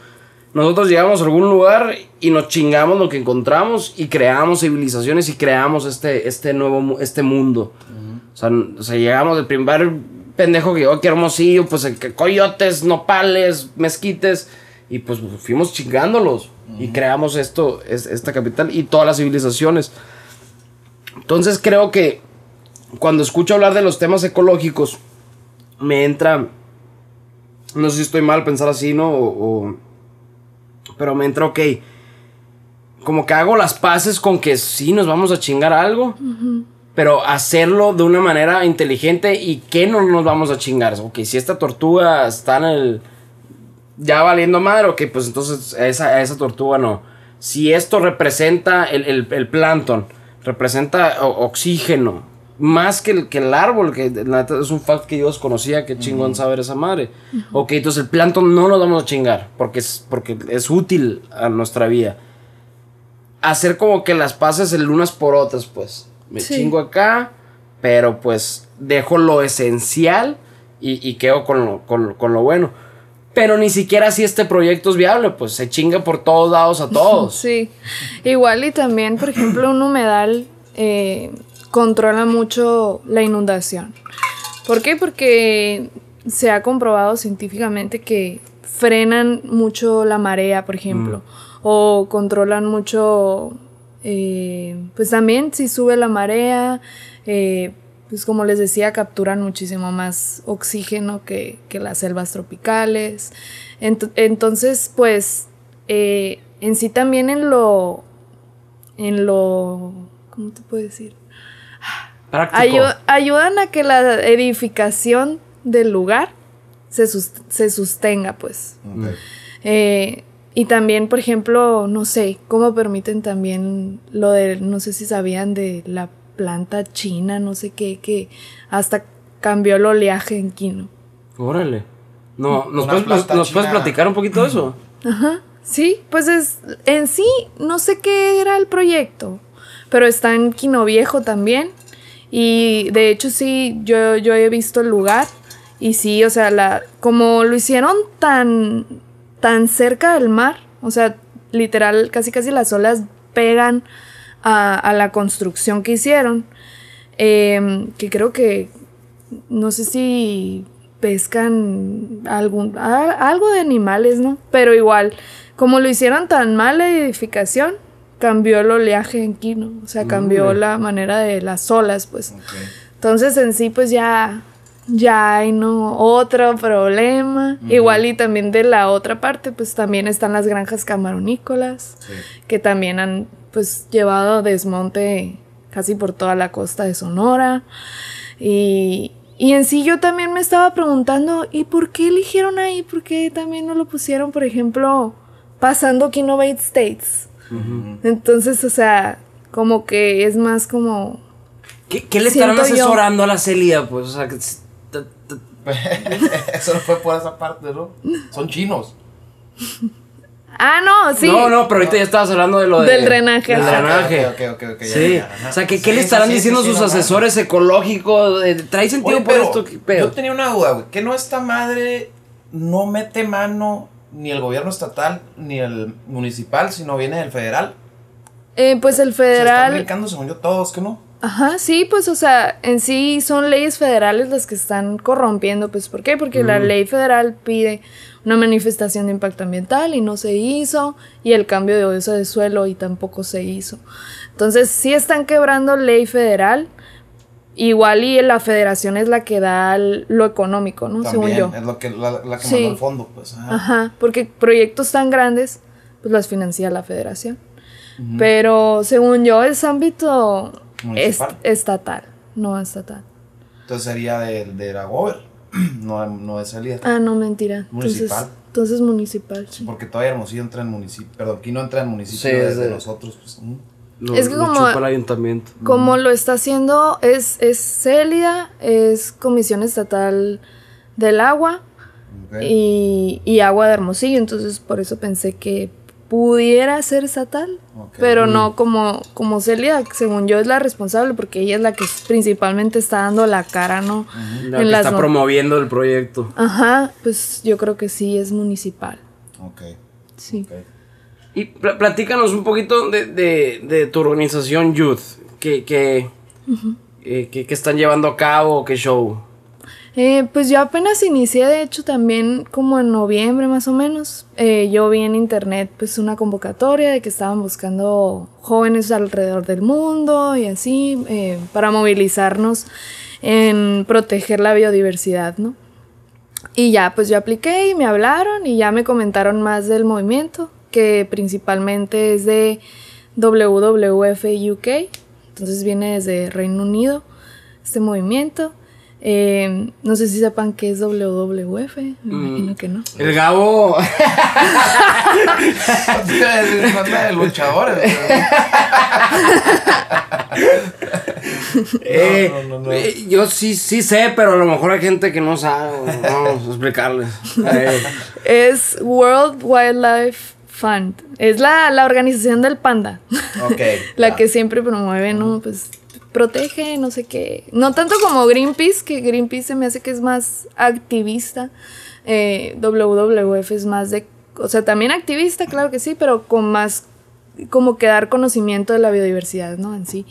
nosotros 0.53 0.87
llegamos 0.89 1.21
a 1.21 1.25
algún 1.25 1.49
lugar 1.49 1.95
y 2.19 2.31
nos 2.31 2.47
chingamos 2.47 2.97
lo 2.97 3.09
que 3.09 3.17
encontramos 3.17 3.93
y 3.97 4.07
creamos 4.07 4.61
civilizaciones 4.61 5.27
y 5.29 5.33
creamos 5.33 5.85
este, 5.85 6.27
este 6.27 6.53
nuevo 6.53 6.97
este 6.99 7.21
mundo. 7.23 7.73
o, 8.33 8.37
sea, 8.37 8.49
o 8.79 8.81
sea, 8.83 8.95
llegamos 8.95 9.35
del 9.37 9.45
primer 9.47 9.91
pendejo 10.37 10.73
que 10.73 10.81
llegó 10.81 10.93
aquí 10.93 11.07
a 11.07 11.11
Hermosillo, 11.11 11.65
pues 11.65 11.83
el 11.83 11.97
que 11.99 12.13
coyotes, 12.15 12.83
nopales, 12.85 13.71
mezquites, 13.75 14.49
y 14.89 14.99
pues 14.99 15.19
fuimos 15.39 15.73
chingándolos 15.73 16.49
y 16.79 16.89
creamos 16.89 17.35
esto, 17.35 17.81
es- 17.87 18.05
esta 18.05 18.31
capital 18.31 18.73
y 18.73 18.83
todas 18.83 19.05
las 19.05 19.17
civilizaciones. 19.17 19.91
Entonces 21.15 21.59
creo 21.61 21.91
que 21.91 22.21
cuando 22.99 23.23
escucho 23.23 23.55
hablar 23.55 23.73
de 23.73 23.81
los 23.81 23.99
temas 23.99 24.23
ecológicos, 24.23 24.97
me 25.79 26.05
entra, 26.05 26.47
no 27.75 27.89
sé 27.89 27.97
si 27.97 28.01
estoy 28.03 28.21
mal 28.21 28.43
pensar 28.43 28.69
así, 28.69 28.93
¿no? 28.93 29.09
O, 29.11 29.67
o- 29.69 29.75
pero 30.97 31.13
me 31.15 31.25
entra, 31.25 31.45
ok, 31.45 31.59
como 33.03 33.25
que 33.25 33.33
hago 33.33 33.55
las 33.57 33.73
paces 33.73 34.19
con 34.19 34.39
que 34.39 34.57
sí 34.57 34.93
nos 34.93 35.07
vamos 35.07 35.31
a 35.31 35.39
chingar 35.39 35.73
algo, 35.73 36.15
pero 36.97 37.23
hacerlo 37.23 37.93
de 37.93 38.01
una 38.01 38.21
manera 38.21 38.65
inteligente 38.65 39.35
y 39.35 39.57
que 39.57 39.85
no 39.85 40.01
nos 40.01 40.23
vamos 40.23 40.49
a 40.49 40.57
chingar. 40.57 40.95
Ok, 40.99 41.19
si 41.25 41.37
esta 41.37 41.59
tortuga 41.59 42.27
está 42.27 42.57
en 42.57 42.63
el... 42.63 43.01
Ya 43.97 44.23
valiendo 44.23 44.59
madre, 44.59 44.87
ok, 44.87 45.03
pues 45.13 45.27
entonces 45.27 45.75
a 45.75 45.85
esa, 45.85 46.19
esa 46.23 46.37
tortuga 46.37 46.79
no. 46.79 47.03
Si 47.37 47.71
esto 47.71 47.99
representa 47.99 48.85
el, 48.85 49.03
el, 49.05 49.27
el 49.29 49.47
plancton, 49.47 50.07
representa 50.43 51.21
oxígeno, 51.21 52.23
más 52.57 53.03
que 53.03 53.11
el, 53.11 53.29
que 53.29 53.37
el 53.37 53.53
árbol, 53.53 53.93
que 53.93 54.07
es 54.07 54.71
un 54.71 54.81
fact 54.81 55.05
que 55.05 55.19
yo 55.19 55.27
desconocía, 55.27 55.85
que 55.85 55.99
chingón 55.99 56.33
saber 56.33 56.61
esa 56.61 56.73
madre. 56.73 57.11
Ok, 57.51 57.73
entonces 57.73 58.05
el 58.05 58.09
plancton 58.09 58.55
no 58.55 58.67
lo 58.67 58.79
vamos 58.79 59.03
a 59.03 59.05
chingar, 59.05 59.49
porque 59.59 59.77
es, 59.77 60.03
porque 60.09 60.35
es 60.49 60.67
útil 60.71 61.21
a 61.29 61.47
nuestra 61.49 61.85
vida. 61.85 62.17
Hacer 63.41 63.77
como 63.77 64.03
que 64.03 64.15
las 64.15 64.33
pases 64.33 64.73
el 64.73 64.89
unas 64.89 65.11
por 65.11 65.35
otras, 65.35 65.67
pues. 65.67 66.09
Me 66.29 66.39
Sí. 66.39 66.55
chingo 66.55 66.79
acá, 66.79 67.31
pero 67.81 68.19
pues 68.19 68.67
dejo 68.79 69.17
lo 69.17 69.41
esencial 69.41 70.37
y, 70.81 71.07
y 71.07 71.15
quedo 71.15 71.43
con 71.45 71.65
lo, 71.65 71.79
con, 71.85 72.13
con 72.15 72.33
lo 72.33 72.41
bueno. 72.41 72.71
Pero 73.33 73.57
ni 73.57 73.69
siquiera 73.69 74.09
si 74.11 74.23
este 74.23 74.45
proyecto 74.45 74.89
es 74.89 74.95
viable, 74.95 75.29
pues 75.29 75.53
se 75.53 75.69
chinga 75.69 76.03
por 76.03 76.23
todos 76.23 76.51
lados 76.51 76.81
a 76.81 76.89
todos. 76.91 77.35
Sí, 77.35 77.69
igual 78.23 78.63
y 78.63 78.71
también, 78.71 79.17
por 79.17 79.29
ejemplo, 79.29 79.69
un 79.69 79.81
humedal 79.81 80.47
eh, 80.75 81.31
controla 81.71 82.25
mucho 82.25 83.01
la 83.05 83.21
inundación. 83.21 83.93
¿Por 84.65 84.81
qué? 84.81 84.95
Porque 84.95 85.89
se 86.27 86.49
ha 86.51 86.61
comprobado 86.63 87.15
científicamente 87.15 88.01
que 88.01 88.41
frenan 88.63 89.41
mucho 89.45 90.03
la 90.03 90.17
marea, 90.17 90.65
por 90.65 90.75
ejemplo, 90.75 91.21
o 91.63 92.07
controlan 92.09 92.65
mucho, 92.65 93.53
eh, 94.03 94.77
pues 94.95 95.09
también 95.09 95.53
si 95.53 95.67
sube 95.67 95.95
la 95.97 96.07
marea, 96.07 96.81
eh, 97.25 97.73
pues 98.09 98.25
como 98.25 98.45
les 98.45 98.57
decía, 98.59 98.93
capturan 98.93 99.41
muchísimo 99.41 99.91
más 99.91 100.41
oxígeno 100.45 101.25
que, 101.25 101.59
que 101.69 101.79
las 101.79 101.97
selvas 101.97 102.31
tropicales. 102.31 103.33
Ent- 103.81 104.11
entonces, 104.15 104.91
pues, 104.95 105.47
eh, 105.89 106.39
en 106.61 106.75
sí 106.75 106.89
también 106.89 107.29
en 107.29 107.49
lo, 107.49 108.03
en 108.97 109.25
lo, 109.25 109.93
¿cómo 110.29 110.51
te 110.51 110.61
puedo 110.61 110.83
decir? 110.83 111.15
Ayu- 112.63 112.97
ayudan 113.07 113.59
a 113.59 113.67
que 113.67 113.83
la 113.83 114.21
edificación 114.25 115.39
del 115.63 115.91
lugar 115.91 116.29
se, 116.89 117.07
se 117.07 117.69
sostenga, 117.69 118.33
pues. 118.37 118.77
Ok. 118.85 119.13
Y 120.57 120.65
también, 120.65 121.07
por 121.07 121.19
ejemplo, 121.19 121.85
no 121.85 122.03
sé, 122.03 122.39
cómo 122.47 122.73
permiten 122.73 123.21
también 123.21 123.99
lo 124.11 124.31
de, 124.31 124.55
no 124.55 124.79
sé 124.79 124.91
si 124.91 125.05
sabían 125.05 125.53
de 125.53 125.83
la 125.85 126.09
planta 126.35 126.83
china, 126.83 127.37
no 127.37 127.53
sé 127.53 127.69
qué, 127.69 127.99
que 127.99 128.27
hasta 128.71 129.05
cambió 129.39 129.75
el 129.75 129.85
oleaje 129.85 130.39
en 130.39 130.49
Quino. 130.49 130.89
Órale. 131.37 131.83
No, 132.37 132.71
¿nos, 132.71 132.87
puedes, 132.87 133.03
planta 133.03 133.35
nos 133.35 133.51
puedes 133.51 133.69
platicar 133.69 134.07
un 134.07 134.15
poquito 134.15 134.41
de 134.41 134.47
eso? 134.47 134.73
Ajá, 135.05 135.41
sí, 135.61 135.97
pues 136.09 136.27
es, 136.27 136.57
en 136.87 137.05
sí, 137.05 137.27
no 137.59 137.77
sé 137.77 137.99
qué 137.99 138.41
era 138.41 138.57
el 138.57 138.65
proyecto, 138.65 139.39
pero 139.91 140.07
está 140.07 140.33
en 140.33 140.53
Quino 140.53 140.85
Viejo 140.85 141.21
también. 141.21 141.69
Y 142.31 142.89
de 142.93 143.11
hecho 143.11 143.29
sí, 143.29 143.79
yo, 143.83 144.17
yo 144.17 144.33
he 144.33 144.49
visto 144.49 144.81
el 144.81 144.89
lugar 144.89 145.27
y 145.79 145.93
sí, 145.93 146.23
o 146.23 146.31
sea, 146.31 146.49
la, 146.49 146.81
como 146.99 147.43
lo 147.43 147.55
hicieron 147.55 147.95
tan, 148.17 148.87
tan 149.39 149.67
cerca 149.67 150.13
del 150.15 150.29
mar, 150.29 150.57
o 150.81 150.91
sea, 150.91 151.15
literal, 151.51 152.09
casi 152.11 152.31
casi 152.31 152.51
las 152.51 152.73
olas 152.73 153.03
pegan 153.33 153.83
a, 154.43 154.75
a 154.77 154.93
la 154.93 155.11
construcción 155.11 155.83
que 155.83 155.93
hicieron, 155.93 156.45
em, 157.17 157.91
que 157.97 158.09
creo 158.09 158.31
que, 158.33 158.69
no 159.49 159.71
sé 159.71 159.83
si 159.85 160.65
pescan 160.99 162.21
algún, 162.27 162.77
a- 162.77 163.29
algo 163.29 163.49
de 163.51 163.59
animales, 163.59 164.19
¿no? 164.19 164.37
Pero 164.51 164.73
igual, 164.73 165.13
como 165.55 165.79
lo 165.79 165.87
hicieron 165.89 166.27
tan 166.27 166.55
mal 166.55 166.77
la 166.79 166.89
edificación, 166.89 167.75
cambió 168.19 168.59
el 168.61 168.71
oleaje 168.71 169.23
en 169.23 169.35
Quino, 169.35 169.71
o 169.83 169.87
sea, 169.87 170.05
cambió 170.07 170.53
la 170.53 170.77
manera 170.79 171.19
de 171.19 171.41
las 171.41 171.69
olas, 171.69 172.07
pues. 172.07 172.33
Entonces 172.95 173.37
en 173.37 173.53
sí 173.53 173.69
pues 173.69 173.91
ya 173.91 174.41
ya 174.87 175.37
hay 175.37 175.51
no 175.51 175.97
otro 175.97 176.55
problema. 176.55 177.57
Igual 177.69 178.05
y 178.05 178.13
también 178.15 178.51
de 178.51 178.63
la 178.63 178.89
otra 178.89 179.19
parte 179.21 179.51
pues 179.51 179.75
también 179.75 180.07
están 180.07 180.33
las 180.33 180.47
granjas 180.47 180.85
camaronícolas 180.85 181.97
Sí. 181.99 182.13
que 182.47 182.59
también 182.59 182.99
han 182.99 183.27
pues 183.51 183.87
llevado 183.91 184.41
desmonte 184.43 185.39
casi 185.71 185.95
por 185.95 186.13
toda 186.13 186.35
la 186.35 186.51
costa 186.51 186.83
de 186.83 186.93
Sonora. 186.93 187.63
Y, 188.39 189.11
y 189.37 189.53
en 189.53 189.65
sí 189.65 189.83
yo 189.83 189.99
también 189.99 190.33
me 190.33 190.39
estaba 190.39 190.73
preguntando, 190.73 191.47
¿y 191.51 191.63
por 191.65 191.89
qué 191.91 192.07
eligieron 192.09 192.59
ahí? 192.59 192.83
¿Por 192.83 193.03
qué 193.03 193.31
también 193.31 193.67
no 193.67 193.75
lo 193.75 193.85
pusieron, 193.85 194.31
por 194.31 194.43
ejemplo, 194.43 195.13
pasando 195.59 196.11
Kinovate 196.11 196.51
States? 196.59 197.29
Entonces, 198.03 198.63
o 198.63 198.69
sea, 198.69 199.19
como 199.51 199.85
que 199.85 200.25
es 200.25 200.35
más 200.35 200.67
como... 200.67 201.19
¿Qué, 201.89 202.03
qué 202.03 202.19
le 202.19 202.27
estarán 202.29 202.57
yo. 202.57 202.61
asesorando 202.63 203.23
a 203.23 203.27
la 203.27 203.37
Celia? 203.37 203.87
Pues, 203.87 204.07
o 204.07 204.11
sea, 204.11 204.27
Eso 206.53 206.73
no 206.73 206.79
fue 206.79 206.97
por 206.97 207.15
esa 207.17 207.37
parte, 207.37 207.67
¿no? 207.73 207.89
Son 208.31 208.47
chinos. 208.47 208.95
Ah, 210.59 210.79
no, 210.83 211.15
sí. 211.15 211.27
No, 211.27 211.49
no, 211.49 211.67
pero 211.67 211.81
ahorita 211.81 211.97
ya 211.97 212.03
estabas 212.03 212.31
hablando 212.31 212.57
de 212.59 212.67
lo 212.67 212.81
de- 212.81 212.91
Del 212.91 213.05
drenaje. 213.05 213.53
Del 213.53 213.61
Ah, 213.61 213.71
drenaje. 213.71 214.25
Ok, 214.27 214.33
ok, 214.33 214.53
ok, 214.63 214.69
ok, 214.75 214.81
ya, 214.81 214.87
Sí. 214.87 215.13
ya. 215.17 215.49
O 215.49 215.53
sea, 215.53 215.67
que, 215.67 215.77
¿qué 215.81 215.91
Sí, 215.91 215.95
le 215.97 216.01
estarán 216.01 216.29
sí, 216.29 216.33
diciendo 216.35 216.63
sí, 216.63 216.69
sus 216.71 216.79
no, 216.79 216.85
asesores 216.85 217.37
ecológicos? 217.37 218.43
Eh, 218.43 218.55
¿Trae 218.69 218.89
sentido 218.89 219.17
Oye, 219.17 219.25
por 219.25 219.33
pero 219.33 219.43
esto? 219.45 219.63
¿Qué? 219.63 219.99
Yo 219.99 220.11
tenía 220.11 220.31
una 220.31 220.49
duda, 220.49 220.71
güey. 220.71 220.85
¿Que 220.89 221.01
no 221.03 221.13
esta 221.13 221.39
madre 221.41 222.11
no 222.51 222.87
mete 222.87 223.23
mano 223.23 223.89
ni 224.13 224.31
el 224.31 224.41
gobierno 224.41 224.69
estatal 224.71 225.21
ni 225.35 225.59
el 225.59 225.93
municipal, 226.07 226.71
sino 226.71 226.97
viene 226.97 227.17
del 227.17 227.31
federal? 227.31 227.75
Eh, 228.55 228.79
pues 228.81 228.97
el 228.97 229.13
Se 229.13 229.23
están 229.31 229.37
federal... 229.43 229.73
brincando, 229.73 230.07
según 230.07 230.27
yo, 230.27 230.37
todos, 230.37 230.71
¿que 230.71 230.81
no? 230.81 230.99
Ajá, 231.19 231.57
sí, 231.57 231.85
pues 231.89 232.07
o 232.09 232.15
sea, 232.15 232.59
en 232.61 232.79
sí 232.79 233.21
son 233.21 233.49
leyes 233.49 233.79
federales 233.79 234.29
las 234.29 234.45
que 234.45 234.53
están 234.55 234.97
corrompiendo, 234.99 235.69
pues 235.69 235.89
¿por 235.89 236.03
qué? 236.03 236.15
Porque 236.15 236.43
la 236.43 236.59
ley 236.59 236.85
federal 236.85 237.35
pide 237.43 237.81
una 238.23 238.37
manifestación 238.37 239.07
de 239.07 239.13
impacto 239.13 239.43
ambiental 239.43 239.95
y 239.95 240.01
no 240.01 240.15
se 240.15 240.33
hizo, 240.35 240.95
y 241.23 241.33
el 241.33 241.47
cambio 241.47 241.75
de 241.77 241.97
uso 241.97 242.11
de 242.11 242.23
suelo 242.23 242.67
y 242.67 242.75
tampoco 242.75 243.23
se 243.23 243.41
hizo. 243.43 243.79
Entonces 244.31 244.69
sí 244.69 244.93
están 244.93 245.25
quebrando 245.25 245.75
ley 245.75 246.05
federal, 246.05 246.67
igual 247.55 248.03
y 248.03 248.21
la 248.21 248.39
federación 248.39 248.95
es 248.97 249.07
la 249.07 249.23
que 249.23 249.39
da 249.39 249.77
lo 249.79 250.23
económico, 250.25 250.87
¿no? 250.87 251.03
Según 251.09 251.31
yo. 251.31 251.51
es 251.55 251.63
lo 251.63 251.79
que, 251.79 251.89
la, 251.89 252.23
la 252.23 252.37
que 252.37 252.43
Sí. 252.45 252.53
mandó 252.55 252.69
el 252.69 252.77
fondo, 252.77 253.09
pues. 253.15 253.33
ajá. 253.33 253.55
Ajá, 253.55 253.93
porque 253.99 254.25
proyectos 254.25 254.91
tan 254.91 255.09
grandes, 255.09 255.61
pues 256.03 256.11
los 256.11 256.27
financia 256.27 256.69
la 256.69 256.83
federación. 256.83 257.39
Pero 258.19 258.83
según 258.83 259.25
yo 259.25 259.41
es 259.43 259.63
ámbito 259.63 260.61
est- 260.77 260.85
Municipal. 260.85 261.37
estatal, 261.43 262.03
no 262.35 262.59
estatal. 262.59 263.03
Entonces 263.61 263.83
sería 263.91 264.19
de, 264.19 264.45
de 264.45 264.73
la 264.73 264.85
Gober, 264.85 265.17
no, 265.81 266.05
no 266.07 266.39
de 266.39 266.45
salida. 266.45 266.79
Ah, 266.83 266.99
no, 266.99 267.15
mentira. 267.15 267.67
Entonces, 267.71 267.93
Municipal. 267.99 268.27
entonces 268.47 268.81
municipal, 268.81 269.47
sí. 269.49 269.63
Porque 269.65 269.85
todavía 269.85 270.11
Hermosillo 270.11 270.41
entra 270.43 270.61
en 270.61 270.69
municipio, 270.69 271.09
perdón, 271.17 271.37
aquí 271.39 271.51
no 271.51 271.61
entra 271.61 271.81
en 271.81 271.89
municipio 271.89 272.29
Sí, 272.29 272.35
de, 272.35 272.47
es 272.49 272.57
de 272.57 272.69
nosotros, 272.69 273.17
pues. 273.21 273.39
mm. 273.41 273.55
Lo- 273.99 274.13
Es 274.13 274.29
que 274.29 274.35
lo 274.35 274.45
como- 274.45 274.67
el 274.69 274.83
ayuntamiento. 274.85 275.51
Como 275.63 275.97
lo 275.97 276.11
está 276.11 276.33
haciendo 276.33 276.99
es, 277.01 277.37
es 277.41 277.57
Célida, 277.59 278.51
es 278.61 279.11
Comisión 279.11 279.63
Estatal 279.63 280.39
del 280.97 281.19
Agua 281.19 281.61
y, 282.41 283.21
y 283.25 283.39
Agua 283.39 283.67
de 283.67 283.73
Hermosillo, 283.73 284.17
entonces 284.19 284.59
por 284.59 284.79
eso 284.79 284.97
pensé 284.97 285.33
que 285.33 285.71
pudiera 286.09 286.81
ser 286.81 287.03
estatal, 287.03 287.59
pero 287.99 288.27
no 288.27 288.55
como, 288.55 289.01
como 289.13 289.41
que 289.83 289.93
según 289.93 290.27
yo 290.27 290.39
es 290.39 290.47
la 290.47 290.59
responsable 290.59 291.13
porque 291.13 291.41
ella 291.41 291.55
es 291.55 291.61
la 291.61 291.73
que 291.73 291.85
principalmente 292.07 292.79
está 292.79 292.99
dando 293.01 293.25
la 293.27 293.43
cara, 293.43 293.81
¿no? 293.81 294.05
La 294.43 294.59
que 294.59 294.63
está 294.79 294.91
no- 294.91 294.97
promoviendo 294.97 295.57
el 295.57 295.67
proyecto. 295.67 296.31
Ajá, 296.35 296.91
pues 297.03 297.41
yo 297.43 297.57
creo 297.57 297.75
que 297.77 297.89
sí 297.89 298.17
es 298.17 298.31
municipal. 298.31 298.99
Ok. 299.41 299.61
Sí. 300.15 300.45
Y 301.35 301.45
pl- 301.45 301.75
platícanos 301.77 302.31
un 302.31 302.43
poquito 302.43 302.89
de, 302.89 303.05
de- 303.05 303.61
de 303.63 303.85
tu 303.87 303.99
organización 303.99 304.73
Youth. 304.73 305.01
¿Qué, 305.39 305.63
qué, 305.65 306.09
eh, 307.03 307.29
qué- 307.31 307.45
qué 307.45 307.53
están 307.53 307.77
llevando 307.77 308.07
a 308.07 308.15
cabo? 308.17 308.65
¿Qué 308.65 308.75
show? 308.75 309.21
Eh, 309.99 310.27
pues 310.31 310.47
yo 310.47 310.59
apenas 310.59 311.01
inicié, 311.01 311.47
de 311.47 311.63
hecho, 311.63 311.83
también 311.83 312.45
como 312.51 312.79
en 312.79 312.91
noviembre 312.91 313.47
más 313.47 313.67
o 313.67 313.73
menos. 313.73 314.27
Eh, 314.37 314.69
yo 314.71 314.87
vi 314.91 315.01
en 315.01 315.15
internet 315.15 315.71
pues 315.75 315.97
una 315.97 316.15
convocatoria 316.15 316.91
de 316.91 317.01
que 317.01 317.09
estaban 317.09 317.41
buscando 317.41 318.29
jóvenes 318.41 318.91
alrededor 318.91 319.47
del 319.47 319.63
mundo 319.63 320.35
y 320.35 320.45
así, 320.45 321.03
eh, 321.09 321.39
para 321.51 321.71
movilizarnos 321.71 322.67
en 323.23 323.85
proteger 323.87 324.39
la 324.39 324.53
biodiversidad, 324.53 325.39
¿no? 325.39 325.55
Y 326.53 326.71
ya, 326.71 326.93
pues 326.93 327.09
yo 327.09 327.17
apliqué 327.17 327.69
y 327.69 327.73
me 327.73 327.87
hablaron 327.87 328.45
y 328.45 328.55
ya 328.55 328.71
me 328.71 328.83
comentaron 328.83 329.41
más 329.41 329.67
del 329.67 329.83
movimiento, 329.83 330.51
que 330.69 331.07
principalmente 331.09 332.13
es 332.13 332.23
de 332.23 332.59
WWF 333.15 334.25
UK, 334.51 334.67
entonces 335.29 335.63
viene 335.63 335.95
desde 335.95 336.29
Reino 336.29 336.61
Unido, 336.61 337.01
este 337.63 337.79
movimiento. 337.79 338.53
Eh, 338.99 339.69
no 339.83 339.95
sé 339.95 340.07
si 340.07 340.19
sepan 340.19 340.53
qué 340.53 340.71
es 340.71 340.79
WWF, 340.79 341.77
me 341.77 341.95
imagino 342.03 342.55
que 342.55 342.67
no. 342.67 342.83
El 342.97 343.13
Gabo. 343.13 343.77
de 346.07 347.13
luchadores. 347.13 347.97
Eh, 351.81 352.29
no, 352.31 352.43
no, 352.43 352.59
no. 352.59 352.71
eh, 352.71 353.05
yo 353.09 353.25
sí, 353.27 353.55
sí 353.55 353.81
sé, 353.81 354.13
pero 354.15 354.33
a 354.33 354.35
lo 354.35 354.45
mejor 354.45 354.71
hay 354.71 354.79
gente 354.79 355.11
que 355.11 355.19
no 355.21 355.35
sabe. 355.37 355.71
Vamos 356.03 356.43
a 356.43 356.47
explicarles. 356.49 357.09
Eh, 357.45 357.83
Es 358.23 358.77
World 358.81 359.39
Wildlife 359.41 360.35
Fund, 360.47 360.95
es 361.17 361.39
la, 361.39 361.69
la 361.71 361.85
organización 361.85 362.41
del 362.41 362.57
panda. 362.57 362.99
Ok. 363.43 363.61
la 363.95 364.09
ya. 364.09 364.15
que 364.15 364.27
siempre 364.27 364.61
promueve, 364.61 365.13
¿no? 365.13 365.39
Pues 365.39 365.69
protege, 366.11 366.77
no 366.77 366.91
sé 366.91 367.03
qué. 367.03 367.45
No 367.51 367.73
tanto 367.73 367.95
como 368.01 368.25
Greenpeace, 368.25 368.83
que 368.83 369.01
Greenpeace 369.01 369.47
se 369.47 369.55
me 369.55 369.65
hace 369.65 369.81
que 369.81 369.91
es 369.91 370.01
más 370.01 370.47
activista. 370.55 371.49
Eh, 372.05 372.57
WWF 372.61 373.51
es 373.51 373.65
más 373.65 373.91
de, 373.91 374.05
o 374.37 374.47
sea, 374.47 374.63
también 374.63 374.91
activista, 374.91 375.45
claro 375.45 375.71
que 375.71 375.79
sí, 375.79 375.95
pero 375.97 376.23
con 376.23 376.51
más, 376.51 376.85
como 377.49 377.77
que 377.77 377.87
dar 377.87 378.09
conocimiento 378.09 378.73
de 378.73 378.79
la 378.79 378.91
biodiversidad, 378.91 379.57
¿no? 379.57 379.75
En 379.75 379.85
sí. 379.85 380.05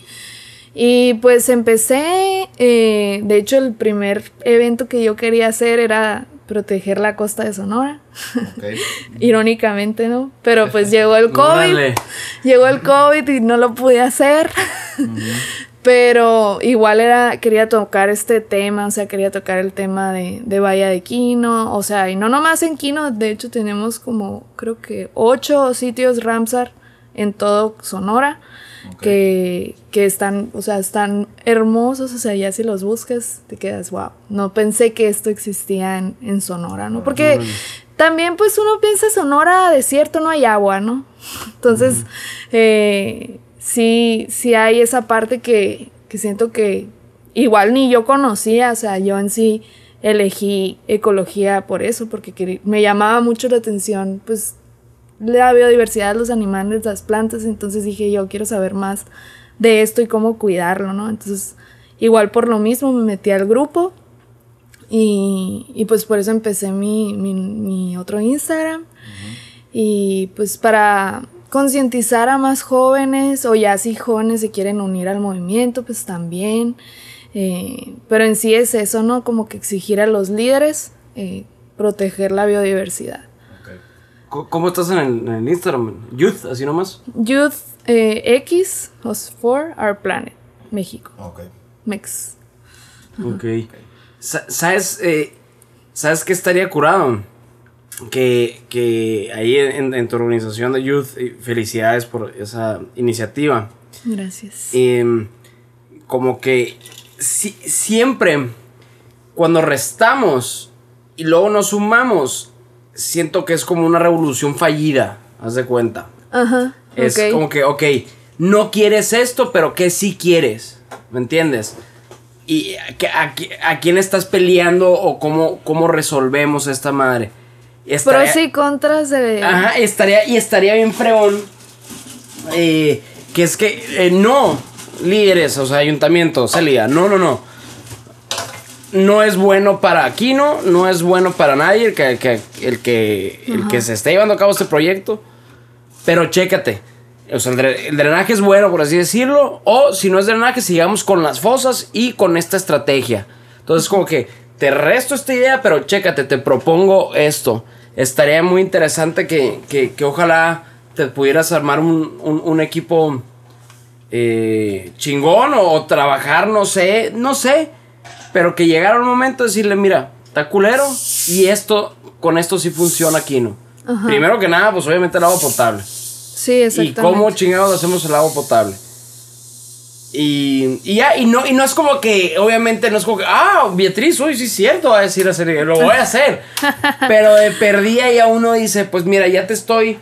Y 0.74 1.14
pues 1.14 1.48
empecé, 1.48 2.50
eh, 2.58 3.20
de 3.24 3.36
hecho 3.36 3.56
el 3.56 3.72
primer 3.72 4.30
evento 4.44 4.88
que 4.88 5.02
yo 5.02 5.16
quería 5.16 5.48
hacer 5.48 5.78
era 5.78 6.26
proteger 6.46 6.98
la 6.98 7.16
costa 7.16 7.44
de 7.44 7.52
Sonora, 7.52 8.00
irónicamente, 9.20 10.08
¿no? 10.08 10.30
Pero 10.42 10.70
pues 10.70 10.90
llegó 10.90 11.16
el 11.16 11.30
COVID. 11.32 11.94
Llegó 12.44 12.66
el 12.66 12.82
COVID 12.82 13.28
y 13.28 13.40
no 13.40 13.56
lo 13.56 13.74
pude 13.74 14.00
hacer. 14.00 14.50
Pero 15.86 16.58
igual 16.62 16.98
era, 16.98 17.38
quería 17.38 17.68
tocar 17.68 18.08
este 18.08 18.40
tema, 18.40 18.88
o 18.88 18.90
sea, 18.90 19.06
quería 19.06 19.30
tocar 19.30 19.58
el 19.58 19.72
tema 19.72 20.12
de, 20.12 20.42
de 20.44 20.58
Bahía 20.58 20.88
de 20.88 21.00
Quino, 21.00 21.72
o 21.72 21.80
sea, 21.84 22.10
y 22.10 22.16
no 22.16 22.28
nomás 22.28 22.64
en 22.64 22.76
Quino, 22.76 23.12
de 23.12 23.30
hecho 23.30 23.52
tenemos 23.52 24.00
como, 24.00 24.48
creo 24.56 24.80
que 24.80 25.10
ocho 25.14 25.72
sitios 25.74 26.24
Ramsar 26.24 26.72
en 27.14 27.32
todo 27.32 27.76
Sonora, 27.82 28.40
que, 29.00 29.76
que 29.92 30.06
están, 30.06 30.50
o 30.54 30.60
sea, 30.60 30.80
están 30.80 31.28
hermosos, 31.44 32.12
o 32.12 32.18
sea, 32.18 32.34
ya 32.34 32.50
si 32.50 32.64
los 32.64 32.82
buscas, 32.82 33.42
te 33.46 33.56
quedas, 33.56 33.92
wow, 33.92 34.10
no 34.28 34.52
pensé 34.54 34.92
que 34.92 35.06
esto 35.06 35.30
existía 35.30 35.98
en, 35.98 36.16
en 36.20 36.40
Sonora, 36.40 36.90
¿no? 36.90 37.04
Porque 37.04 37.38
también 37.94 38.34
pues 38.34 38.58
uno 38.58 38.80
piensa 38.80 39.08
Sonora, 39.10 39.70
desierto, 39.70 40.18
no 40.18 40.30
hay 40.30 40.46
agua, 40.46 40.80
¿no? 40.80 41.04
Entonces, 41.54 42.04
eh, 42.50 43.38
sí, 43.66 44.26
sí 44.30 44.54
hay 44.54 44.80
esa 44.80 45.08
parte 45.08 45.40
que, 45.40 45.90
que 46.08 46.18
siento 46.18 46.52
que 46.52 46.86
igual 47.34 47.74
ni 47.74 47.90
yo 47.90 48.04
conocía, 48.04 48.70
o 48.70 48.76
sea, 48.76 48.98
yo 48.98 49.18
en 49.18 49.28
sí 49.28 49.62
elegí 50.02 50.78
ecología 50.86 51.66
por 51.66 51.82
eso, 51.82 52.08
porque 52.08 52.60
me 52.62 52.80
llamaba 52.80 53.20
mucho 53.20 53.48
la 53.48 53.56
atención, 53.56 54.22
pues, 54.24 54.54
la 55.18 55.52
biodiversidad, 55.52 56.14
los 56.14 56.30
animales, 56.30 56.84
las 56.84 57.02
plantas, 57.02 57.44
entonces 57.44 57.84
dije 57.84 58.12
yo 58.12 58.28
quiero 58.28 58.44
saber 58.44 58.74
más 58.74 59.06
de 59.58 59.82
esto 59.82 60.00
y 60.00 60.06
cómo 60.06 60.38
cuidarlo, 60.38 60.92
¿no? 60.92 61.08
Entonces, 61.08 61.56
igual 61.98 62.30
por 62.30 62.46
lo 62.46 62.58
mismo 62.58 62.92
me 62.92 63.02
metí 63.02 63.30
al 63.30 63.46
grupo 63.46 63.92
y, 64.88 65.66
y 65.74 65.86
pues 65.86 66.04
por 66.04 66.18
eso 66.18 66.30
empecé 66.30 66.70
mi, 66.70 67.14
mi, 67.14 67.34
mi 67.34 67.96
otro 67.96 68.20
Instagram 68.20 68.84
y 69.72 70.28
pues 70.36 70.58
para 70.58 71.22
concientizar 71.60 72.28
a 72.28 72.36
más 72.36 72.60
jóvenes 72.62 73.46
o 73.46 73.54
ya 73.54 73.78
si 73.78 73.94
jóvenes 73.94 74.42
se 74.42 74.50
quieren 74.50 74.78
unir 74.82 75.08
al 75.08 75.20
movimiento, 75.20 75.84
pues 75.84 76.04
también. 76.04 76.76
Eh, 77.32 77.94
pero 78.10 78.24
en 78.24 78.36
sí 78.36 78.54
es 78.54 78.74
eso, 78.74 79.02
¿no? 79.02 79.24
Como 79.24 79.48
que 79.48 79.56
exigir 79.56 79.98
a 80.02 80.06
los 80.06 80.28
líderes 80.28 80.92
eh, 81.14 81.46
proteger 81.78 82.30
la 82.30 82.44
biodiversidad. 82.44 83.24
Ok. 83.62 83.68
Co- 84.28 84.48
¿Cómo 84.50 84.68
estás 84.68 84.90
en 84.90 84.98
el, 84.98 85.18
en 85.20 85.28
el 85.28 85.48
Instagram? 85.48 85.94
Youth, 86.14 86.44
así 86.44 86.66
nomás. 86.66 87.00
Youth 87.14 87.54
eh, 87.86 88.22
X, 88.44 88.90
Host 89.02 89.32
for 89.40 89.72
Our 89.78 89.96
Planet, 90.00 90.34
México. 90.70 91.10
Ok. 91.18 91.40
Mex. 91.86 92.36
Ok. 93.24 93.44
Sa- 94.18 94.44
¿Sabes, 94.50 95.00
eh, 95.02 95.32
¿Sabes 95.94 96.22
qué 96.22 96.34
estaría 96.34 96.68
curado? 96.68 97.22
Que, 98.10 98.60
que 98.68 99.32
ahí 99.34 99.56
en, 99.56 99.94
en 99.94 100.06
tu 100.08 100.16
organización 100.16 100.72
de 100.72 100.82
Youth, 100.82 101.16
y 101.18 101.30
felicidades 101.30 102.04
por 102.04 102.34
esa 102.38 102.80
iniciativa. 102.94 103.70
Gracias. 104.04 104.70
em, 104.74 105.28
como 106.06 106.38
que 106.40 106.76
si- 107.18 107.56
siempre 107.64 108.48
cuando 109.34 109.62
restamos 109.62 110.70
y 111.16 111.24
luego 111.24 111.48
nos 111.50 111.68
sumamos, 111.68 112.52
siento 112.94 113.44
que 113.46 113.54
es 113.54 113.64
como 113.64 113.86
una 113.86 113.98
revolución 113.98 114.54
fallida, 114.56 115.18
haz 115.40 115.54
de 115.54 115.64
cuenta. 115.64 116.08
Ajá. 116.30 116.74
Es 116.96 117.18
como 117.32 117.48
que, 117.48 117.64
ok, 117.64 117.82
no 118.38 118.70
quieres 118.70 119.12
esto, 119.14 119.52
pero 119.52 119.74
¿qué 119.74 119.88
sí 119.90 120.16
quieres? 120.20 120.80
¿Me 121.10 121.18
entiendes? 121.18 121.76
¿Y 122.46 122.74
a, 122.76 122.96
qué- 122.98 123.08
a 123.08 123.34
a 123.70 123.80
quién 123.80 123.96
estás 123.98 124.26
peleando 124.26 124.92
o 124.92 125.18
cómo, 125.18 125.60
cómo 125.64 125.88
resolvemos 125.88 126.66
esta 126.66 126.92
madre? 126.92 127.30
Estaría- 127.86 128.32
Pros 128.32 128.44
y 128.44 128.50
contras 128.50 129.10
de. 129.10 129.42
Ajá, 129.42 129.78
estaría, 129.78 130.26
y 130.26 130.36
estaría 130.36 130.74
bien 130.74 130.92
fregón. 130.92 131.40
eh, 132.52 133.02
que 133.34 133.42
es 133.42 133.56
que 133.56 133.84
eh, 134.06 134.10
no, 134.10 134.58
líderes, 135.04 135.58
o 135.58 135.66
sea, 135.66 135.78
ayuntamientos, 135.78 136.52
salida. 136.52 136.88
No, 136.88 137.08
no, 137.08 137.18
no. 137.18 137.40
No 138.92 139.22
es 139.22 139.36
bueno 139.36 139.80
para 139.80 140.04
Aquino, 140.04 140.62
no 140.64 140.88
es 140.88 141.02
bueno 141.02 141.32
para 141.32 141.56
nadie 141.56 141.86
el 141.86 141.94
que, 141.94 142.18
que- 142.18 142.40
el 142.62 142.78
que, 142.80 143.42
el 143.48 143.66
que 143.68 143.80
se 143.82 143.92
esté 143.94 144.10
llevando 144.12 144.34
a 144.34 144.36
cabo 144.36 144.52
este 144.52 144.64
proyecto. 144.64 145.22
Pero 146.04 146.26
chécate. 146.26 146.80
O 147.32 147.40
sea, 147.40 147.52
el, 147.52 147.60
el 147.66 147.96
drenaje 147.96 148.32
es 148.32 148.40
bueno, 148.40 148.70
por 148.70 148.80
así 148.80 148.96
decirlo. 148.96 149.60
O 149.64 149.92
si 149.92 150.08
no 150.08 150.18
es 150.20 150.26
drenaje, 150.26 150.60
sigamos 150.60 151.02
con 151.02 151.22
las 151.22 151.40
fosas 151.40 151.90
y 151.92 152.12
con 152.12 152.36
esta 152.36 152.56
estrategia. 152.56 153.26
Entonces, 153.58 153.88
como 153.88 154.04
que 154.06 154.28
te 154.58 154.70
resto 154.70 155.16
esta 155.16 155.34
idea, 155.34 155.60
pero 155.62 155.80
chécate, 155.80 156.22
te 156.24 156.38
propongo 156.38 157.14
esto. 157.16 157.64
Estaría 157.96 158.42
muy 158.42 158.60
interesante 158.60 159.26
que, 159.26 159.60
que- 159.68 159.92
que 159.94 160.04
ojalá 160.04 160.64
te 160.94 161.06
pudieras 161.06 161.50
armar 161.52 161.80
un, 161.80 162.18
un- 162.22 162.42
un 162.44 162.60
equipo 162.60 163.22
eh, 164.10 164.92
chingón 164.98 165.54
o, 165.54 165.62
o 165.72 165.86
trabajar, 165.86 166.46
no 166.48 166.64
sé, 166.64 167.12
no 167.14 167.34
sé. 167.34 167.70
Pero 168.32 168.54
que 168.54 168.66
llegara 168.66 168.98
un 169.00 169.06
momento 169.06 169.44
de 169.44 169.48
decirle, 169.48 169.76
mira, 169.76 170.10
está 170.24 170.48
culero 170.48 170.84
y 171.28 171.46
esto, 171.46 171.96
con 172.20 172.36
esto 172.38 172.58
sí 172.58 172.70
funciona 172.70 173.18
aquí, 173.18 173.40
¿no? 173.40 173.56
Primero 174.04 174.38
que 174.38 174.48
nada, 174.48 174.72
pues 174.72 174.86
obviamente 174.86 175.16
el 175.16 175.24
agua 175.24 175.38
potable. 175.40 175.82
Sí, 175.84 176.52
¿Y 176.52 176.62
exactamente. 176.62 177.00
cómo 177.02 177.30
chingados 177.30 177.72
hacemos 177.74 178.04
el 178.04 178.14
agua 178.14 178.32
potable? 178.34 178.74
Y, 180.18 180.80
y 180.84 180.94
ya, 180.94 181.14
y 181.16 181.26
no, 181.26 181.44
y 181.46 181.52
no 181.52 181.62
es 181.62 181.74
como 181.74 182.00
que, 182.00 182.36
obviamente, 182.38 182.90
no 182.90 182.96
es 182.96 183.04
como 183.04 183.18
que, 183.18 183.24
ah, 183.26 183.70
Beatriz, 183.74 184.18
uy, 184.20 184.34
sí 184.36 184.44
es 184.44 184.52
cierto, 184.52 184.90
va 184.90 185.00
a 185.00 185.02
decir 185.02 185.28
hacer, 185.28 185.46
lo 185.66 185.74
voy 185.74 185.94
a 185.94 186.02
hacer. 186.02 186.42
Pero 187.08 187.34
de 187.34 187.50
perdida 187.50 188.10
ya 188.10 188.26
uno 188.26 188.52
dice, 188.54 188.86
pues 188.86 189.04
mira, 189.04 189.28
ya 189.28 189.46
te 189.46 189.52
estoy. 189.52 189.98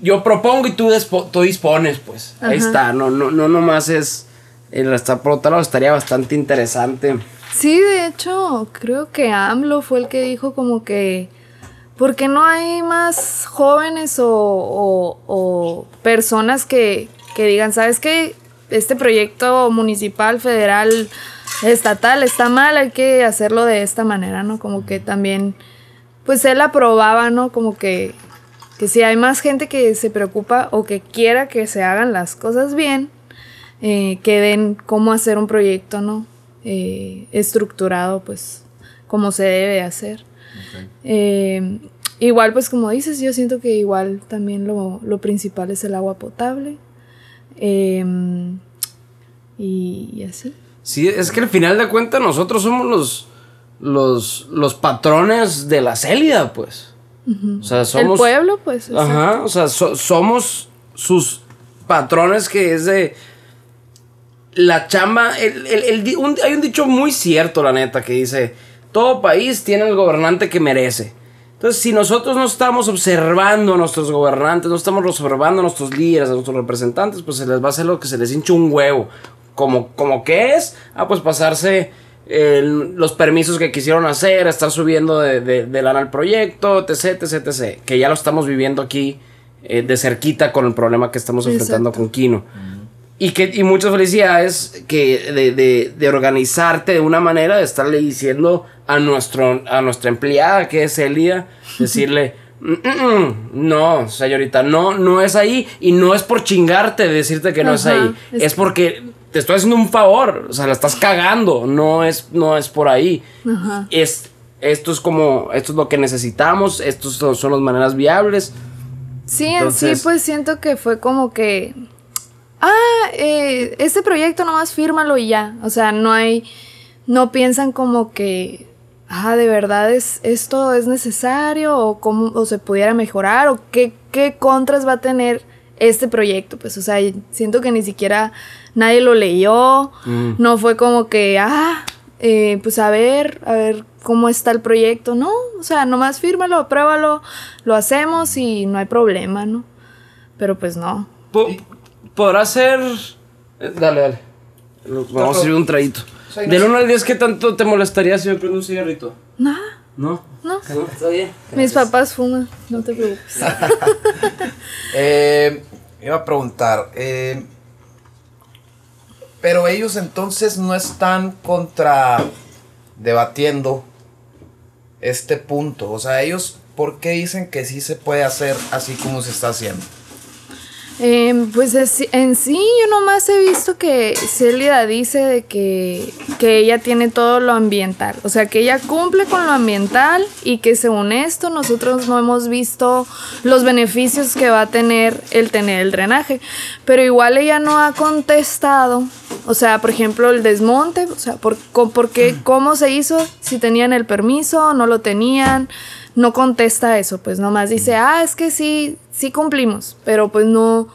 Yo 0.00 0.22
propongo 0.22 0.66
y 0.66 0.72
tú, 0.72 0.90
tú 1.32 1.40
dispones, 1.42 1.98
pues. 1.98 2.36
Ahí 2.40 2.58
está, 2.58 2.92
no, 2.92 3.10
no, 3.10 3.30
no 3.30 3.48
nomás 3.48 3.88
es. 3.88 4.26
El 4.70 4.92
estar 4.92 5.22
por 5.22 5.32
otro 5.32 5.50
lado 5.50 5.62
estaría 5.62 5.92
bastante 5.92 6.34
interesante. 6.34 7.18
Sí, 7.52 7.80
de 7.80 8.06
hecho, 8.06 8.68
creo 8.72 9.10
que 9.10 9.32
AMLO 9.32 9.80
fue 9.80 9.98
el 10.00 10.08
que 10.08 10.20
dijo 10.20 10.52
como 10.54 10.84
que, 10.84 11.30
¿por 11.96 12.14
qué 12.16 12.28
no 12.28 12.44
hay 12.44 12.82
más 12.82 13.46
jóvenes 13.46 14.18
o, 14.18 14.28
o- 14.30 15.18
o 15.26 15.86
personas 16.02 16.66
que, 16.66 17.08
que 17.34 17.46
digan, 17.46 17.72
sabes 17.72 17.98
qué? 17.98 18.36
Este 18.70 18.96
proyecto 18.96 19.70
municipal, 19.70 20.40
federal, 20.40 21.08
estatal 21.62 22.22
está 22.22 22.48
mal, 22.48 22.76
hay 22.76 22.90
que 22.90 23.24
hacerlo 23.24 23.64
de 23.64 23.82
esta 23.82 24.04
manera, 24.04 24.42
¿no? 24.42 24.58
Como 24.58 24.84
que 24.84 25.00
también, 25.00 25.54
pues 26.24 26.44
él 26.44 26.60
aprobaba, 26.60 27.30
¿no? 27.30 27.50
Como 27.50 27.76
que 27.76 28.14
que 28.78 28.86
si 28.86 29.02
hay 29.02 29.16
más 29.16 29.40
gente 29.40 29.66
que 29.66 29.94
se 29.96 30.08
preocupa 30.08 30.68
o 30.70 30.84
que 30.84 31.00
quiera 31.00 31.48
que 31.48 31.66
se 31.66 31.82
hagan 31.82 32.12
las 32.12 32.36
cosas 32.36 32.76
bien, 32.76 33.10
eh, 33.82 34.18
que 34.22 34.40
den 34.40 34.76
cómo 34.86 35.12
hacer 35.12 35.36
un 35.36 35.48
proyecto, 35.48 36.00
¿no? 36.00 36.26
Eh, 36.64 37.26
estructurado, 37.32 38.20
pues, 38.20 38.62
como 39.08 39.32
se 39.32 39.42
debe 39.44 39.82
hacer. 39.82 40.24
Eh, 41.02 41.80
igual, 42.20 42.52
pues, 42.52 42.70
como 42.70 42.88
dices, 42.90 43.20
yo 43.20 43.32
siento 43.32 43.60
que 43.60 43.74
igual 43.74 44.20
también 44.28 44.66
lo, 44.66 45.00
lo 45.02 45.18
principal 45.18 45.72
es 45.72 45.82
el 45.82 45.94
agua 45.94 46.14
potable. 46.14 46.78
Em, 47.60 48.58
y, 49.58 50.10
y 50.14 50.24
así. 50.24 50.54
Sí, 50.82 51.08
es 51.08 51.30
que 51.30 51.40
al 51.40 51.48
final 51.48 51.76
de 51.78 51.88
cuentas 51.88 52.20
nosotros 52.20 52.62
somos 52.62 52.86
los, 52.86 53.26
los, 53.80 54.46
los 54.50 54.74
patrones 54.74 55.68
de 55.68 55.80
la 55.82 55.96
Célida, 55.96 56.52
pues. 56.52 56.94
O 57.60 57.62
sea, 57.62 57.84
somos... 57.84 58.12
El 58.12 58.16
pueblo, 58.16 58.58
pues. 58.64 58.90
Ajá, 58.90 59.42
o 59.42 59.48
sea, 59.48 59.68
so- 59.68 59.96
somos 59.96 60.68
sus 60.94 61.42
patrones 61.86 62.48
que 62.48 62.72
es 62.74 62.86
de... 62.86 63.14
La 64.54 64.86
chamba... 64.88 65.38
el- 65.38 65.66
el- 65.66 65.84
el 65.84 66.04
di- 66.04 66.14
un- 66.14 66.38
hay 66.42 66.54
un 66.54 66.60
dicho 66.62 66.86
muy 66.86 67.12
cierto, 67.12 67.62
la 67.62 67.72
neta, 67.72 68.02
que 68.02 68.14
dice... 68.14 68.54
Todo 68.92 69.20
país 69.20 69.62
tiene 69.64 69.86
el 69.86 69.94
gobernante 69.94 70.48
que 70.48 70.58
merece. 70.60 71.12
Entonces, 71.58 71.82
si 71.82 71.92
nosotros 71.92 72.36
no 72.36 72.44
estamos 72.44 72.88
observando 72.88 73.74
a 73.74 73.76
nuestros 73.76 74.12
gobernantes, 74.12 74.70
no 74.70 74.76
estamos 74.76 75.04
observando 75.04 75.58
a 75.60 75.62
nuestros 75.62 75.96
líderes, 75.96 76.28
a 76.28 76.32
nuestros 76.32 76.54
representantes, 76.56 77.22
pues 77.22 77.36
se 77.38 77.46
les 77.46 77.60
va 77.60 77.66
a 77.66 77.70
hacer 77.70 77.84
lo 77.84 77.98
que 77.98 78.06
se 78.06 78.16
les 78.16 78.30
hincha 78.32 78.52
un 78.52 78.70
huevo. 78.72 79.08
Como, 79.56 79.88
como 79.96 80.22
que 80.22 80.54
es, 80.54 80.76
ah, 80.94 81.08
pues 81.08 81.18
pasarse 81.20 81.90
el- 82.26 82.94
los 82.94 83.12
permisos 83.12 83.58
que 83.58 83.72
quisieron 83.72 84.06
hacer, 84.06 84.46
estar 84.46 84.70
subiendo 84.70 85.18
de, 85.18 85.40
de, 85.40 85.66
de 85.66 85.82
lana 85.82 85.98
al 85.98 86.10
proyecto, 86.10 86.86
etc, 86.88 87.20
etc, 87.24 87.32
etc. 87.48 87.80
Que 87.84 87.98
ya 87.98 88.06
lo 88.08 88.14
estamos 88.14 88.46
viviendo 88.46 88.80
aquí 88.80 89.18
eh, 89.64 89.82
de 89.82 89.96
cerquita 89.96 90.52
con 90.52 90.64
el 90.64 90.74
problema 90.74 91.10
que 91.10 91.18
estamos 91.18 91.44
enfrentando 91.48 91.88
Exacto. 91.88 91.98
con 92.04 92.10
Kino. 92.10 92.44
Y, 93.20 93.32
que, 93.32 93.50
y 93.52 93.64
muchas 93.64 93.90
felicidades 93.90 94.84
que 94.86 95.32
de, 95.32 95.52
de, 95.52 95.92
de 95.96 96.08
organizarte 96.08 96.92
de 96.92 97.00
una 97.00 97.18
manera, 97.20 97.56
de 97.56 97.64
estarle 97.64 97.98
diciendo 97.98 98.64
a, 98.86 99.00
nuestro, 99.00 99.62
a 99.68 99.80
nuestra 99.82 100.08
empleada, 100.08 100.68
que 100.68 100.84
es 100.84 100.98
Elia, 101.00 101.48
decirle, 101.80 102.34
"Mm, 102.60 102.72
mm, 102.72 103.24
mm, 103.26 103.34
no, 103.68 104.08
señorita, 104.08 104.62
no, 104.62 104.96
no 104.96 105.20
es 105.20 105.34
ahí. 105.34 105.66
Y 105.80 105.90
no 105.92 106.14
es 106.14 106.22
por 106.22 106.44
chingarte 106.44 107.08
de 107.08 107.12
decirte 107.14 107.52
que 107.52 107.64
no 107.64 107.74
es 107.74 107.86
ahí. 107.86 108.14
es- 108.32 108.42
Es 108.44 108.54
porque 108.54 109.02
te 109.32 109.40
estoy 109.40 109.56
haciendo 109.56 109.74
un 109.76 109.88
favor. 109.88 110.46
O 110.48 110.52
sea, 110.52 110.66
la 110.68 110.72
estás 110.72 110.94
cagando. 110.94 111.66
No 111.66 112.04
es, 112.04 112.28
no 112.32 112.56
es 112.56 112.68
por 112.68 112.88
ahí. 112.88 113.22
Es, 113.90 114.30
esto 114.60 114.92
es 114.92 115.00
como, 115.00 115.50
esto 115.52 115.72
es 115.72 115.76
lo 115.76 115.88
que 115.88 115.98
necesitamos. 115.98 116.80
Estos 116.80 117.14
son, 117.16 117.34
son 117.34 117.50
las 117.50 117.60
maneras 117.60 117.96
viables. 117.96 118.52
Sí, 119.26 119.46
en 119.46 119.72
sí, 119.72 119.92
pues 120.04 120.22
siento 120.22 120.60
que 120.60 120.76
fue 120.76 121.00
como 121.00 121.32
que. 121.32 121.74
Ah, 122.60 123.10
eh, 123.12 123.76
este 123.78 124.02
proyecto 124.02 124.44
nomás 124.44 124.72
fírmalo 124.72 125.16
y 125.16 125.28
ya. 125.28 125.56
O 125.62 125.70
sea, 125.70 125.92
no 125.92 126.12
hay. 126.12 126.44
No 127.06 127.32
piensan 127.32 127.72
como 127.72 128.12
que. 128.12 128.66
Ah, 129.08 129.36
de 129.36 129.48
verdad 129.48 129.90
es, 129.90 130.20
esto 130.22 130.74
es 130.74 130.86
necesario 130.86 131.78
o 131.78 131.98
cómo 131.98 132.26
o 132.34 132.44
se 132.44 132.58
pudiera 132.58 132.92
mejorar 132.92 133.48
o 133.48 133.58
qué, 133.70 133.94
qué 134.12 134.36
contras 134.38 134.86
va 134.86 134.92
a 134.92 135.00
tener 135.00 135.42
este 135.78 136.08
proyecto. 136.08 136.58
Pues, 136.58 136.76
o 136.76 136.82
sea, 136.82 136.96
siento 137.30 137.60
que 137.60 137.72
ni 137.72 137.82
siquiera 137.82 138.32
nadie 138.74 139.00
lo 139.00 139.14
leyó. 139.14 139.92
No 140.38 140.58
fue 140.58 140.76
como 140.76 141.08
que, 141.08 141.38
ah, 141.38 141.84
eh, 142.18 142.60
pues 142.62 142.78
a 142.78 142.90
ver, 142.90 143.40
a 143.46 143.52
ver 143.52 143.84
cómo 144.02 144.28
está 144.28 144.50
el 144.50 144.60
proyecto. 144.60 145.14
No, 145.14 145.30
o 145.58 145.62
sea, 145.62 145.86
nomás 145.86 146.20
fírmalo, 146.20 146.56
apruébalo, 146.56 147.22
lo 147.64 147.74
hacemos 147.74 148.36
y 148.36 148.66
no 148.66 148.78
hay 148.78 148.86
problema, 148.86 149.46
¿no? 149.46 149.64
Pero 150.36 150.58
pues 150.58 150.76
no. 150.76 151.06
Podrá 152.18 152.44
ser. 152.44 152.80
eh, 153.60 153.72
Dale, 153.76 154.00
dale. 154.00 154.18
Vamos 155.12 155.36
a 155.36 155.40
servir 155.40 155.54
un 155.54 155.64
traguito. 155.64 156.00
Del 156.34 156.60
sé. 156.60 156.66
1 156.66 156.76
al 156.76 156.88
10, 156.88 157.04
¿qué 157.04 157.14
tanto 157.14 157.54
te 157.54 157.64
molestaría 157.64 158.18
si 158.18 158.28
me 158.28 158.34
prendo 158.34 158.56
un 158.58 158.64
cigarrito? 158.64 159.14
Nada, 159.38 159.80
¿No? 159.96 160.24
no. 160.42 160.58
Está 160.60 161.10
bien. 161.10 161.30
Mis 161.54 161.72
papás 161.72 162.14
fuman, 162.14 162.48
no 162.70 162.82
te 162.82 162.92
preocupes. 162.92 163.38
Eh, 164.96 165.62
iba 166.02 166.16
a 166.16 166.24
preguntar, 166.24 166.90
eh, 166.96 167.44
pero 169.40 169.68
ellos 169.68 169.94
entonces 169.94 170.58
no 170.58 170.74
están 170.74 171.30
contra 171.30 172.24
debatiendo 172.96 173.84
este 175.00 175.36
punto. 175.36 175.92
O 175.92 176.00
sea, 176.00 176.22
ellos, 176.22 176.58
¿por 176.74 176.98
qué 176.98 177.10
dicen 177.10 177.48
que 177.48 177.64
sí 177.64 177.80
se 177.80 177.94
puede 177.94 178.24
hacer 178.24 178.56
así 178.72 178.94
como 178.94 179.22
se 179.22 179.30
está 179.30 179.50
haciendo? 179.50 179.84
Em, 181.00 181.52
pues 181.52 181.74
es- 181.76 182.08
en 182.10 182.34
sí 182.34 182.54
yo 182.58 182.90
nomás 182.90 183.28
he 183.28 183.38
visto 183.38 183.78
que 183.78 184.14
Celia 184.16 184.84
dice 184.84 185.20
de 185.20 185.44
que, 185.44 186.12
que 186.40 186.58
ella 186.58 186.78
tiene 186.78 187.08
todo 187.08 187.38
lo 187.38 187.52
ambiental, 187.52 188.16
o 188.24 188.28
sea 188.28 188.46
que 188.46 188.60
ella 188.60 188.80
cumple 188.80 189.24
con 189.26 189.46
lo 189.46 189.52
ambiental 189.52 190.26
y 190.42 190.58
que 190.58 190.74
según 190.74 191.12
esto 191.12 191.50
nosotros 191.50 192.08
no 192.08 192.18
hemos 192.18 192.48
visto 192.48 193.06
los 193.44 193.62
beneficios 193.62 194.34
que 194.34 194.50
va 194.50 194.62
a 194.62 194.66
tener 194.66 195.22
el 195.30 195.52
tener 195.52 195.82
el 195.82 195.92
drenaje, 195.92 196.40
pero 196.84 197.00
igual 197.04 197.38
ella 197.38 197.60
no 197.60 197.78
ha 197.78 197.92
contestado, 197.92 199.04
o 199.46 199.54
sea 199.54 199.80
por 199.80 199.90
ejemplo 199.90 200.30
el 200.30 200.42
desmonte, 200.42 201.04
o 201.06 201.16
sea 201.16 201.36
por, 201.36 201.56
por 201.56 202.10
qué, 202.10 202.34
cómo 202.42 202.74
se 202.74 202.90
hizo, 202.90 203.24
si 203.40 203.58
tenían 203.58 203.92
el 203.92 204.04
permiso, 204.04 204.74
no 204.74 204.88
lo 204.88 205.00
tenían, 205.00 205.68
no 206.18 206.32
contesta 206.32 206.98
eso, 206.98 207.18
pues 207.18 207.38
nomás 207.38 207.70
dice, 207.70 207.94
ah, 207.94 208.22
es 208.24 208.34
que 208.34 208.50
sí, 208.50 208.98
sí 209.12 209.30
cumplimos, 209.30 209.96
pero 210.04 210.30
pues 210.30 210.46
no, 210.46 210.88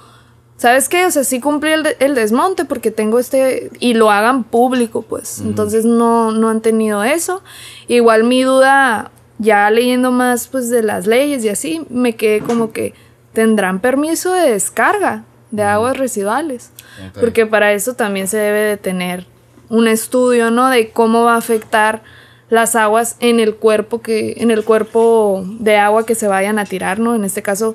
¿sabes 0.57 0.89
qué? 0.89 1.05
O 1.05 1.11
sea, 1.11 1.23
sí 1.23 1.39
cumplí 1.39 1.71
el, 1.71 1.83
de- 1.83 1.95
el 1.99 2.13
desmonte 2.13 2.65
porque 2.65 2.91
tengo 2.91 3.19
este, 3.19 3.71
y 3.79 3.93
lo 3.93 4.11
hagan 4.11 4.43
público, 4.43 5.01
pues, 5.01 5.39
entonces 5.39 5.85
no, 5.85 6.31
no 6.31 6.49
han 6.49 6.59
tenido 6.61 7.03
eso. 7.05 7.41
Igual 7.87 8.25
mi 8.25 8.43
duda, 8.43 9.11
ya 9.39 9.69
leyendo 9.69 10.11
más, 10.11 10.47
pues, 10.49 10.69
de 10.69 10.83
las 10.83 11.07
leyes 11.07 11.43
y 11.45 11.49
así, 11.49 11.85
me 11.89 12.15
quedé 12.17 12.41
como 12.41 12.71
que 12.73 12.93
tendrán 13.31 13.79
permiso 13.79 14.33
de 14.33 14.51
descarga 14.51 15.23
de 15.51 15.63
aguas 15.63 15.95
residuales, 15.97 16.71
porque 17.19 17.45
para 17.45 17.71
eso 17.73 17.93
también 17.93 18.27
se 18.27 18.37
debe 18.37 18.59
de 18.59 18.77
tener 18.77 19.25
un 19.69 19.87
estudio, 19.87 20.51
¿no? 20.51 20.69
De 20.69 20.89
cómo 20.91 21.23
va 21.23 21.35
a 21.35 21.37
afectar 21.37 22.01
las 22.53 22.75
aguas 22.75 23.15
en 23.19 23.39
el 23.39 23.55
cuerpo 23.55 24.03
que 24.03 24.35
en 24.37 24.51
el 24.51 24.63
cuerpo 24.63 25.43
de 25.59 25.77
agua 25.77 26.05
que 26.05 26.13
se 26.13 26.27
vayan 26.27 26.59
a 26.59 26.65
tirar, 26.65 26.99
¿no? 26.99 27.15
En 27.15 27.23
este 27.23 27.41
caso, 27.41 27.73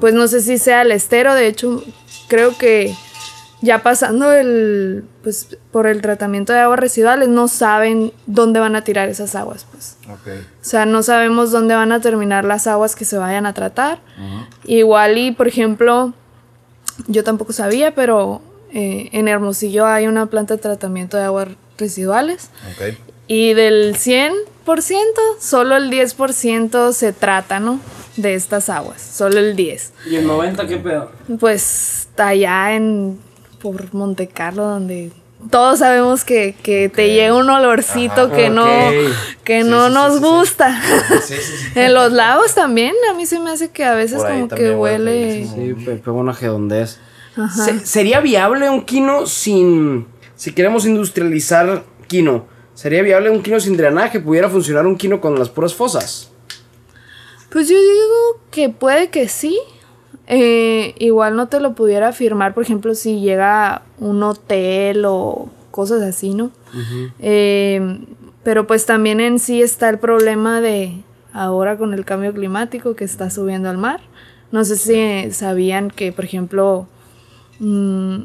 pues 0.00 0.14
no 0.14 0.26
sé 0.26 0.40
si 0.40 0.56
sea 0.56 0.80
el 0.80 0.90
estero, 0.90 1.34
de 1.34 1.46
hecho, 1.46 1.84
creo 2.26 2.56
que 2.56 2.94
ya 3.60 3.82
pasando 3.82 4.32
el 4.32 5.04
pues 5.22 5.58
por 5.70 5.86
el 5.86 6.00
tratamiento 6.00 6.54
de 6.54 6.60
aguas 6.60 6.78
residuales 6.78 7.28
no 7.28 7.46
saben 7.46 8.10
dónde 8.24 8.58
van 8.58 8.74
a 8.74 8.84
tirar 8.84 9.10
esas 9.10 9.34
aguas, 9.34 9.66
pues. 9.70 9.98
Ok. 10.08 10.28
O 10.62 10.64
sea, 10.64 10.86
no 10.86 11.02
sabemos 11.02 11.50
dónde 11.50 11.74
van 11.74 11.92
a 11.92 12.00
terminar 12.00 12.46
las 12.46 12.66
aguas 12.66 12.96
que 12.96 13.04
se 13.04 13.18
vayan 13.18 13.44
a 13.44 13.52
tratar. 13.52 13.98
Igual 14.64 15.18
y, 15.18 15.32
por 15.32 15.46
ejemplo, 15.46 16.14
yo 17.06 17.22
tampoco 17.22 17.52
sabía, 17.52 17.94
pero 17.94 18.40
eh, 18.72 19.10
en 19.12 19.28
Hermosillo 19.28 19.84
hay 19.84 20.06
una 20.06 20.24
planta 20.24 20.54
de 20.54 20.62
tratamiento 20.62 21.18
de 21.18 21.24
aguas 21.24 21.48
residuales. 21.76 22.48
Ok. 22.72 22.96
Y 23.28 23.54
del 23.54 23.96
100%, 23.96 24.32
solo 25.40 25.76
el 25.76 25.90
10% 25.90 26.92
se 26.92 27.12
trata, 27.12 27.60
¿no? 27.60 27.80
De 28.16 28.34
estas 28.34 28.68
aguas, 28.70 29.00
solo 29.02 29.38
el 29.38 29.56
10. 29.56 29.92
¿Y 30.10 30.16
el 30.16 30.26
90 30.26 30.66
qué 30.66 30.76
pedo? 30.78 31.10
Pues 31.38 32.08
allá 32.16 32.72
en 32.74 33.18
por 33.60 33.92
Monte 33.94 34.26
Carlo 34.28 34.64
donde 34.64 35.10
todos 35.50 35.80
sabemos 35.80 36.24
que, 36.24 36.54
que 36.62 36.88
te 36.88 37.12
llega 37.12 37.34
un 37.34 37.50
olorcito 37.50 38.22
Ajá. 38.22 38.34
que 38.36 38.48
no 38.48 38.66
que 39.44 39.62
Sí, 39.62 39.68
no 39.68 39.88
sí, 39.88 39.94
nos 39.94 40.14
sí, 40.14 40.20
gusta. 40.20 40.80
Sí, 41.26 41.34
sí, 41.34 41.40
sí. 41.42 41.66
en 41.78 41.92
los 41.94 42.10
lagos 42.12 42.54
también, 42.54 42.94
a 43.10 43.14
mí 43.14 43.26
se 43.26 43.38
me 43.38 43.50
hace 43.50 43.70
que 43.70 43.84
a 43.84 43.94
veces 43.94 44.22
Por 44.22 44.30
como 44.30 44.48
que 44.48 44.70
huele. 44.74 45.46
Sí, 45.46 45.74
pe- 45.84 45.96
pega 45.96 46.12
una 46.12 46.32
gedondez. 46.32 46.98
Se- 47.54 47.84
¿Sería 47.84 48.20
viable 48.20 48.70
un 48.70 48.82
quino 48.84 49.26
sin... 49.26 50.06
Si 50.36 50.52
queremos 50.52 50.86
industrializar 50.86 51.84
quino, 52.08 52.46
¿sería 52.76 53.02
viable 53.02 53.30
un 53.30 53.42
quino 53.42 53.58
sin 53.58 53.76
drenaje? 53.76 54.20
¿Pudiera 54.20 54.48
funcionar 54.48 54.86
un 54.86 54.96
quino 54.96 55.20
con 55.20 55.36
las 55.36 55.48
puras 55.48 55.74
fosas? 55.74 56.30
Pues 57.50 57.68
yo 57.68 57.74
digo 57.76 58.40
que 58.52 58.68
puede 58.68 59.10
que 59.10 59.28
sí. 59.28 59.58
Eh, 60.28 60.94
igual 60.98 61.34
no 61.36 61.48
te 61.48 61.58
lo 61.58 61.74
pudiera 61.74 62.08
afirmar, 62.08 62.54
por 62.54 62.62
ejemplo, 62.62 62.94
si 62.94 63.20
llega 63.20 63.82
un 63.98 64.22
hotel 64.22 65.04
o 65.06 65.48
cosas 65.70 66.02
así, 66.02 66.34
¿no? 66.34 66.50
Eh, 67.18 68.00
pero 68.42 68.66
pues 68.66 68.86
también 68.86 69.20
en 69.20 69.38
sí 69.38 69.62
está 69.62 69.88
el 69.88 69.98
problema 69.98 70.60
de 70.60 71.02
ahora 71.32 71.76
con 71.76 71.94
el 71.94 72.04
cambio 72.04 72.32
climático 72.32 72.94
que 72.94 73.04
está 73.04 73.30
subiendo 73.30 73.68
al 73.68 73.78
mar. 73.78 74.00
No 74.52 74.64
sé 74.64 74.76
si 74.76 75.32
sabían 75.32 75.90
que, 75.90 76.12
por 76.12 76.24
ejemplo, 76.24 76.86
mm, 77.58 78.20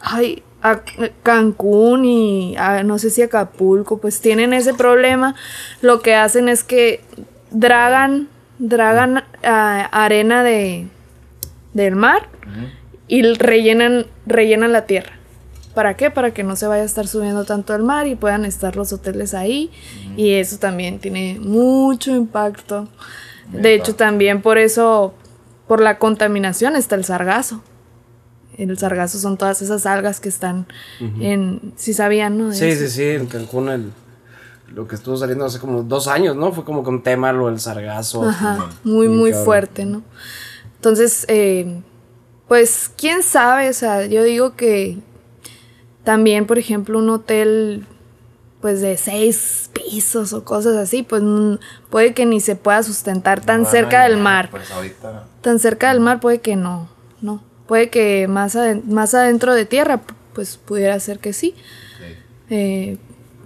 ay, 0.00 0.42
a- 0.62 0.80
Cancún 1.22 2.04
y 2.04 2.56
a- 2.56 2.82
no 2.82 2.98
sé 2.98 3.10
si 3.10 3.22
Acapulco, 3.22 3.98
pues 3.98 4.20
tienen 4.20 4.52
ese 4.52 4.74
problema. 4.74 5.34
Lo 5.82 6.00
que 6.02 6.14
hacen 6.14 6.48
es 6.48 6.64
que 6.64 7.00
dragan 7.50 8.28
dragan 8.58 9.24
ah, 9.42 9.88
arena 9.90 10.42
de, 10.42 10.86
del 11.72 11.96
mar 11.96 12.28
y 13.08 13.22
rellenan, 13.22 14.04
rellenan 14.26 14.72
la 14.72 14.84
tierra. 14.84 15.12
¿Para 15.74 15.94
qué? 15.96 16.10
Para 16.10 16.32
que 16.34 16.42
no 16.42 16.56
se 16.56 16.66
vaya 16.66 16.82
a 16.82 16.84
estar 16.86 17.06
subiendo 17.08 17.44
tanto 17.46 17.74
el 17.74 17.82
mar 17.82 18.06
y 18.06 18.16
puedan 18.16 18.44
estar 18.44 18.76
los 18.76 18.92
hoteles 18.92 19.32
ahí. 19.34 19.70
Y 20.16 20.32
eso 20.34 20.58
también 20.58 20.98
tiene 20.98 21.38
mucho 21.40 22.14
impacto. 22.14 22.88
De 23.50 23.74
hecho, 23.74 23.94
también 23.94 24.42
por 24.42 24.58
eso, 24.58 25.14
por 25.66 25.80
la 25.80 25.98
contaminación 25.98 26.76
está 26.76 26.96
el 26.96 27.04
sargazo. 27.04 27.62
El 28.68 28.78
sargazo 28.78 29.18
son 29.18 29.38
todas 29.38 29.62
esas 29.62 29.86
algas 29.86 30.20
que 30.20 30.28
están 30.28 30.66
en... 31.20 31.72
Si 31.76 31.94
sabían, 31.94 32.36
¿no? 32.36 32.52
Sí, 32.52 32.66
eso. 32.66 32.84
sí, 32.84 32.90
sí, 32.90 33.04
en 33.04 33.26
Cancún 33.26 33.68
el, 33.70 33.92
lo 34.74 34.86
que 34.86 34.94
estuvo 34.94 35.16
saliendo 35.16 35.44
hace 35.44 35.58
como 35.58 35.82
dos 35.82 36.08
años, 36.08 36.36
¿no? 36.36 36.52
Fue 36.52 36.64
como 36.64 36.84
que 36.84 36.90
un 36.90 37.02
tema 37.02 37.32
lo 37.32 37.46
del 37.46 37.58
sargazo. 37.58 38.28
Ajá, 38.28 38.70
muy, 38.84 39.08
muy 39.08 39.30
cabrón. 39.30 39.44
fuerte, 39.44 39.84
¿no? 39.84 40.02
Entonces, 40.76 41.24
eh, 41.28 41.80
pues, 42.48 42.90
quién 42.96 43.22
sabe, 43.22 43.68
o 43.68 43.72
sea, 43.72 44.06
yo 44.06 44.22
digo 44.22 44.56
que 44.56 44.98
también, 46.04 46.46
por 46.46 46.58
ejemplo, 46.58 46.98
un 46.98 47.10
hotel, 47.10 47.86
pues, 48.60 48.80
de 48.80 48.96
seis 48.96 49.70
pisos 49.72 50.32
o 50.32 50.44
cosas 50.44 50.76
así, 50.76 51.02
pues, 51.02 51.22
puede 51.90 52.14
que 52.14 52.26
ni 52.26 52.40
se 52.40 52.56
pueda 52.56 52.82
sustentar 52.82 53.40
tan 53.40 53.62
Bueno, 53.62 53.70
cerca 53.70 54.04
del 54.04 54.18
mar. 54.18 54.48
Pues 54.50 54.70
ahorita. 54.70 55.24
Tan 55.40 55.58
cerca 55.58 55.88
del 55.92 56.00
mar 56.00 56.20
puede 56.20 56.40
que 56.40 56.56
no, 56.56 56.88
no. 57.20 57.42
Puede 57.70 57.88
que 57.88 58.26
más, 58.26 58.58
más 58.86 59.14
adentro 59.14 59.54
de 59.54 59.64
tierra, 59.64 60.00
pues, 60.34 60.56
pudiera 60.56 60.98
ser 60.98 61.20
que 61.20 61.32
sí. 61.32 61.54
sí. 61.56 62.04
Eh, 62.50 62.96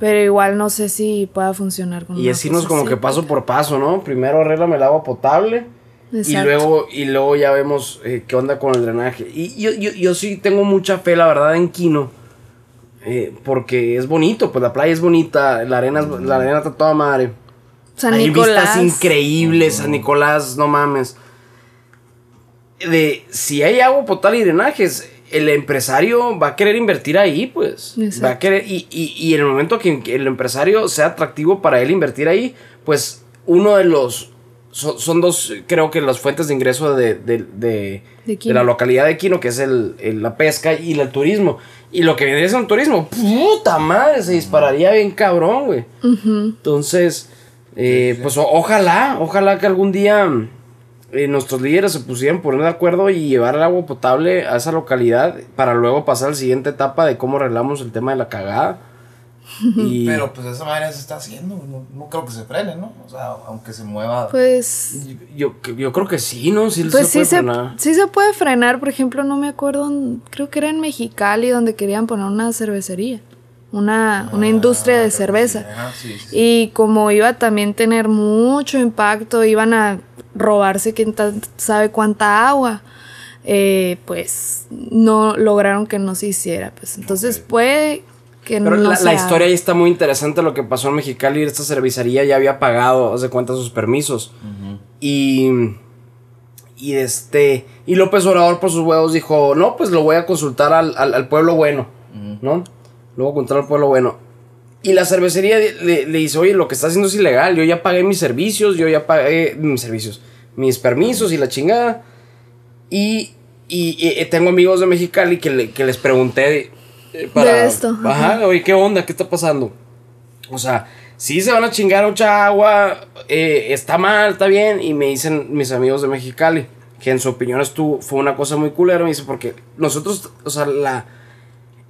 pero 0.01 0.19
igual 0.19 0.57
no 0.57 0.71
sé 0.71 0.89
si 0.89 1.29
pueda 1.33 1.53
funcionar 1.53 2.07
con 2.07 2.17
Y 2.19 2.23
una 2.23 2.31
así 2.33 2.49
cosa 2.49 2.61
nos 2.63 2.67
como 2.69 2.81
así. 2.81 2.89
que 2.89 2.97
paso 2.97 3.27
por 3.27 3.45
paso, 3.45 3.79
¿no? 3.79 4.03
Primero 4.03 4.41
arréglame 4.41 4.77
el 4.77 4.83
agua 4.83 5.05
potable. 5.05 5.67
Y 6.11 6.37
luego, 6.39 6.87
y 6.91 7.05
luego 7.05 7.37
ya 7.37 7.51
vemos 7.51 8.01
eh, 8.05 8.25
qué 8.27 8.35
onda 8.37 8.59
con 8.59 8.75
el 8.75 8.83
drenaje. 8.83 9.29
Y 9.35 9.61
yo, 9.61 9.73
yo, 9.73 9.91
yo 9.93 10.15
sí 10.15 10.37
tengo 10.39 10.65
mucha 10.65 10.99
fe, 10.99 11.17
la 11.17 11.27
verdad, 11.27 11.55
en 11.57 11.69
Quino. 11.69 12.11
eh, 13.05 13.35
porque 13.45 13.97
es 13.99 14.07
bonito, 14.09 14.51
pues 14.51 14.63
la 14.63 14.73
playa 14.73 14.91
es 14.93 15.01
bonita, 15.01 15.63
la 15.65 15.77
arena, 15.79 16.01
es- 16.01 16.09
la 16.23 16.37
arena 16.37 16.59
está 16.59 16.73
toda 16.73 16.95
madre. 16.95 17.33
San 17.97 18.15
Hay 18.15 18.29
Nicolás. 18.29 18.79
vistas 18.81 18.83
increíbles, 19.05 19.75
San 19.77 19.91
Nicolás, 19.91 20.57
no 20.57 20.67
mames. 20.69 21.17
De 22.91 23.25
si 23.31 23.63
hay 23.63 23.81
agua 23.81 24.05
potable 24.05 24.39
y 24.39 24.45
drenajes, 24.45 25.11
el 25.31 25.49
empresario 25.49 26.39
va 26.39 26.49
a 26.49 26.57
querer 26.57 26.77
invertir 26.77 27.19
ahí, 27.19 27.47
pues. 27.47 27.95
Exacto. 27.99 28.27
Va 28.27 28.33
a 28.35 28.39
querer, 28.39 28.65
y, 28.67 28.87
y, 28.91 29.15
y 29.17 29.35
en 29.35 29.41
el 29.41 29.47
momento 29.47 29.79
que 29.79 30.01
el 30.15 30.27
empresario 30.27 30.87
sea 30.89 31.07
atractivo 31.07 31.61
para 31.63 31.81
él 31.83 31.91
invertir 31.91 32.29
ahí, 32.29 32.55
pues 32.85 33.25
uno 33.47 33.77
de 33.77 33.85
los. 33.85 34.31
Son, 34.71 34.99
son 34.99 35.21
dos, 35.21 35.53
creo 35.69 35.91
que 35.93 36.01
las 36.01 36.19
fuentes 36.19 36.49
de 36.49 36.55
ingreso 36.55 36.97
de, 36.97 37.15
de, 37.15 37.45
de, 37.55 38.03
De 38.49 38.55
la 38.55 38.65
localidad 38.65 39.07
de 39.07 39.17
Quino, 39.17 39.39
que 39.39 39.49
es 39.49 39.61
el, 39.61 39.95
el- 40.01 40.21
la 40.21 40.37
pesca 40.37 40.75
y 40.75 40.99
el 40.99 41.11
turismo. 41.11 41.59
Y 41.93 42.03
lo 42.03 42.17
que 42.17 42.25
viene 42.25 42.43
es 42.43 42.53
un 42.55 42.67
turismo, 42.67 43.09
puta 43.09 43.79
madre, 43.79 44.21
se 44.25 44.33
dispararía 44.33 44.91
bien 44.91 45.13
cabrón, 45.13 45.67
güey. 45.67 45.85
Entonces, 46.49 47.31
eh, 47.77 48.19
pues 48.23 48.37
o- 48.37 48.49
ojalá, 48.51 49.19
ojalá 49.21 49.59
que 49.59 49.67
algún 49.67 49.93
día 49.93 50.29
eh, 51.15 51.29
nuestros 51.29 51.61
líderes 51.61 51.93
se 51.93 52.01
pusieran 52.01 52.43
poner 52.43 52.61
de 52.63 52.69
acuerdo 52.69 53.11
y 53.11 53.29
llevar 53.29 53.55
el 53.55 53.63
agua 53.63 53.87
potable 53.87 54.47
a 54.47 54.57
esa 54.57 54.73
localidad 54.73 55.37
para 55.57 55.75
luego 55.75 56.05
pasar 56.05 56.29
a 56.29 56.31
la 56.31 56.37
siguiente 56.37 56.71
etapa 56.71 57.07
de 57.07 57.17
cómo 57.17 57.37
arreglamos 57.37 57.81
el 57.81 57.93
tema 57.93 58.13
de 58.13 58.19
la 58.19 58.29
cagada. 58.29 58.79
Y 59.77 60.07
Pero 60.07 60.33
pues 60.33 60.47
de 60.47 60.53
esa 60.53 60.65
manera 60.65 60.91
se 60.91 61.01
está 61.01 61.17
haciendo. 61.17 61.57
No, 61.57 61.85
no 61.95 62.09
creo 62.09 62.25
que 62.25 62.33
se 62.33 62.45
frene, 62.45 62.77
¿no? 62.77 62.93
O 63.07 63.09
sea, 63.11 63.35
aunque 63.47 63.73
se 63.73 63.85
mueva. 63.85 64.29
Pues, 64.29 65.07
yo, 65.37 65.55
yo 65.77 65.93
creo 65.93 66.09
que 66.09 66.19
sí, 66.19 66.51
¿no? 66.51 66.71
Sí, 66.71 66.85
pues 66.85 66.95
se 66.95 67.05
sí, 67.05 67.19
puede 67.19 67.25
se, 67.27 67.37
frenar. 67.37 67.75
sí 67.77 67.95
se 67.95 68.07
puede 68.07 68.33
frenar. 68.33 68.81
Por 68.81 68.89
ejemplo, 68.89 69.23
no 69.23 69.37
me 69.37 69.49
acuerdo, 69.49 69.91
creo 70.31 70.49
que 70.49 70.61
era 70.61 70.71
en 70.71 70.81
Mexicali 70.81 71.51
donde 71.51 71.75
querían 71.75 72.07
poner 72.07 72.27
una 72.27 72.53
cervecería. 72.53 73.21
Una, 73.75 74.29
una 74.33 74.47
industria 74.47 75.01
de 75.01 75.11
cerveza. 75.11 75.67
Ajá, 75.71 75.93
sí, 76.01 76.13
sí, 76.13 76.19
sí. 76.29 76.37
Y 76.39 76.69
como 76.75 77.11
iba 77.11 77.29
a 77.29 77.39
también 77.39 77.75
tener 77.75 78.07
mucho 78.09 78.79
impacto, 78.79 79.43
iban 79.43 79.75
a 79.75 79.99
robarse 80.35 80.95
quién 80.95 81.13
sabe 81.57 81.91
cuánta 81.91 82.49
agua, 82.49 82.83
eh, 83.45 83.99
pues 84.05 84.67
no 84.71 85.37
lograron 85.37 85.87
que 85.89 85.99
no 85.99 86.15
se 86.15 86.29
hiciera. 86.29 86.73
Pues 86.79 86.99
entonces 86.99 87.41
puede 87.41 88.05
que 88.45 88.61
Pero 88.61 88.77
no 88.77 88.91
la, 88.91 89.01
la 89.01 89.15
historia 89.15 89.49
ahí 89.49 89.53
está 89.55 89.75
muy 89.75 89.91
interesante 89.91 90.41
lo 90.43 90.55
que 90.55 90.63
pasó 90.63 90.89
en 90.91 90.95
Mexicali. 90.95 91.43
Esta 91.43 91.65
cervecería 91.65 92.23
ya 92.25 92.37
había 92.37 92.61
pagado, 92.61 93.13
hace 93.13 93.29
cuenta, 93.29 93.55
sus 93.55 93.71
permisos. 93.71 94.33
Y. 95.01 95.49
Y 96.77 96.95
este. 96.95 97.67
Y 97.87 97.95
López 97.97 98.25
Obrador, 98.27 98.61
por 98.61 98.71
sus 98.71 98.81
huevos, 98.87 99.13
dijo: 99.13 99.55
No, 99.57 99.77
pues 99.77 99.91
lo 99.91 100.03
voy 100.03 100.17
a 100.17 100.27
consultar 100.27 100.73
al, 100.73 100.95
al- 100.97 101.15
al 101.15 101.27
pueblo 101.29 101.55
bueno. 101.57 101.87
¿No? 102.41 102.63
A 103.31 103.35
consultar 103.35 103.59
al 103.59 103.67
pueblo 103.69 103.89
bueno. 103.89 104.19
Y 104.83 104.93
la 104.93 105.05
cervecería 105.07 105.59
le, 105.59 106.07
le 106.07 106.19
dice: 106.19 106.39
Oye, 106.39 106.53
lo 106.55 106.69
que 106.69 106.75
está 106.75 106.89
haciendo 106.89 107.09
es 107.09 107.15
ilegal. 107.15 107.57
Yo 107.57 107.65
ya 107.65 107.83
pagué 107.83 108.03
mis 108.05 108.19
servicios, 108.19 108.77
yo 108.77 108.87
ya 108.89 109.07
pagué 109.07 109.57
mis 109.59 109.81
servicios, 109.81 110.21
mis 110.57 110.79
permisos 110.79 111.33
y 111.33 111.39
la 111.39 111.49
chingada. 111.49 112.03
Y, 112.91 113.33
y- 113.69 113.97
y 114.21 114.25
tengo 114.27 114.51
amigos 114.51 114.81
de 114.81 114.87
Mexicali 114.87 115.39
que, 115.39 115.51
le- 115.51 115.71
que 115.71 115.85
les 115.85 115.97
pregunté 115.97 116.71
eh, 117.15 117.31
para, 117.33 117.55
De 117.55 117.67
esto, 117.67 117.97
Ajá, 118.05 118.35
ajá. 118.37 118.47
oye, 118.47 118.63
¿qué 118.63 118.75
onda? 118.75 119.07
¿Qué 119.07 119.13
está 119.13 119.29
pasando? 119.29 119.73
O 120.51 120.59
sea, 120.59 120.87
sí 121.17 121.41
se 121.41 121.51
van 121.53 121.65
a 121.65 121.71
chingar 121.71 122.05
mucha 122.07 122.45
agua, 122.47 123.07
eh, 123.29 123.69
está 123.71 123.97
mal, 123.99 124.33
está 124.33 124.47
bien. 124.49 124.83
Y 124.83 124.93
me 124.95 125.07
dicen 125.07 125.47
mis 125.51 125.73
amigos 125.73 126.03
de 126.03 126.09
Mexicali, 126.09 126.67
que 127.01 127.11
en 127.11 127.19
su 127.21 127.31
opinión 127.31 127.61
estuvo, 127.61 128.01
fue 128.03 128.19
una 128.21 128.37
cosa 128.37 128.57
muy 128.57 128.71
culera. 128.71 129.03
Me 129.03 129.09
dice, 129.11 129.23
porque 129.27 129.55
nosotros, 129.79 130.31
o 130.45 130.51
sea, 130.51 130.67
la, 130.67 131.07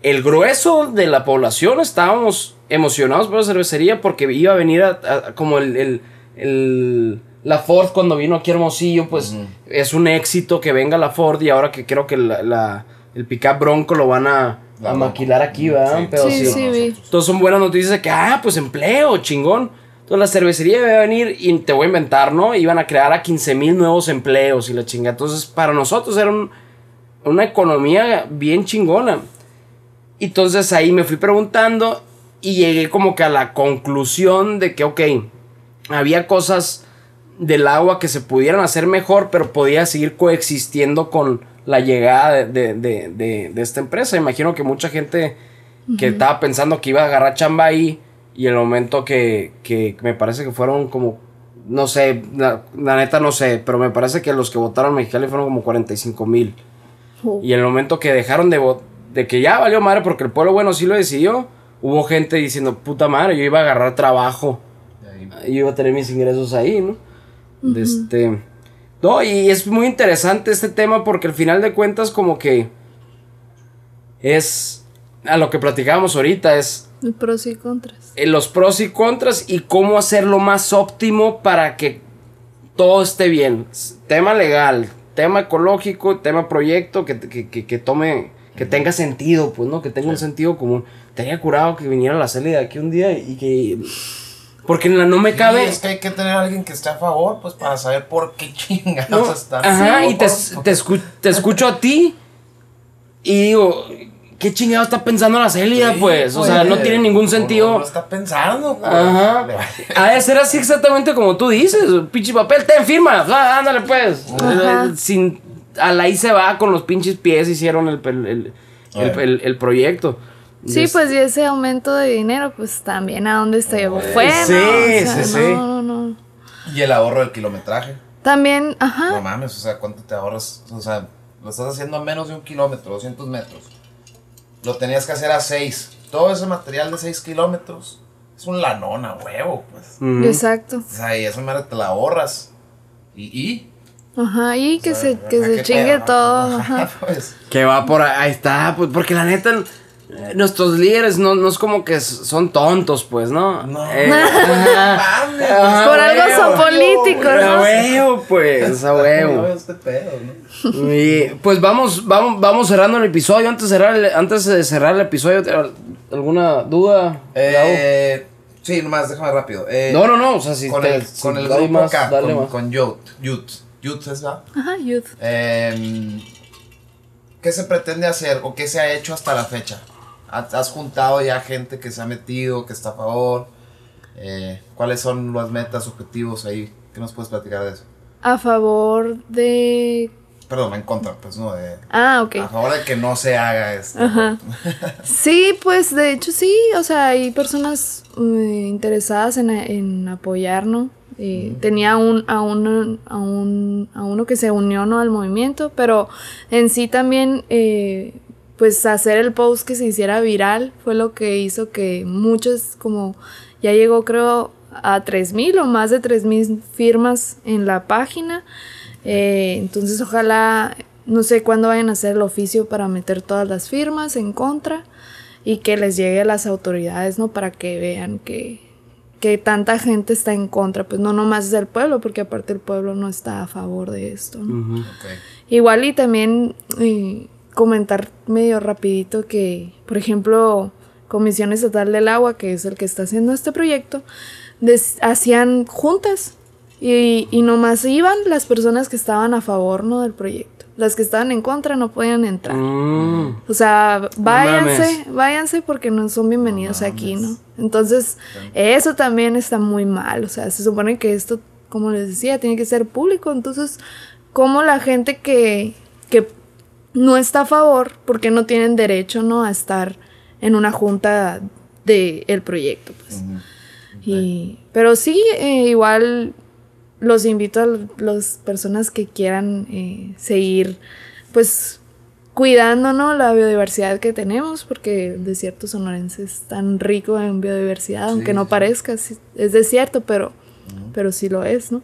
el 0.04 0.22
grueso 0.22 0.86
de 0.92 1.06
la 1.06 1.24
población 1.24 1.80
estábamos 1.80 2.56
emocionados 2.68 3.26
por 3.28 3.36
la 3.38 3.42
cervecería 3.44 4.00
porque 4.00 4.30
iba 4.32 4.52
a 4.52 4.56
venir 4.56 4.82
a, 4.82 5.00
a- 5.02 5.34
como 5.34 5.58
el, 5.58 5.76
el- 5.76 6.00
el- 6.36 7.20
la 7.42 7.58
Ford 7.58 7.88
cuando 7.92 8.16
vino 8.16 8.36
aquí 8.36 8.50
a 8.50 8.54
Hermosillo, 8.54 9.08
pues 9.08 9.34
es 9.66 9.92
un 9.94 10.06
éxito 10.06 10.60
que 10.60 10.72
venga 10.72 10.96
la 10.98 11.10
Ford 11.10 11.40
y 11.42 11.50
ahora 11.50 11.70
que 11.70 11.84
creo 11.86 12.06
que 12.06 12.16
la, 12.16 12.42
la- 12.42 12.84
el 13.14 13.26
pickup 13.26 13.58
Bronco 13.58 13.94
lo 13.94 14.06
van 14.08 14.26
a, 14.26 14.58
a 14.84 14.94
maquilar 14.94 15.40
aquí, 15.42 15.68
¿verdad? 15.70 15.98
Sí, 16.00 16.08
Pero 16.10 16.22
Sí, 16.30 16.46
sí, 16.46 16.64
entonces 17.04 17.26
son 17.26 17.38
buenas 17.38 17.60
noticias 17.60 17.90
de 17.90 18.00
que, 18.02 18.10
ah, 18.10 18.40
pues 18.42 18.56
empleo, 18.56 19.18
chingón. 19.18 19.70
Entonces 20.00 20.18
la 20.18 20.26
cervecería 20.26 20.78
iba 20.78 20.88
a 20.96 21.00
venir 21.00 21.36
y 21.38 21.56
te 21.60 21.72
voy 21.72 21.84
a 21.84 21.86
inventar, 21.86 22.32
¿no? 22.32 22.54
Iban 22.54 22.78
a 22.78 22.86
crear 22.86 23.12
a 23.12 23.22
15 23.22 23.54
mil 23.54 23.76
nuevos 23.78 24.08
empleos 24.08 24.68
y 24.68 24.72
la 24.74 24.84
chinga. 24.84 25.10
Entonces 25.10 25.46
para 25.46 25.72
nosotros 25.72 26.16
era 26.18 26.28
un- 26.30 26.50
una 27.24 27.44
economía 27.44 28.26
bien 28.28 28.64
chingona. 28.64 29.20
Entonces 30.24 30.72
ahí 30.72 30.92
me 30.92 31.04
fui 31.04 31.16
preguntando 31.16 32.02
y 32.40 32.56
llegué 32.56 32.90
como 32.90 33.14
que 33.14 33.24
a 33.24 33.28
la 33.28 33.52
conclusión 33.52 34.58
de 34.58 34.74
que, 34.74 34.84
ok, 34.84 35.00
había 35.88 36.26
cosas 36.26 36.84
del 37.38 37.66
agua 37.66 37.98
que 37.98 38.08
se 38.08 38.20
pudieran 38.20 38.60
hacer 38.60 38.86
mejor, 38.86 39.28
pero 39.30 39.52
podía 39.52 39.86
seguir 39.86 40.16
coexistiendo 40.16 41.10
con 41.10 41.40
la 41.66 41.80
llegada 41.80 42.44
de, 42.44 42.74
de- 42.74 43.08
de- 43.08 43.50
de- 43.52 43.62
esta 43.62 43.80
empresa. 43.80 44.16
Imagino 44.16 44.54
que 44.54 44.62
mucha 44.62 44.88
gente 44.88 45.36
que 45.98 46.06
estaba 46.08 46.40
pensando 46.40 46.80
que 46.80 46.90
iba 46.90 47.02
a 47.02 47.06
agarrar 47.06 47.34
chamba 47.34 47.64
ahí 47.66 47.98
y 48.34 48.46
el 48.46 48.54
momento 48.54 49.04
que, 49.04 49.52
que 49.62 49.96
me 50.02 50.14
parece 50.14 50.44
que 50.44 50.50
fueron 50.52 50.88
como, 50.88 51.18
no 51.68 51.86
sé, 51.86 52.22
la, 52.36 52.62
la 52.78 52.96
neta 52.96 53.20
no 53.20 53.32
sé, 53.32 53.60
pero 53.64 53.78
me 53.78 53.90
parece 53.90 54.22
que 54.22 54.32
los 54.32 54.50
que 54.50 54.58
votaron 54.58 54.94
Mexicali 54.94 55.26
fueron 55.28 55.46
como 55.46 55.62
45 55.62 56.24
mil. 56.26 56.54
Oh. 57.24 57.40
Y 57.42 57.52
en 57.52 57.58
el 57.60 57.64
momento 57.66 57.98
que 57.98 58.12
dejaron 58.12 58.48
de 58.50 58.58
votar, 58.58 58.84
de 59.14 59.26
que 59.26 59.40
ya 59.40 59.58
valió 59.58 59.80
madre 59.80 60.02
porque 60.02 60.24
el 60.24 60.30
pueblo 60.32 60.52
bueno 60.52 60.72
sí 60.74 60.84
lo 60.86 60.94
decidió, 60.94 61.46
hubo 61.80 62.04
gente 62.04 62.36
diciendo, 62.36 62.78
puta 62.78 63.08
madre, 63.08 63.36
yo 63.36 63.44
iba 63.44 63.60
a 63.60 63.62
agarrar 63.62 63.94
trabajo, 63.94 64.60
yo 65.46 65.52
iba 65.52 65.70
a 65.70 65.74
tener 65.74 65.92
mis 65.92 66.10
ingresos 66.10 66.52
ahí, 66.52 66.80
¿no? 66.80 66.96
De 67.62 67.80
este... 67.82 68.42
No, 69.02 69.22
y 69.22 69.50
es 69.50 69.66
muy 69.66 69.86
interesante 69.86 70.50
este 70.50 70.68
tema 70.70 71.04
porque 71.04 71.26
al 71.28 71.34
final 71.34 71.60
de 71.62 71.72
cuentas 71.74 72.10
como 72.10 72.38
que 72.38 72.68
es 74.20 74.84
a 75.24 75.36
lo 75.36 75.50
que 75.50 75.58
platicábamos 75.58 76.16
ahorita, 76.16 76.56
es 76.56 76.88
Pros 77.18 77.46
y 77.46 77.54
contras. 77.54 78.12
eh, 78.16 78.26
los 78.26 78.48
pros 78.48 78.80
y 78.80 78.88
contras 78.88 79.44
y 79.48 79.60
cómo 79.60 79.98
hacerlo 79.98 80.38
más 80.38 80.72
óptimo 80.72 81.42
para 81.42 81.76
que 81.76 82.00
todo 82.76 83.02
esté 83.02 83.28
bien. 83.28 83.66
Tema 84.06 84.32
legal, 84.34 84.88
tema 85.14 85.40
ecológico, 85.40 86.18
tema 86.20 86.48
proyecto, 86.48 87.04
que, 87.04 87.20
que, 87.20 87.48
que- 87.50 87.66
que 87.66 87.78
tome, 87.78 88.32
que 88.56 88.66
tenga 88.66 88.92
sentido, 88.92 89.52
pues, 89.52 89.68
¿no? 89.68 89.82
Que 89.82 89.90
tenga 89.90 90.08
un 90.08 90.16
sentido 90.16 90.56
común. 90.56 90.84
Tenía 91.14 91.40
curado 91.40 91.76
que 91.76 91.88
viniera 91.88 92.16
la 92.16 92.28
Celi 92.28 92.50
de 92.50 92.58
aquí 92.58 92.78
un 92.78 92.90
día 92.90 93.12
y 93.12 93.36
que... 93.36 93.78
Porque 94.66 94.88
en 94.88 94.96
la 94.98 95.04
no 95.04 95.18
me 95.18 95.32
Sí, 95.32 95.36
cabe... 95.38 95.68
es 95.68 95.78
que 95.78 95.88
hay 95.88 95.98
que 96.00 96.10
tener 96.10 96.32
a 96.32 96.40
alguien 96.42 96.64
que 96.64 96.72
esté 96.72 96.88
a 96.88 96.94
favor, 96.96 97.38
pues 97.42 97.52
para 97.54 97.76
saber 97.76 98.08
por 98.08 98.34
qué 98.34 98.52
chingados 98.54 99.10
No, 99.10 99.32
están. 99.32 99.64
Ajá, 99.64 100.06
y 100.06 100.14
te, 100.14 100.26
te, 100.26 100.72
escu- 100.72 101.02
te 101.20 101.28
escucho 101.28 101.66
a 101.68 101.78
ti 101.80 102.14
y 103.22 103.42
digo, 103.48 103.86
¿qué 104.38 104.54
chingado 104.54 104.84
está 104.84 105.04
pensando 105.04 105.38
la 105.38 105.50
Celia, 105.50 105.92
Sí, 105.92 105.98
pues? 106.00 106.34
O 106.36 106.44
sea, 106.44 106.64
no 106.64 106.78
tiene 106.78 106.98
ningún 106.98 107.24
No, 107.24 107.30
sentido. 107.30 107.72
No, 107.72 107.78
lo 107.80 107.84
está 107.84 108.06
pensando, 108.08 108.78
pues. 108.78 108.90
Ajá. 108.92 109.46
Ha 109.96 110.10
de 110.12 110.20
ser 110.22 110.38
así 110.38 110.56
exactamente 110.58 111.14
como 111.14 111.36
tú 111.36 111.48
dices. 111.50 111.84
Pinche 112.10 112.32
papel, 112.32 112.64
ten 112.64 112.84
firma. 112.86 113.24
Ah, 113.28 113.58
ándale, 113.58 113.82
pues. 113.82 114.26
Ajá. 114.40 114.92
Sin, 114.96 115.40
a 115.78 115.92
la 115.92 116.04
ahí 116.04 116.16
se 116.16 116.32
va 116.32 116.56
con 116.58 116.72
los 116.72 116.82
pinches 116.82 117.16
pies 117.16 117.48
hicieron 117.48 117.88
el, 117.88 118.00
el, 118.04 118.26
el, 118.26 118.26
el- 118.26 118.52
Oye. 119.10 119.22
el- 119.24 119.40
el 119.42 119.58
proyecto. 119.58 120.18
Sí, 120.66 120.84
Es- 120.84 120.92
pues 120.92 121.12
y 121.12 121.16
ese 121.16 121.44
aumento 121.44 121.94
de 121.94 122.08
dinero, 122.08 122.52
pues 122.56 122.80
también 122.82 123.26
a 123.26 123.38
dónde 123.38 123.60
se 123.62 123.88
fue, 123.90 124.26
¿no? 124.28 124.46
Sí, 124.46 124.52
O 124.54 125.06
sea, 125.06 125.14
sí, 125.16 125.24
sí. 125.24 125.38
No, 125.38 125.82
no, 125.82 126.06
no. 126.08 126.16
Y 126.74 126.80
el 126.80 126.92
ahorro 126.92 127.20
del 127.20 127.32
kilometraje. 127.32 127.96
También, 128.22 128.74
ajá. 128.80 129.10
No 129.10 129.20
mames, 129.20 129.54
o 129.56 129.60
sea, 129.60 129.78
¿cuánto 129.78 130.02
te 130.02 130.14
ahorras? 130.14 130.64
O 130.72 130.80
sea, 130.80 131.08
lo 131.42 131.50
estás 131.50 131.66
haciendo 131.74 131.98
a 131.98 132.04
menos 132.04 132.28
de 132.28 132.34
un 132.34 132.40
kilómetro, 132.40 132.94
200 132.94 133.26
metros. 133.28 133.62
Lo 134.64 134.76
tenías 134.76 135.04
que 135.04 135.12
hacer 135.12 135.30
a 135.30 135.40
6. 135.40 135.90
Todo 136.10 136.32
ese 136.32 136.46
material 136.46 136.90
de 136.90 136.96
6 136.96 137.20
kilómetros 137.20 138.00
es 138.34 138.46
un 138.46 138.62
lanón 138.62 139.04
a 139.04 139.16
huevo, 139.16 139.64
pues. 139.70 139.96
Ujú. 140.00 140.24
Exacto. 140.24 140.78
O 140.78 140.82
sea, 140.88 141.18
y 141.18 141.26
eso 141.26 141.42
madre 141.42 141.64
te 141.68 141.76
la 141.76 141.88
ahorras. 141.88 142.50
¿Y? 143.14 143.24
y 143.38 143.70
Ajá, 144.16 144.56
y 144.56 144.78
que 144.80 144.92
O 144.92 144.94
sea, 144.94 145.10
se, 145.12 145.18
que 145.28 145.42
se 145.44 145.62
chingue 145.62 146.00
todo. 146.06 146.58
Ajá, 146.58 146.82
Ajá. 146.82 146.90
pues. 147.00 147.34
Que 147.50 147.64
va 147.64 147.84
por 147.86 148.00
ahí, 148.02 148.12
ahí 148.16 148.30
está, 148.30 148.74
pues 148.76 148.90
porque 148.92 149.12
la 149.14 149.24
neta, 149.24 149.50
eh, 150.10 150.32
nuestros 150.36 150.78
líderes 150.78 151.18
no, 151.18 151.34
no 151.34 151.48
es 151.48 151.58
como 151.58 151.84
que 151.84 151.98
son 152.00 152.50
tontos, 152.52 153.02
pues, 153.02 153.30
¿no? 153.30 153.64
No. 153.66 153.90
Eh, 153.92 154.12
ajá. 154.12 155.26
Mames, 155.26 155.50
Ajá, 155.50 155.84
Por 155.88 155.98
algo 156.00 156.22
huevo. 156.26 156.36
son 156.56 156.62
políticos, 156.64 157.26
A 157.26 157.40
¿no? 157.56 157.60
huevo, 157.62 158.24
pues, 158.28 158.84
a 158.84 158.94
huevo. 158.94 159.46
este 159.48 159.74
pedo, 159.74 160.12
¿no? 160.22 160.44
Y 160.94 161.24
pues 161.42 161.60
vamos, 161.60 162.06
vamos, 162.06 162.40
vamos 162.40 162.68
cerrando 162.68 162.98
el 162.98 163.04
episodio. 163.04 163.48
Antes 163.48 163.68
de 163.68 163.76
cerrar 163.76 163.96
el, 163.96 164.04
antes 164.14 164.44
de 164.44 164.62
cerrar 164.62 164.94
el 164.94 165.00
episodio, 165.00 165.42
¿alguna 166.12 166.62
duda? 166.62 167.20
Eh, 167.34 168.26
sí, 168.62 168.80
nomás, 168.80 169.10
déjame 169.10 169.32
rápido. 169.32 169.66
Eh, 169.68 169.90
no, 169.92 170.06
no, 170.06 170.16
no, 170.16 170.36
o 170.36 170.40
sea, 170.40 170.54
si 170.54 170.68
con 170.70 170.82
te- 170.82 170.94
el, 170.94 171.04
si 171.06 171.20
con 171.20 171.36
el 171.36 171.48
grupo 171.48 171.80
dale 172.10 172.32
con, 172.32 172.40
más. 172.42 172.48
con 172.50 172.70
Youth. 172.70 172.96
Youth. 173.20 173.50
Youth 173.84 174.06
es, 174.08 174.22
¿verdad? 174.22 174.42
Ajá, 174.56 174.76
youth. 174.78 175.04
Em, 175.20 176.20
¿Qué 177.42 177.52
se 177.52 177.64
pretende 177.64 178.06
hacer 178.06 178.40
o 178.42 178.54
qué 178.54 178.66
se 178.66 178.80
ha 178.80 178.90
hecho 178.94 179.12
hasta 179.12 179.34
la 179.34 179.44
fecha? 179.44 179.78
¿Has 180.30 180.70
juntado 180.70 181.20
ya 181.20 181.38
gente 181.40 181.78
que 181.78 181.90
se 181.90 182.00
ha 182.00 182.06
metido, 182.06 182.64
que 182.64 182.72
está 182.72 182.88
a 182.90 182.94
favor? 182.94 183.46
Eh, 184.16 184.62
¿Cuáles 184.74 185.00
son 185.00 185.34
las 185.34 185.50
metas, 185.50 185.86
objetivos 185.86 186.46
ahí? 186.46 186.72
¿Qué 186.94 187.00
nos 187.00 187.12
puedes 187.12 187.28
platicar 187.28 187.64
de 187.64 187.72
eso? 187.72 187.84
A 188.22 188.38
favor 188.38 189.18
de. 189.28 190.10
Perdón, 190.48 190.74
en 190.74 190.82
contra, 190.82 191.12
pues 191.14 191.36
no, 191.36 191.52
de, 191.52 191.76
Ah, 191.90 192.22
ok. 192.24 192.36
a 192.36 192.48
favor 192.48 192.72
de 192.72 192.84
que 192.84 192.96
no 192.96 193.16
se 193.16 193.36
haga 193.36 193.74
esto. 193.74 194.02
Ajá. 194.02 194.38
Sí, 195.04 195.58
pues 195.62 195.94
de 195.94 196.12
hecho 196.12 196.32
sí, 196.32 196.54
o 196.78 196.82
sea, 196.82 197.08
hay 197.08 197.30
personas 197.32 198.04
eh, 198.16 198.20
interesadas 198.68 199.36
en, 199.36 199.50
en 199.50 200.08
apoyar, 201.14 201.48
¿no? 201.48 201.50
Eh, 201.52 201.56
Tenía 201.60 201.96
un, 201.96 202.24
a, 202.26 202.40
un, 202.40 203.00
a, 203.06 203.16
un, 203.18 203.88
a 203.94 204.04
uno 204.04 204.26
que 204.26 204.36
se 204.36 204.50
unió 204.50 204.86
¿no? 204.86 204.98
al 204.98 205.10
movimiento, 205.10 205.72
pero 205.74 206.08
en 206.50 206.68
sí 206.68 206.88
también, 206.88 207.44
eh, 207.50 208.14
pues 208.56 208.86
hacer 208.86 209.18
el 209.18 209.32
post 209.32 209.66
que 209.66 209.74
se 209.74 209.86
hiciera 209.86 210.20
viral 210.20 210.72
fue 210.84 210.94
lo 210.94 211.12
que 211.12 211.38
hizo 211.38 211.70
que 211.70 212.04
muchos, 212.06 212.76
como 212.78 213.16
ya 213.62 213.72
llegó 213.72 214.04
creo 214.04 214.52
a 214.82 215.04
3.000 215.04 215.60
o 215.60 215.66
más 215.66 215.90
de 215.90 216.00
3.000 216.00 216.60
firmas 216.60 217.38
en 217.44 217.66
la 217.66 217.86
página. 217.86 218.44
Eh, 219.04 219.56
entonces 219.58 220.00
ojalá, 220.00 220.76
no 221.06 221.22
sé 221.22 221.42
cuándo 221.42 221.68
vayan 221.68 221.88
a 221.88 221.92
hacer 221.92 222.16
el 222.16 222.22
oficio 222.22 222.66
para 222.68 222.88
meter 222.88 223.22
todas 223.22 223.48
las 223.48 223.68
firmas 223.68 224.16
en 224.16 224.32
contra 224.32 224.84
y 225.44 225.58
que 225.58 225.76
les 225.76 225.96
llegue 225.96 226.22
a 226.22 226.24
las 226.24 226.46
autoridades, 226.46 227.18
¿no? 227.18 227.28
Para 227.28 227.50
que 227.50 227.78
vean 227.78 228.18
que, 228.18 228.60
que 229.24 229.38
tanta 229.38 229.78
gente 229.78 230.12
está 230.12 230.34
en 230.34 230.48
contra, 230.48 230.84
pues 230.84 231.00
no 231.00 231.14
nomás 231.14 231.46
es 231.46 231.54
el 231.54 231.66
pueblo, 231.66 231.98
porque 231.98 232.20
aparte 232.20 232.52
el 232.52 232.60
pueblo 232.60 232.94
no 232.94 233.08
está 233.08 233.42
a 233.42 233.46
favor 233.46 233.90
de 233.90 234.12
esto, 234.12 234.38
¿no? 234.40 234.54
Igual 235.48 235.82
y 235.84 235.94
también 235.94 236.54
comentar 237.54 238.10
medio 238.26 238.60
rapidito 238.60 239.26
que, 239.26 239.72
por 239.86 239.96
ejemplo, 239.96 240.72
Comisión 241.08 241.54
Estatal 241.54 241.90
del 241.90 242.08
Agua, 242.08 242.36
que 242.36 242.52
es 242.52 242.66
el 242.66 242.74
que 242.74 242.84
está 242.84 243.04
haciendo 243.04 243.32
este 243.32 243.50
proyecto, 243.50 244.02
des- 244.60 244.98
hacían 245.00 245.64
juntas 245.64 246.34
y, 246.78 247.26
y 247.30 247.40
nomás 247.40 247.82
iban 247.86 248.18
las 248.26 248.44
personas 248.44 248.90
que 248.90 248.96
estaban 248.96 249.32
a 249.32 249.40
favor 249.40 249.84
¿no? 249.84 250.02
del 250.02 250.12
proyecto. 250.12 250.53
Las 250.76 250.96
que 250.96 251.02
estaban 251.02 251.30
en 251.30 251.40
contra 251.40 251.76
no 251.76 251.92
podían 251.92 252.24
entrar. 252.24 252.56
Mm. 252.56 253.42
O 253.48 253.54
sea, 253.54 254.10
váyanse, 254.16 255.04
váyanse 255.08 255.62
porque 255.62 255.90
no 255.90 256.08
son 256.08 256.28
bienvenidos 256.28 256.82
aquí, 256.82 257.14
¿no? 257.14 257.36
Entonces, 257.56 258.18
eso 258.54 258.94
también 258.96 259.36
está 259.36 259.58
muy 259.58 259.86
mal. 259.86 260.24
O 260.24 260.28
sea, 260.28 260.50
se 260.50 260.64
supone 260.64 260.98
que 260.98 261.14
esto, 261.14 261.38
como 261.68 261.92
les 261.92 262.08
decía, 262.08 262.40
tiene 262.40 262.56
que 262.56 262.64
ser 262.64 262.86
público. 262.86 263.30
Entonces, 263.30 263.78
¿cómo 264.32 264.64
la 264.64 264.80
gente 264.80 265.18
que, 265.18 265.74
que 266.10 266.26
no 266.94 267.16
está 267.16 267.42
a 267.42 267.46
favor, 267.46 267.92
porque 268.04 268.30
no 268.30 268.46
tienen 268.46 268.76
derecho, 268.76 269.22
¿no? 269.22 269.44
A 269.44 269.50
estar 269.50 269.96
en 270.40 270.54
una 270.54 270.70
junta 270.70 271.40
del 271.84 272.42
proyecto, 272.42 272.92
pues. 273.04 273.22
Y, 274.06 274.58
pero 274.72 274.96
sí, 274.96 275.22
eh, 275.38 275.68
igual 275.68 276.34
los 277.04 277.24
invito 277.24 277.60
a 277.60 277.66
las 277.98 278.40
personas 278.44 278.90
que 278.90 279.06
quieran 279.06 279.66
eh, 279.70 280.14
seguir, 280.16 280.76
pues, 281.32 281.80
cuidando, 282.34 282.92
¿no? 282.92 283.14
La 283.14 283.32
biodiversidad 283.32 284.00
que 284.00 284.12
tenemos, 284.12 284.64
porque 284.64 285.14
el 285.14 285.24
desierto 285.24 285.66
sonorense 285.66 286.24
es 286.24 286.40
tan 286.42 286.80
rico 286.80 287.18
en 287.18 287.40
biodiversidad, 287.40 288.10
aunque 288.10 288.34
no 288.34 288.42
sí. 288.44 288.50
parezca, 288.50 288.96
sí, 288.96 289.16
es 289.36 289.52
desierto, 289.52 290.00
pero, 290.00 290.32
pero 290.92 291.12
sí 291.12 291.28
lo 291.28 291.44
es, 291.44 291.70
¿no? 291.70 291.82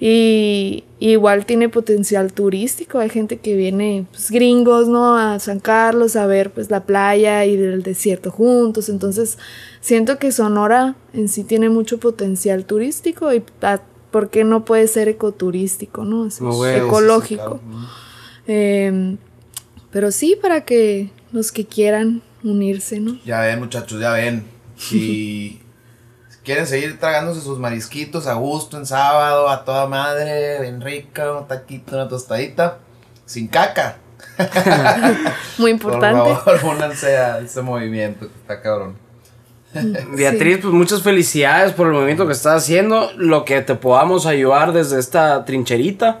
Y 0.00 0.84
igual 1.00 1.44
tiene 1.44 1.68
potencial 1.68 2.32
turístico, 2.32 2.98
hay 3.00 3.08
gente 3.08 3.38
que 3.38 3.56
viene, 3.56 4.06
pues, 4.10 4.30
gringos, 4.30 4.88
¿no? 4.88 5.16
A 5.16 5.38
San 5.38 5.60
Carlos 5.60 6.16
a 6.16 6.26
ver, 6.26 6.50
pues, 6.50 6.70
la 6.70 6.84
playa 6.84 7.44
y 7.44 7.54
el 7.54 7.82
desierto 7.82 8.30
juntos, 8.32 8.88
entonces 8.88 9.38
siento 9.80 10.18
que 10.18 10.32
Sonora 10.32 10.96
en 11.12 11.28
sí 11.28 11.44
tiene 11.44 11.68
mucho 11.68 11.98
potencial 11.98 12.64
turístico 12.64 13.32
y 13.32 13.42
ah, 13.62 13.80
¿por 14.10 14.30
qué 14.30 14.44
no 14.44 14.64
puede 14.64 14.86
ser 14.88 15.08
ecoturístico, 15.08 16.04
¿no? 16.04 16.30
Sí, 16.30 16.44
ecológico. 16.76 17.60
claro. 17.60 17.60
Em, 18.46 19.18
pero 19.90 20.10
sí, 20.10 20.38
para 20.40 20.64
que 20.64 21.10
los 21.32 21.52
que 21.52 21.66
quieran 21.66 22.22
unirse, 22.42 23.00
¿no? 23.00 23.18
Ya 23.24 23.40
ven, 23.40 23.58
muchachos, 23.58 24.00
ya 24.00 24.12
ven. 24.12 24.44
Si 24.78 25.60
quieren 26.44 26.66
seguir 26.66 26.98
tragándose 26.98 27.40
sus 27.40 27.58
marisquitos 27.58 28.26
a 28.26 28.34
gusto 28.34 28.78
en 28.78 28.86
sábado, 28.86 29.48
a 29.48 29.64
toda 29.64 29.86
madre, 29.86 30.60
bien 30.62 30.80
rica, 30.80 31.32
un 31.32 31.48
taquito, 31.48 31.96
una 31.96 32.08
tostadita, 32.08 32.78
sin 33.26 33.48
caca. 33.48 33.98
Muy 35.58 35.74
Por 35.74 35.92
importante. 35.92 36.34
favor, 36.36 36.60
únanse 36.76 37.16
a 37.16 37.40
ese 37.40 37.60
movimiento 37.60 38.28
que 38.28 38.34
está 38.34 38.62
cabrón. 38.62 38.96
Beatriz, 40.16 40.58
pues 40.62 40.72
muchas 40.72 41.02
felicidades 41.02 41.72
por 41.72 41.86
el 41.88 41.92
movimiento 41.92 42.26
que 42.26 42.32
estás 42.32 42.62
haciendo. 42.62 43.10
Lo 43.16 43.44
que 43.44 43.60
te 43.60 43.74
podamos 43.74 44.26
ayudar 44.26 44.72
desde 44.72 44.98
esta 44.98 45.44
trincherita. 45.44 46.20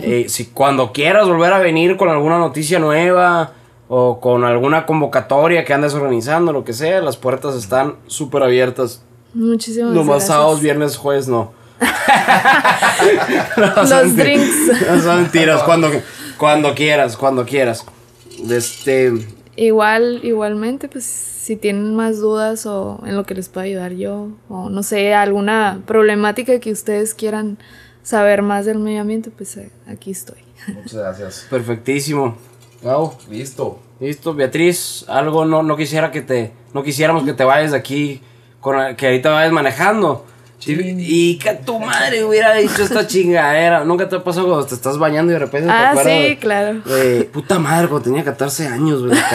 Eh, 0.00 0.26
si 0.28 0.46
cuando 0.46 0.92
quieras 0.92 1.26
volver 1.26 1.52
a 1.52 1.58
venir 1.58 1.96
con 1.96 2.08
alguna 2.10 2.38
noticia 2.38 2.78
nueva 2.78 3.52
o 3.88 4.20
con 4.20 4.44
alguna 4.44 4.84
convocatoria 4.84 5.64
que 5.64 5.72
andes 5.72 5.94
organizando, 5.94 6.52
lo 6.52 6.62
que 6.64 6.72
sea, 6.72 7.00
las 7.00 7.16
puertas 7.16 7.54
están 7.54 7.96
súper 8.06 8.42
abiertas. 8.42 9.02
Muchísimas 9.34 9.92
Nomás 9.92 10.06
gracias. 10.08 10.28
sábados, 10.28 10.60
viernes, 10.60 10.96
jueves, 10.96 11.28
no. 11.28 11.52
No, 13.56 13.66
Los 13.76 13.88
son 13.88 14.16
drinks. 14.16 14.54
No 14.90 15.00
son 15.00 15.22
mentiras, 15.22 15.62
cuando, 15.62 15.90
cuando 16.38 16.74
quieras, 16.74 17.16
cuando 17.16 17.44
quieras. 17.44 17.84
Este, 18.50 19.12
Igual, 19.56 20.20
igualmente, 20.22 20.88
pues 20.88 21.04
si 21.04 21.56
tienen 21.56 21.94
más 21.94 22.18
dudas 22.18 22.64
o 22.66 23.00
en 23.04 23.16
lo 23.16 23.24
que 23.24 23.34
les 23.34 23.48
pueda 23.48 23.66
ayudar 23.66 23.92
yo, 23.92 24.28
o 24.48 24.70
no 24.70 24.82
sé, 24.82 25.12
alguna 25.12 25.82
problemática 25.86 26.58
que 26.58 26.72
ustedes 26.72 27.14
quieran 27.14 27.58
saber 28.02 28.42
más 28.42 28.64
del 28.64 28.78
medio 28.78 29.02
ambiente, 29.02 29.30
pues 29.30 29.56
eh, 29.56 29.70
aquí 29.86 30.10
estoy. 30.10 30.38
Muchas 30.68 30.94
gracias. 30.94 31.46
perfectísimo. 31.50 32.36
Gabo, 32.82 33.16
Listo. 33.30 33.78
Listo, 34.00 34.34
Beatriz, 34.34 35.04
algo 35.08 35.44
no, 35.44 35.62
no 35.62 35.76
quisiera 35.76 36.10
que 36.10 36.22
te, 36.22 36.52
no 36.74 36.82
quisiéramos 36.82 37.22
que 37.24 37.32
te 37.32 37.44
vayas 37.44 37.70
de 37.70 37.76
aquí, 37.76 38.20
con, 38.60 38.96
que 38.96 39.06
ahorita 39.06 39.30
vayas 39.30 39.52
manejando. 39.52 40.24
Y, 40.66 41.32
y 41.32 41.38
que 41.38 41.54
tu 41.54 41.78
madre 41.80 42.24
hubiera 42.24 42.54
dicho 42.54 42.82
esta 42.82 43.06
chingadera. 43.08 43.84
Nunca 43.84 44.08
te 44.08 44.16
ha 44.16 44.24
pasado 44.24 44.46
cuando 44.48 44.66
te 44.66 44.74
estás 44.74 44.98
bañando 44.98 45.32
y 45.32 45.34
de 45.34 45.38
repente 45.40 45.66
te 45.68 45.72
Ah, 45.72 45.90
acuerdas 45.90 46.12
sí, 46.12 46.22
de- 46.28 46.38
claro. 46.38 46.80
de, 46.82 47.24
puta 47.24 47.58
madre, 47.58 47.88
cuando 47.88 48.04
tenía 48.04 48.24
14 48.24 48.66
años, 48.68 49.04
güey. 49.06 49.18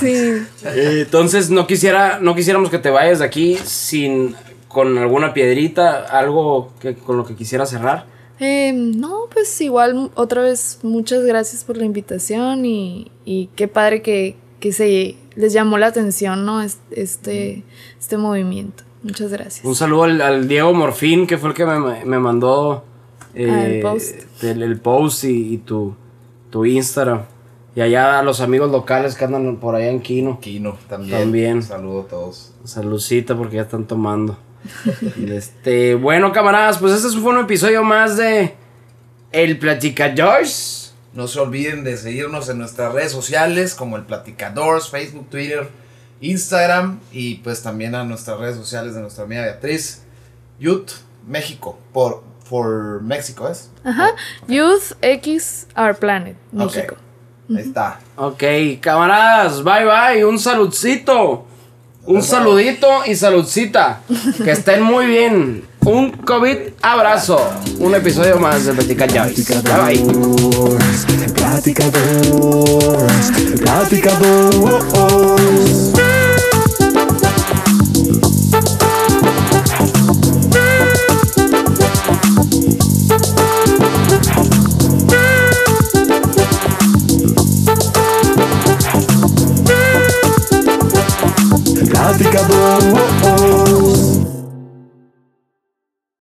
Sí. 0.00 0.32
Entonces 0.64 1.50
no 1.50 1.66
quisiera, 1.66 2.18
no 2.20 2.34
quisiéramos 2.34 2.70
que 2.70 2.78
te 2.78 2.90
vayas 2.90 3.18
de 3.18 3.24
aquí 3.24 3.58
sin 3.64 4.34
con 4.68 4.96
alguna 4.98 5.32
piedrita, 5.32 6.04
algo 6.04 6.72
que 6.80 6.94
con 6.94 7.16
lo 7.16 7.26
que 7.26 7.34
quisiera 7.34 7.66
cerrar. 7.66 8.04
Eh, 8.38 8.72
no, 8.72 9.22
pues 9.32 9.60
igual 9.60 10.10
otra 10.14 10.42
vez 10.42 10.78
muchas 10.82 11.24
gracias 11.24 11.64
por 11.64 11.76
la 11.76 11.84
invitación 11.84 12.64
y, 12.64 13.10
y 13.24 13.48
qué 13.56 13.66
padre 13.66 14.02
que, 14.02 14.36
que 14.60 14.72
se 14.72 15.16
les 15.38 15.52
llamó 15.52 15.78
la 15.78 15.86
atención, 15.86 16.44
¿no? 16.44 16.60
Este, 16.62 17.62
este 17.98 18.16
movimiento. 18.16 18.82
Muchas 19.04 19.30
gracias. 19.30 19.64
Un 19.64 19.76
saludo 19.76 20.02
al, 20.04 20.20
al 20.20 20.48
Diego 20.48 20.74
Morfín, 20.74 21.28
que 21.28 21.38
fue 21.38 21.50
el 21.50 21.54
que 21.54 21.64
me, 21.64 22.04
me 22.04 22.18
mandó 22.18 22.84
eh, 23.34 23.48
Ah, 23.48 23.66
el 23.66 23.80
post. 23.80 24.42
El, 24.42 24.62
el 24.64 24.80
post 24.80 25.24
y, 25.24 25.54
y 25.54 25.58
tu, 25.58 25.94
tu 26.50 26.64
Instagram. 26.64 27.22
Y 27.76 27.80
allá 27.80 28.18
a 28.18 28.24
los 28.24 28.40
amigos 28.40 28.72
locales 28.72 29.14
que 29.14 29.24
andan 29.24 29.58
por 29.58 29.76
allá 29.76 29.90
en 29.90 30.00
Kino. 30.00 30.40
Kino 30.40 30.76
también. 30.88 31.20
También. 31.20 31.62
Saludo 31.62 32.00
a 32.00 32.08
todos. 32.08 32.52
Saludcita 32.64 33.36
porque 33.36 33.56
ya 33.56 33.62
están 33.62 33.86
tomando. 33.86 34.36
este, 35.28 35.94
bueno, 35.94 36.32
camaradas, 36.32 36.78
pues 36.78 36.92
este 36.92 37.16
fue 37.20 37.32
un 37.32 37.44
episodio 37.44 37.84
más 37.84 38.16
de 38.16 38.54
El 39.30 39.56
Platica 39.60 40.12
George. 40.16 40.87
No 41.12 41.26
se 41.26 41.40
olviden 41.40 41.84
de 41.84 41.96
seguirnos 41.96 42.48
en 42.48 42.58
nuestras 42.58 42.92
redes 42.92 43.12
sociales 43.12 43.74
como 43.74 43.96
el 43.96 44.04
Platicadores, 44.04 44.88
Facebook, 44.88 45.28
Twitter, 45.30 45.68
Instagram 46.20 47.00
y 47.12 47.36
pues 47.36 47.62
también 47.62 47.94
a 47.94 48.04
nuestras 48.04 48.38
redes 48.38 48.56
sociales 48.56 48.94
de 48.94 49.00
nuestra 49.00 49.24
amiga 49.24 49.42
Beatriz, 49.42 50.02
Youth 50.58 50.90
México, 51.26 51.78
por 51.92 52.22
for 52.48 53.02
México 53.02 53.48
es. 53.48 53.70
Ajá. 53.84 54.14
Youth 54.46 54.92
X 55.02 55.66
Our 55.76 55.94
Planet, 55.96 56.36
México. 56.52 56.94
Ok, 56.94 57.56
Ahí 57.56 57.62
está. 57.62 58.00
Ok, 58.16 58.42
camaradas, 58.80 59.62
bye 59.62 59.84
bye, 59.84 60.24
un 60.24 60.38
saludcito. 60.38 61.46
Un 62.08 62.22
saludito 62.22 62.88
y 63.06 63.14
saludcita. 63.14 64.00
Que 64.42 64.52
estén 64.52 64.82
muy 64.82 65.04
bien. 65.04 65.64
Un 65.84 66.10
COVID 66.12 66.56
abrazo. 66.80 67.38
Un 67.80 67.94
episodio 67.94 68.38
más 68.38 68.64
de 68.64 68.72
Platica 68.72 69.06
George. 69.06 69.42
Bye 69.44 69.62
bye. 69.82 70.28
liquidificador. 92.18 93.27